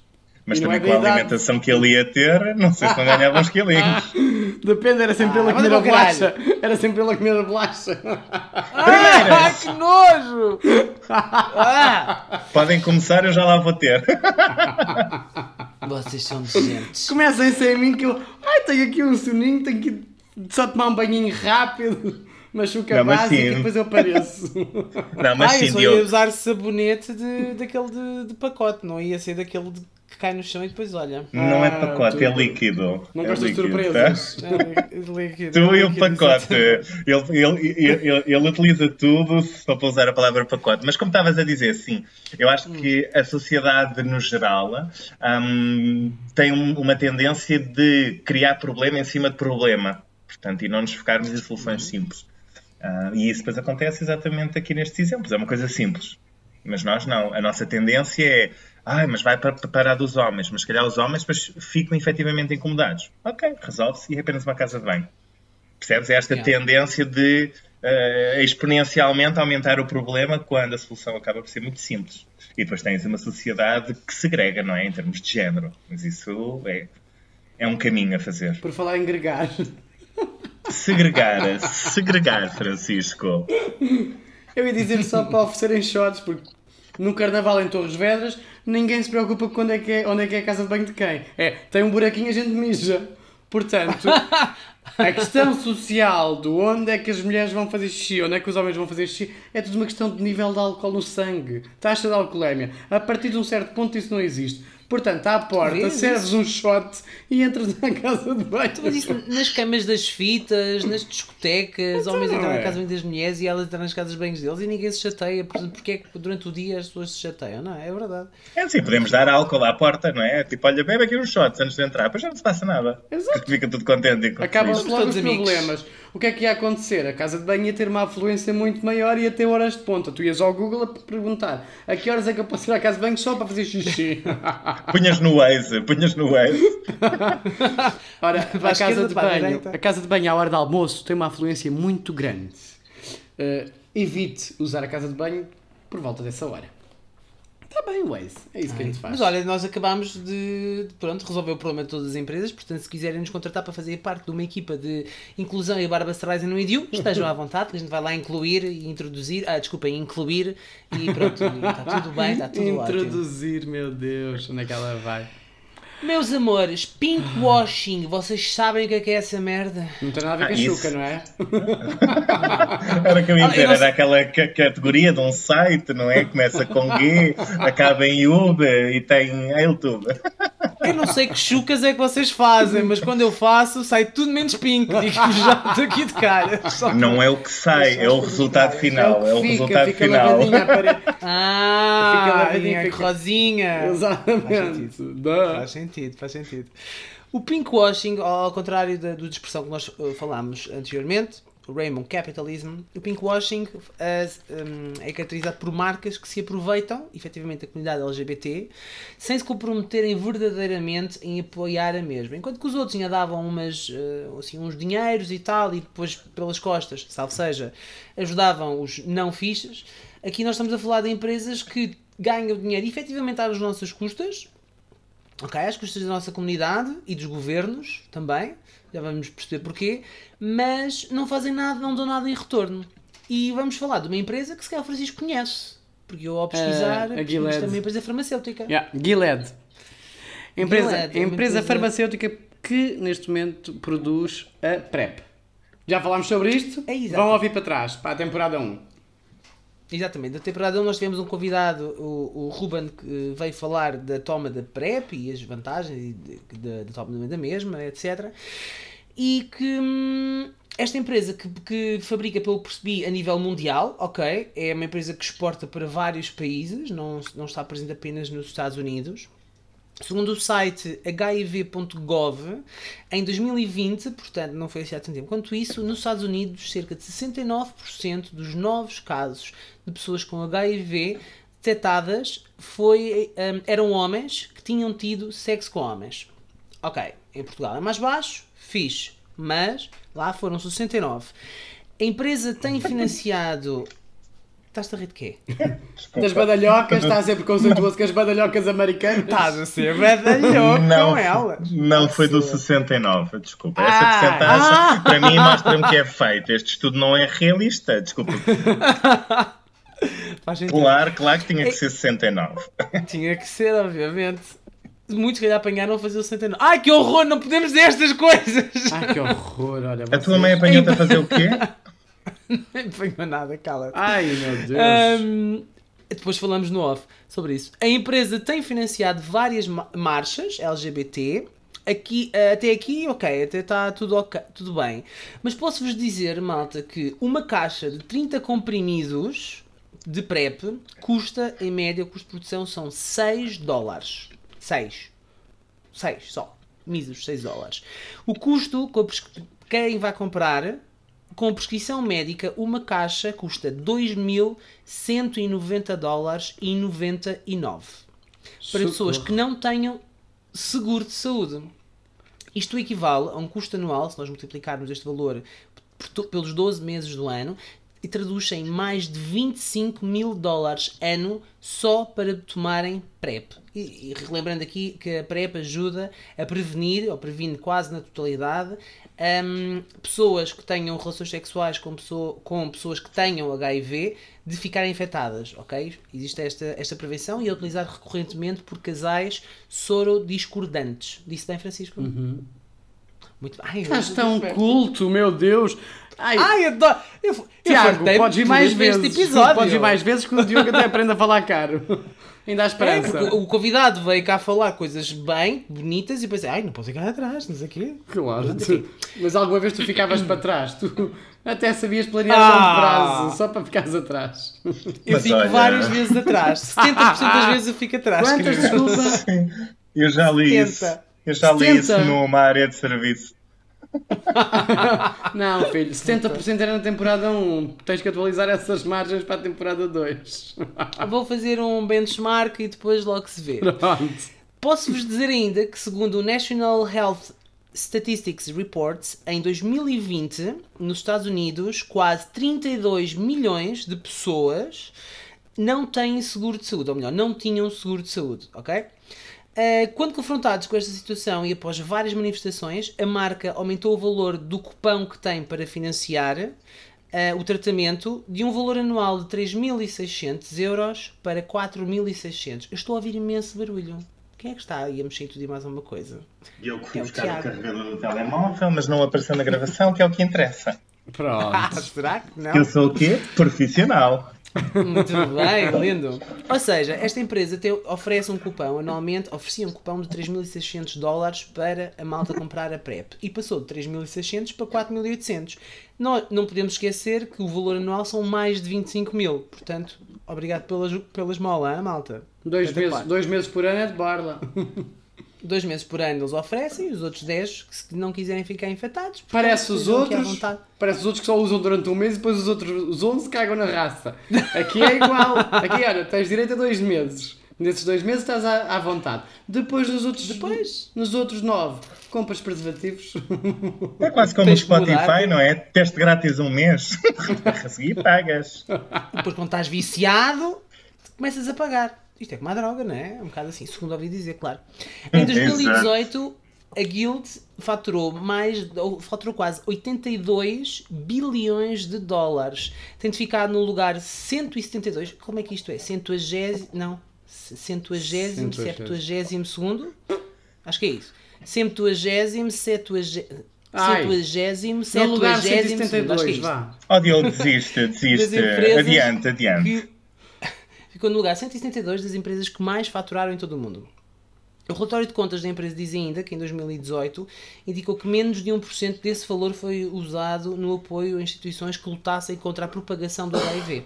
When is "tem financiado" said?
292.53-293.85, 328.39-329.21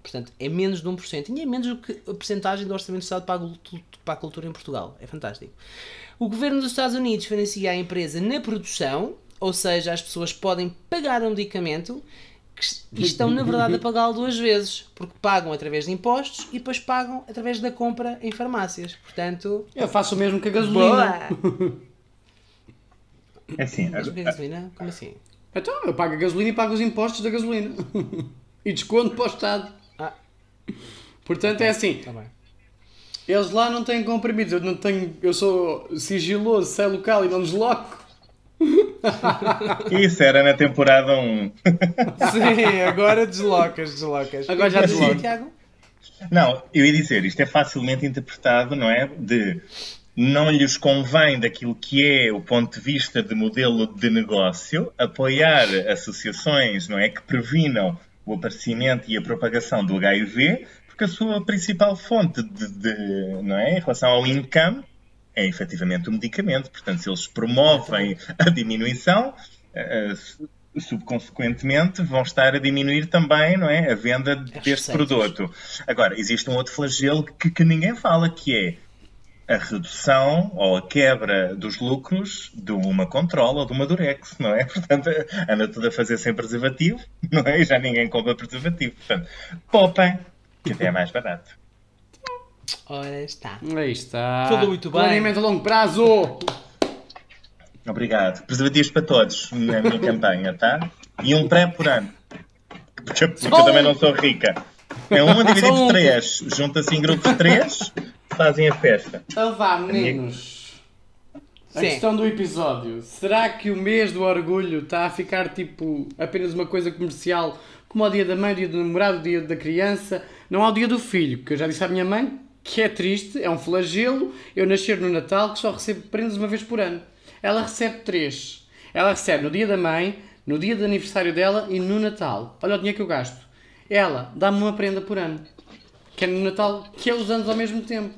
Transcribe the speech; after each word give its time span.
Portanto, 0.00 0.32
é 0.40 0.48
menos 0.48 0.80
de 0.80 0.88
1%. 0.88 1.36
E 1.36 1.40
é 1.42 1.44
menos 1.44 1.66
do 1.66 1.76
que 1.76 1.92
a 1.92 2.14
porcentagem 2.14 2.66
do 2.66 2.72
Orçamento 2.72 3.02
do 3.02 3.04
Estado 3.04 3.26
para 4.02 4.14
a 4.14 4.16
cultura 4.16 4.46
em 4.46 4.52
Portugal. 4.52 4.96
É 4.98 5.06
fantástico. 5.06 5.52
O 6.18 6.30
governo 6.30 6.62
dos 6.62 6.70
Estados 6.70 6.96
Unidos 6.96 7.26
financia 7.26 7.72
a 7.72 7.76
empresa 7.76 8.22
na 8.22 8.40
produção, 8.40 9.16
ou 9.38 9.52
seja, 9.52 9.92
as 9.92 10.00
pessoas 10.00 10.32
podem 10.32 10.74
pagar 10.88 11.22
um 11.22 11.28
medicamento 11.28 12.02
que 12.56 12.62
es- 12.64 12.86
e 12.92 13.02
estão, 13.02 13.30
na 13.30 13.42
verdade, 13.42 13.74
a 13.74 13.78
pagá-lo 13.78 14.14
duas 14.14 14.38
vezes. 14.38 14.86
Porque 14.94 15.12
pagam 15.20 15.52
através 15.52 15.84
de 15.84 15.92
impostos 15.92 16.48
e 16.50 16.58
depois 16.58 16.78
pagam 16.80 17.22
através 17.28 17.60
da 17.60 17.70
compra 17.70 18.18
em 18.22 18.32
farmácias. 18.32 18.94
Portanto, 18.96 19.66
Eu 19.74 19.86
faço 19.86 20.14
o 20.14 20.18
mesmo 20.18 20.40
que 20.40 20.48
a 20.48 20.50
gasolina. 20.50 21.28
boa! 21.28 21.76
É 23.58 23.62
assim, 23.62 23.90
Mas 23.90 24.08
é 24.08 24.10
gasolina? 24.10 24.72
Como 24.76 24.88
assim? 24.88 25.14
Então, 25.54 25.74
eu 25.84 25.94
pago 25.94 26.14
a 26.14 26.16
gasolina 26.16 26.50
e 26.50 26.52
pago 26.52 26.74
os 26.74 26.80
impostos 26.80 27.20
da 27.22 27.30
gasolina. 27.30 27.74
e 28.64 28.72
desconto 28.72 29.14
para 29.14 29.24
o 29.24 29.26
Estado. 29.28 29.72
Ah, 29.98 30.12
Portanto, 31.24 31.60
é 31.60 31.68
assim. 31.68 32.02
bem. 32.04 32.36
Eles 33.28 33.50
lá 33.50 33.70
não 33.70 33.82
têm 33.84 34.04
comprimidos. 34.04 34.52
Eu 34.52 34.60
não 34.60 34.76
tenho. 34.76 35.16
Eu 35.22 35.32
sou 35.34 35.88
sigiloso, 35.98 36.72
sei 36.72 36.86
local 36.86 37.24
e 37.24 37.28
não 37.28 37.42
desloco. 37.42 38.05
isso 39.90 40.22
era 40.22 40.42
na 40.42 40.54
temporada 40.54 41.16
1. 41.18 41.52
Sim, 42.32 42.80
agora 42.82 43.26
deslocas, 43.26 43.92
deslocas. 43.92 44.48
Agora 44.48 44.70
já 44.70 44.80
desloco. 44.82 45.16
Tiago? 45.16 45.52
Não, 46.30 46.62
eu 46.72 46.84
ia 46.84 46.92
dizer, 46.92 47.24
isto 47.24 47.40
é 47.40 47.46
facilmente 47.46 48.06
interpretado, 48.06 48.74
não 48.74 48.90
é? 48.90 49.08
De 49.18 49.60
não 50.16 50.50
lhes 50.50 50.78
convém, 50.78 51.38
daquilo 51.38 51.74
que 51.74 52.02
é 52.02 52.32
o 52.32 52.40
ponto 52.40 52.74
de 52.74 52.80
vista 52.80 53.22
de 53.22 53.34
modelo 53.34 53.86
de 53.86 54.08
negócio, 54.08 54.90
apoiar 54.96 55.66
associações, 55.90 56.88
não 56.88 56.98
é? 56.98 57.10
Que 57.10 57.20
previnam 57.20 57.98
o 58.24 58.32
aparecimento 58.34 59.04
e 59.10 59.16
a 59.18 59.20
propagação 59.22 59.84
do 59.84 59.96
HIV, 59.98 60.66
porque 60.86 61.04
a 61.04 61.08
sua 61.08 61.44
principal 61.44 61.94
fonte 61.96 62.42
de, 62.42 62.66
de- 62.72 63.42
não 63.42 63.58
é? 63.58 63.76
Em 63.76 63.80
relação 63.80 64.08
ao 64.08 64.26
income 64.26 64.82
é 65.36 65.46
efetivamente 65.46 66.08
o 66.08 66.12
medicamento. 66.12 66.70
Portanto, 66.70 67.02
se 67.02 67.08
eles 67.08 67.26
promovem 67.28 68.16
a 68.38 68.48
diminuição, 68.48 69.34
eh, 69.74 70.12
eh, 70.12 70.80
subconsequentemente 70.80 72.02
vão 72.02 72.22
estar 72.22 72.54
a 72.54 72.58
diminuir 72.58 73.06
também 73.06 73.56
não 73.56 73.68
é, 73.68 73.92
a 73.92 73.94
venda 73.94 74.34
deste 74.36 74.92
produto. 74.92 75.50
Agora, 75.86 76.18
existe 76.18 76.48
um 76.50 76.54
outro 76.54 76.72
flagelo 76.72 77.22
que, 77.24 77.50
que 77.50 77.64
ninguém 77.64 77.94
fala, 77.94 78.28
que 78.28 78.56
é 78.56 78.76
a 79.48 79.58
redução 79.58 80.50
ou 80.54 80.76
a 80.76 80.86
quebra 80.86 81.54
dos 81.54 81.78
lucros 81.78 82.50
de 82.54 82.72
uma 82.72 83.06
controla 83.06 83.60
ou 83.60 83.66
de 83.66 83.72
uma 83.72 83.86
Durex, 83.86 84.36
não 84.38 84.54
é? 84.54 84.64
Portanto, 84.66 85.08
anda 85.48 85.68
tudo 85.68 85.88
a 85.88 85.92
fazer 85.92 86.18
sem 86.18 86.34
preservativo, 86.34 86.98
não 87.30 87.42
é? 87.42 87.60
E 87.60 87.64
já 87.64 87.78
ninguém 87.78 88.08
compra 88.08 88.34
preservativo. 88.34 88.94
Portanto, 88.96 89.28
poupem, 89.70 90.18
que 90.64 90.72
até 90.72 90.86
é 90.86 90.90
mais 90.90 91.10
barato. 91.10 91.56
Ora 92.88 93.22
está. 93.22 93.58
Aí 93.76 93.92
está. 93.92 94.46
Falou 94.48 94.68
muito 94.68 94.90
bem. 94.90 95.00
Planeamento 95.00 95.38
a 95.38 95.42
longo 95.42 95.62
prazo. 95.62 96.38
Obrigado. 97.88 98.44
Preservativos 98.46 98.90
para 98.90 99.02
todos 99.02 99.50
na 99.52 99.80
minha 99.80 99.98
campanha, 100.00 100.54
tá? 100.54 100.90
E 101.22 101.34
um 101.34 101.48
pré 101.48 101.66
por 101.66 101.86
ano. 101.88 102.08
Porque, 103.04 103.24
eu- 103.24 103.30
porque 103.32 103.46
eu 103.46 103.64
também 103.64 103.82
não 103.82 103.94
sou 103.94 104.12
rica. 104.12 104.54
É 105.10 105.22
uma 105.22 105.44
dividido 105.44 105.72
um. 105.72 105.86
por 105.86 105.88
três. 105.92 106.42
Junta-se 106.56 106.94
em 106.96 107.00
grupos 107.00 107.30
de 107.30 107.36
três, 107.36 107.92
fazem 108.30 108.68
a 108.68 108.74
festa. 108.74 109.22
Então 109.30 109.54
vá, 109.54 109.78
meninos. 109.78 110.56
A 111.74 111.80
Sim. 111.80 111.88
questão 111.90 112.16
do 112.16 112.26
episódio. 112.26 113.02
Será 113.02 113.48
que 113.50 113.70
o 113.70 113.76
mês 113.76 114.10
do 114.12 114.22
orgulho 114.22 114.80
está 114.80 115.04
a 115.06 115.10
ficar 115.10 115.50
tipo 115.50 116.08
apenas 116.18 116.54
uma 116.54 116.66
coisa 116.66 116.90
comercial, 116.90 117.58
como 117.88 118.02
o 118.02 118.10
dia 118.10 118.24
da 118.24 118.34
mãe, 118.34 118.52
o 118.52 118.56
dia 118.56 118.68
do 118.68 118.78
namorado, 118.78 119.18
o 119.18 119.22
dia 119.22 119.42
da 119.42 119.54
criança? 119.54 120.24
Não 120.50 120.64
há 120.64 120.70
o 120.70 120.72
dia 120.72 120.88
do 120.88 120.98
filho, 120.98 121.38
porque 121.38 121.52
eu 121.52 121.58
já 121.58 121.66
disse 121.68 121.84
à 121.84 121.88
minha 121.88 122.04
mãe 122.04 122.40
que 122.68 122.82
é 122.82 122.88
triste, 122.88 123.42
é 123.42 123.48
um 123.48 123.58
flagelo 123.58 124.34
eu 124.54 124.66
nascer 124.66 124.98
no 125.00 125.08
Natal 125.08 125.52
que 125.52 125.58
só 125.60 125.70
recebo 125.70 126.02
prendas 126.08 126.36
uma 126.36 126.48
vez 126.48 126.62
por 126.62 126.80
ano. 126.80 127.00
Ela 127.42 127.62
recebe 127.62 127.98
três. 128.00 128.66
Ela 128.92 129.10
recebe 129.10 129.44
no 129.44 129.50
dia 129.50 129.66
da 129.66 129.76
mãe, 129.76 130.18
no 130.46 130.58
dia 130.58 130.74
de 130.74 130.84
aniversário 130.84 131.32
dela 131.32 131.66
e 131.70 131.78
no 131.78 132.00
Natal. 132.00 132.58
Olha 132.62 132.74
o 132.74 132.78
dinheiro 132.78 132.96
que 132.96 133.02
eu 133.02 133.06
gasto. 133.06 133.46
Ela 133.88 134.32
dá-me 134.34 134.58
uma 134.58 134.72
prenda 134.72 135.00
por 135.00 135.16
ano. 135.18 135.40
Que 136.16 136.24
é 136.24 136.28
no 136.28 136.40
Natal, 136.42 136.86
que 136.96 137.08
é 137.10 137.14
os 137.14 137.30
anos 137.30 137.48
ao 137.48 137.54
mesmo 137.54 137.82
tempo. 137.82 138.14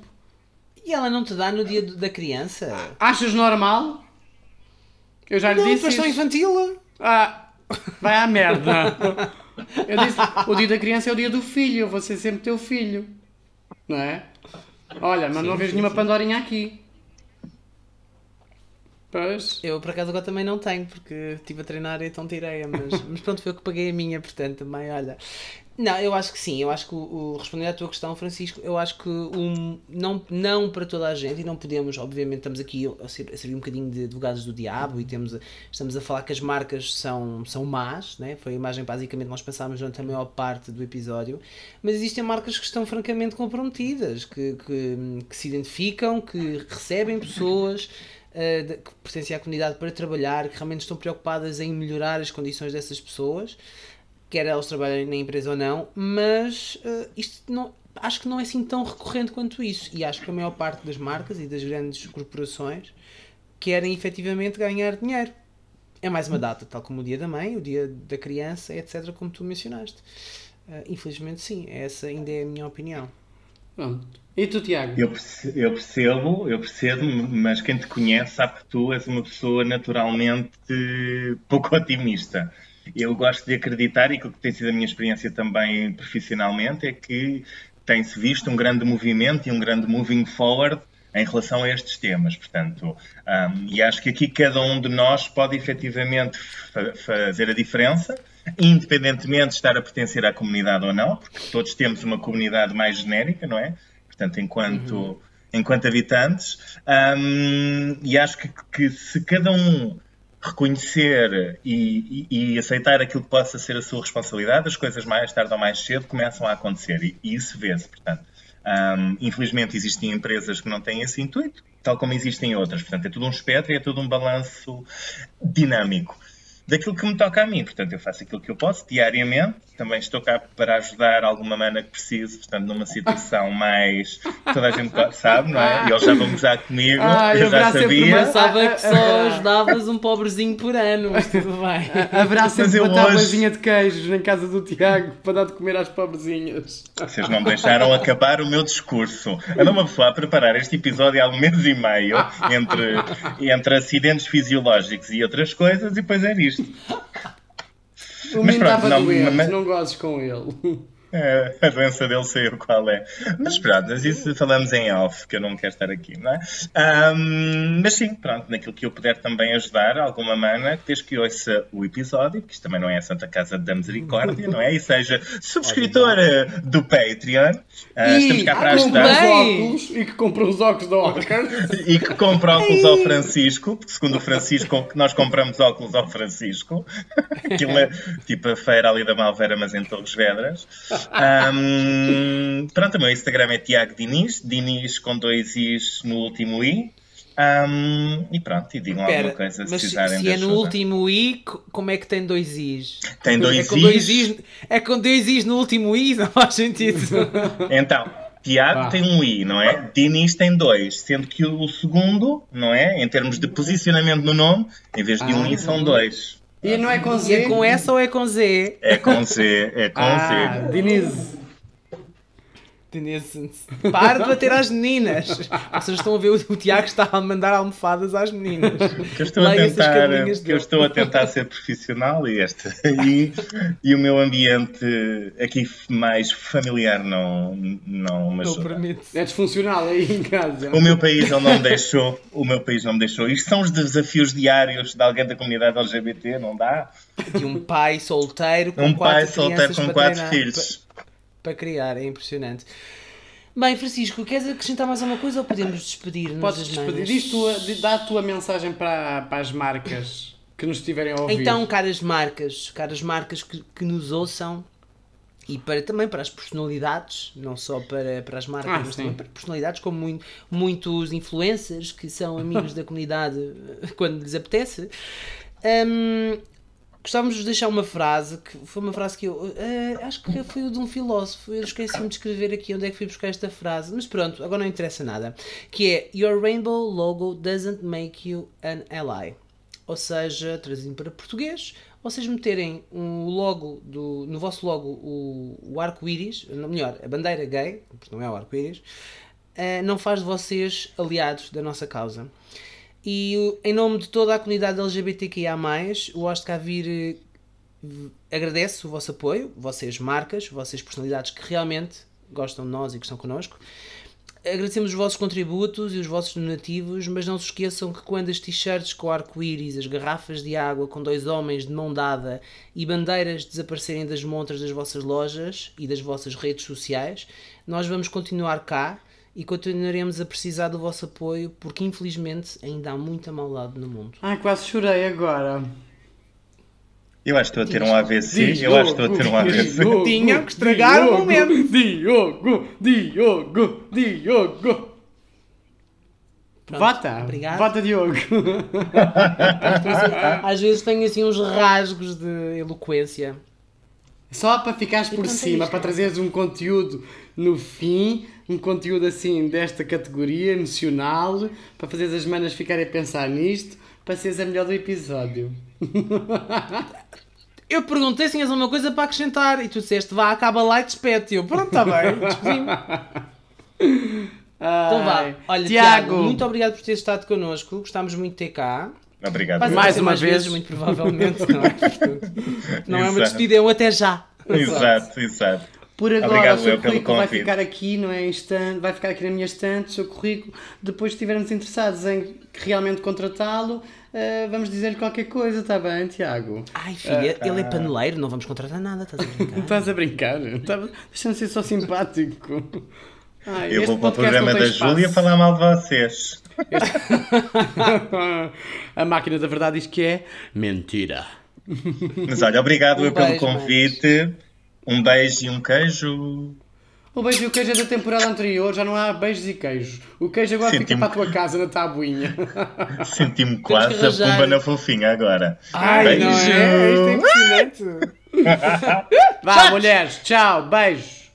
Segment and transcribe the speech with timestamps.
[0.84, 2.74] E ela não te dá no dia do- da criança?
[2.98, 4.02] Achas normal?
[5.28, 5.88] Eu já lhe Não, disse.
[5.88, 6.06] isso.
[6.06, 6.78] infantil.
[6.98, 7.50] Ah,
[8.00, 8.96] vai à merda.
[9.86, 12.40] Eu disse: o dia da criança é o dia do filho, eu vou ser sempre
[12.40, 13.06] teu filho.
[13.88, 14.24] Não é?
[15.00, 16.80] Olha, mas não vejo nenhuma Pandorinha aqui.
[19.10, 19.60] Pois.
[19.62, 23.02] Eu por acaso agora também não tenho, porque estive a treinar e então tirei-a, mas,
[23.08, 25.16] mas pronto, foi eu que paguei a minha, portanto também, olha.
[25.80, 28.76] Não, eu acho que sim, eu acho que o, respondendo à tua questão, Francisco, eu
[28.76, 32.84] acho que um, não, não para toda a gente, e não podemos, obviamente, estamos aqui
[33.00, 35.38] a ser- a servir um bocadinho de advogados do diabo e temos,
[35.70, 38.34] estamos a falar que as marcas são, são más, né?
[38.34, 41.38] foi a imagem basicamente nós pensámos durante a maior parte do episódio,
[41.80, 44.96] mas existem marcas que estão francamente comprometidas, que, que,
[45.30, 47.88] que se identificam, que recebem pessoas
[48.62, 52.72] de- que pertencem à comunidade para trabalhar, que realmente estão preocupadas em melhorar as condições
[52.72, 53.56] dessas pessoas,
[54.30, 58.42] quer elas trabalhem na empresa ou não, mas uh, isto não, acho que não é
[58.42, 59.90] assim tão recorrente quanto isso.
[59.92, 62.92] E acho que a maior parte das marcas e das grandes corporações
[63.58, 65.32] querem efetivamente ganhar dinheiro.
[66.00, 69.12] É mais uma data, tal como o dia da mãe, o dia da criança, etc.,
[69.12, 70.00] como tu mencionaste.
[70.68, 73.10] Uh, infelizmente, sim, essa ainda é a minha opinião.
[73.74, 74.06] Pronto.
[74.36, 74.92] E tu, Tiago?
[74.96, 75.12] Eu
[75.56, 80.52] eu percebo, eu percebo, mas quem te conhece sabe que tu és uma pessoa naturalmente
[81.48, 82.52] pouco otimista.
[82.94, 87.44] Eu gosto de acreditar, e que tem sido a minha experiência também profissionalmente, é que
[87.84, 90.80] tem-se visto um grande movimento e um grande moving forward
[91.14, 92.36] em relação a estes temas.
[92.36, 97.54] Portanto, um, e acho que aqui cada um de nós pode efetivamente fa- fazer a
[97.54, 98.14] diferença,
[98.58, 102.98] independentemente de estar a pertencer à comunidade ou não, porque todos temos uma comunidade mais
[102.98, 103.74] genérica, não é?
[104.06, 105.22] Portanto, enquanto,
[105.52, 109.98] enquanto habitantes, um, e acho que, que se cada um
[110.40, 115.32] reconhecer e, e- e aceitar aquilo que possa ser a sua responsabilidade, as coisas mais
[115.32, 118.24] tarde ou mais cedo começam a acontecer e, e isso vê-se, portanto.
[118.66, 122.82] Um, infelizmente existem empresas que não têm esse intuito, tal como existem outras.
[122.82, 124.84] Portanto, é tudo um espectro e é tudo um balanço
[125.42, 126.18] dinâmico
[126.68, 127.64] daquilo que me toca a mim.
[127.64, 129.56] Portanto, eu faço aquilo que eu posso diariamente.
[129.76, 134.66] Também estou cá para ajudar alguma mana que preciso, portanto, numa situação mais que toda
[134.66, 135.86] a gente sabe, não é?
[135.86, 138.06] E eles já vão gozar comigo, Ah, eu já haverá sempre sabia.
[138.16, 139.26] uma- Pensava Ah, que ah, só ah.
[139.28, 141.90] ajudavas um pobrezinho por ano, mas tudo bem.
[142.12, 145.52] Haverá sempre eu uma hoje- tabuazinha de queijos em casa do Tiago para dar de
[145.52, 146.82] comer às pobrezinhas.
[146.98, 149.38] Vocês não me deixaram acabar o meu discurso.
[149.56, 152.16] Anda uma pessoa a preparar este episódio há um mês e meio
[152.50, 152.96] entre,
[153.52, 156.57] entre acidentes fisiológicos e outras coisas, e depois é isto.
[158.34, 160.80] O Mas pronto, estava não- doente, mas- não gozes com ele.
[161.12, 163.04] É, a doença dele sei eu qual é.
[163.38, 166.38] Mas pronto, mas isso falamos em off, que eu não quero estar aqui, não é?
[166.74, 171.64] Ahm, mas sim, pronto, naquilo que eu puder também ajudar, alguma mana, desde que ouça
[171.72, 174.74] o episódio, que isto também não é a Santa Casa da Misericórdia, não é?
[174.74, 177.52] E seja subscritora do Patreon.
[177.96, 179.24] Ah, estamos cá para ajudar.
[179.24, 181.44] Óculos e que compra os óculos da Oscar.
[181.86, 186.84] E que compra óculos ao Francisco, porque segundo o Francisco, nós compramos óculos ao Francisco.
[187.50, 187.88] Aquilo é
[188.26, 190.66] tipo a feira ali da Malvera, mas em Torres Vedras.
[191.12, 196.90] Ahm, pronto, o meu Instagram é Tiago Diniz, Diniz com dois Is no último I.
[197.36, 200.54] Ahm, e pronto, e digam Espera, alguma coisa se mas se, precisarem se é no
[200.54, 202.98] último I, co- como é que tem dois Is?
[203.22, 204.30] Tem dois é com dois Is.
[204.30, 204.36] Is.
[204.68, 206.98] É com dois Is no último I, não faz sentido.
[207.70, 208.10] Então,
[208.42, 208.88] Tiago Vá.
[208.90, 209.88] tem um I, não é?
[209.94, 213.00] Diniz tem dois, sendo que o segundo, não é?
[213.02, 216.37] Em termos de posicionamento no nome, em vez de um I, são dois.
[216.62, 217.34] E não é com E Z?
[217.34, 218.78] é com S ou é com Z?
[218.82, 220.72] É com Z, é com Ah, Z.
[220.72, 221.38] Diniz.
[222.90, 223.50] Tenesse-
[223.92, 225.28] Para de bater às meninas.
[225.72, 228.72] Vocês estão a ver o, o Tiago está a mandar almofadas às meninas.
[229.14, 230.10] Que eu estou a Leia tentar,
[230.46, 232.68] eu estou a tentar ser profissional e este
[233.04, 233.32] e,
[233.84, 234.84] e o meu ambiente
[235.38, 237.54] aqui mais familiar não
[237.86, 238.68] não me Não ajuda.
[238.70, 239.00] permite.
[239.14, 240.70] É disfuncional aí em casa.
[240.74, 243.28] O meu país não me deixou, o meu país não me deixou.
[243.28, 246.90] Isto são os desafios diários de alguém da comunidade LGBT, não dá?
[247.36, 250.87] De um pai solteiro com Um pai quatro solteiro com quatro treinar- filhos.
[251.42, 252.64] Para criar, é impressionante.
[253.56, 256.40] Bem, Francisco, queres acrescentar mais alguma coisa ou podemos despedir-nos?
[256.40, 257.04] Podes despedir.
[257.04, 261.40] Diz tua, dá a tua mensagem para, para as marcas que nos estiverem a ouvir.
[261.40, 264.64] Então, caras marcas, caras marcas que, que nos ouçam
[265.48, 269.02] e para, também para as personalidades, não só para, para as marcas, Ah, mas sim.
[269.02, 270.20] também para personalidades como mui-
[270.50, 273.38] muitos influencers que são amigos da comunidade
[273.96, 274.88] quando lhes apetece.
[275.64, 276.38] Hum,
[277.02, 280.70] gostávamos de deixar uma frase que foi uma frase que eu eh, acho que foi
[280.70, 281.52] de um filósofo.
[281.52, 284.62] Eu esqueci-me de escrever aqui onde é que fui buscar esta frase, mas pronto, agora
[284.62, 285.34] não interessa nada.
[285.70, 289.34] Que é Your rainbow logo doesn't make you an ally.
[289.86, 295.80] Ou seja, traduzindo para português, vocês meterem um logo do, no vosso logo o, o
[295.80, 298.82] arco-íris, melhor, a bandeira gay, porque não é o arco-íris,
[299.54, 302.30] eh, não faz de vocês aliados da nossa causa.
[303.10, 305.56] E em nome de toda a comunidade LGBTQIA,
[306.14, 307.16] o Cá Vir
[307.82, 307.86] eh,
[308.30, 312.00] agradece o vosso apoio, vocês marcas, vocês personalidades que realmente
[312.30, 313.58] gostam de nós e que estão connosco.
[314.44, 318.38] Agradecemos os vossos contributos e os vossos donativos, mas não se esqueçam que quando as
[318.38, 322.42] t-shirts com arco-íris, as garrafas de água com dois homens de mão dada
[322.76, 327.26] e bandeiras desaparecerem das montras das vossas lojas e das vossas redes sociais,
[327.66, 329.00] nós vamos continuar cá
[329.38, 334.18] e continuaremos a precisar do vosso apoio porque infelizmente ainda há muita maldade no mundo.
[334.20, 335.62] Ai, quase chorei agora.
[337.24, 338.58] Eu acho que estou a ter um AVC.
[338.60, 339.84] Eu acho que estou a ter um AVC.
[339.84, 341.68] Diogo, Tinham que estragar o Diogo, momento.
[341.68, 344.88] Diogo, Diogo, Diogo.
[346.66, 347.20] Pronto, Vota.
[347.22, 347.58] Obrigado.
[347.58, 348.14] Vota, Diogo.
[350.42, 353.36] Às vezes tenho assim uns rasgos de eloquência.
[354.30, 357.02] Só para ficares por cima, para trazeres um conteúdo
[357.36, 361.48] no fim, um conteúdo assim desta categoria emocional,
[361.78, 365.52] para fazeres as manas ficarem a pensar nisto, para seres a melhor do episódio.
[367.70, 370.84] Eu perguntei se tinhas alguma coisa para acrescentar e tu disseste vá, acaba lá e
[370.84, 371.34] despete.
[371.34, 372.18] Eu, pronto, está bem.
[374.60, 375.34] Então vá.
[375.46, 377.78] Olha, Tiago, Tiago, muito obrigado por teres estado connosco.
[377.78, 378.90] Gostámos muito de ter cá.
[379.26, 379.60] Obrigado.
[379.60, 380.46] Mais aparecer uma vez.
[380.48, 381.70] muito provavelmente, não é?
[381.70, 382.32] Portanto,
[382.86, 384.24] não é uma despedida, é um até já.
[384.48, 385.78] Exato, exato.
[385.96, 388.24] Por agora, Obrigado o seu currículo vai ficar aqui, não é?
[388.26, 390.54] Estante, vai ficar aqui na minha estante, o seu currículo.
[390.80, 393.82] Depois, se estivermos interessados em realmente contratá-lo,
[394.14, 396.64] eh, vamos dizer-lhe qualquer coisa, está bem, Tiago?
[396.72, 399.58] Ai, filha, ele é paneleiro, não vamos contratar nada, estás a brincar?
[399.58, 400.40] Estás a brincar?
[400.40, 402.62] Estava- Deixa-me ser só simpático.
[403.44, 404.66] Ai, Eu vou para o programa da.
[404.66, 406.40] Júlia falar mal de vocês.
[408.96, 411.24] A máquina da verdade diz que é mentira.
[412.28, 414.30] Mas olha, obrigado Um pelo beijo, convite.
[414.86, 416.54] Um beijo e um queijo.
[417.14, 420.00] O beijo e o queijo é da temporada anterior, já não há beijos e queijos.
[420.20, 422.34] O queijo agora fica Senti-me- para a tua casa, na tabuinha.
[423.04, 425.58] Senti-me quase a pumba na fofinha agora.
[425.72, 426.32] Ai, não é?
[426.32, 427.08] Isto é Beijo.
[427.10, 427.84] impressionante.
[429.42, 431.27] Vá, mulheres, tchau, beijos.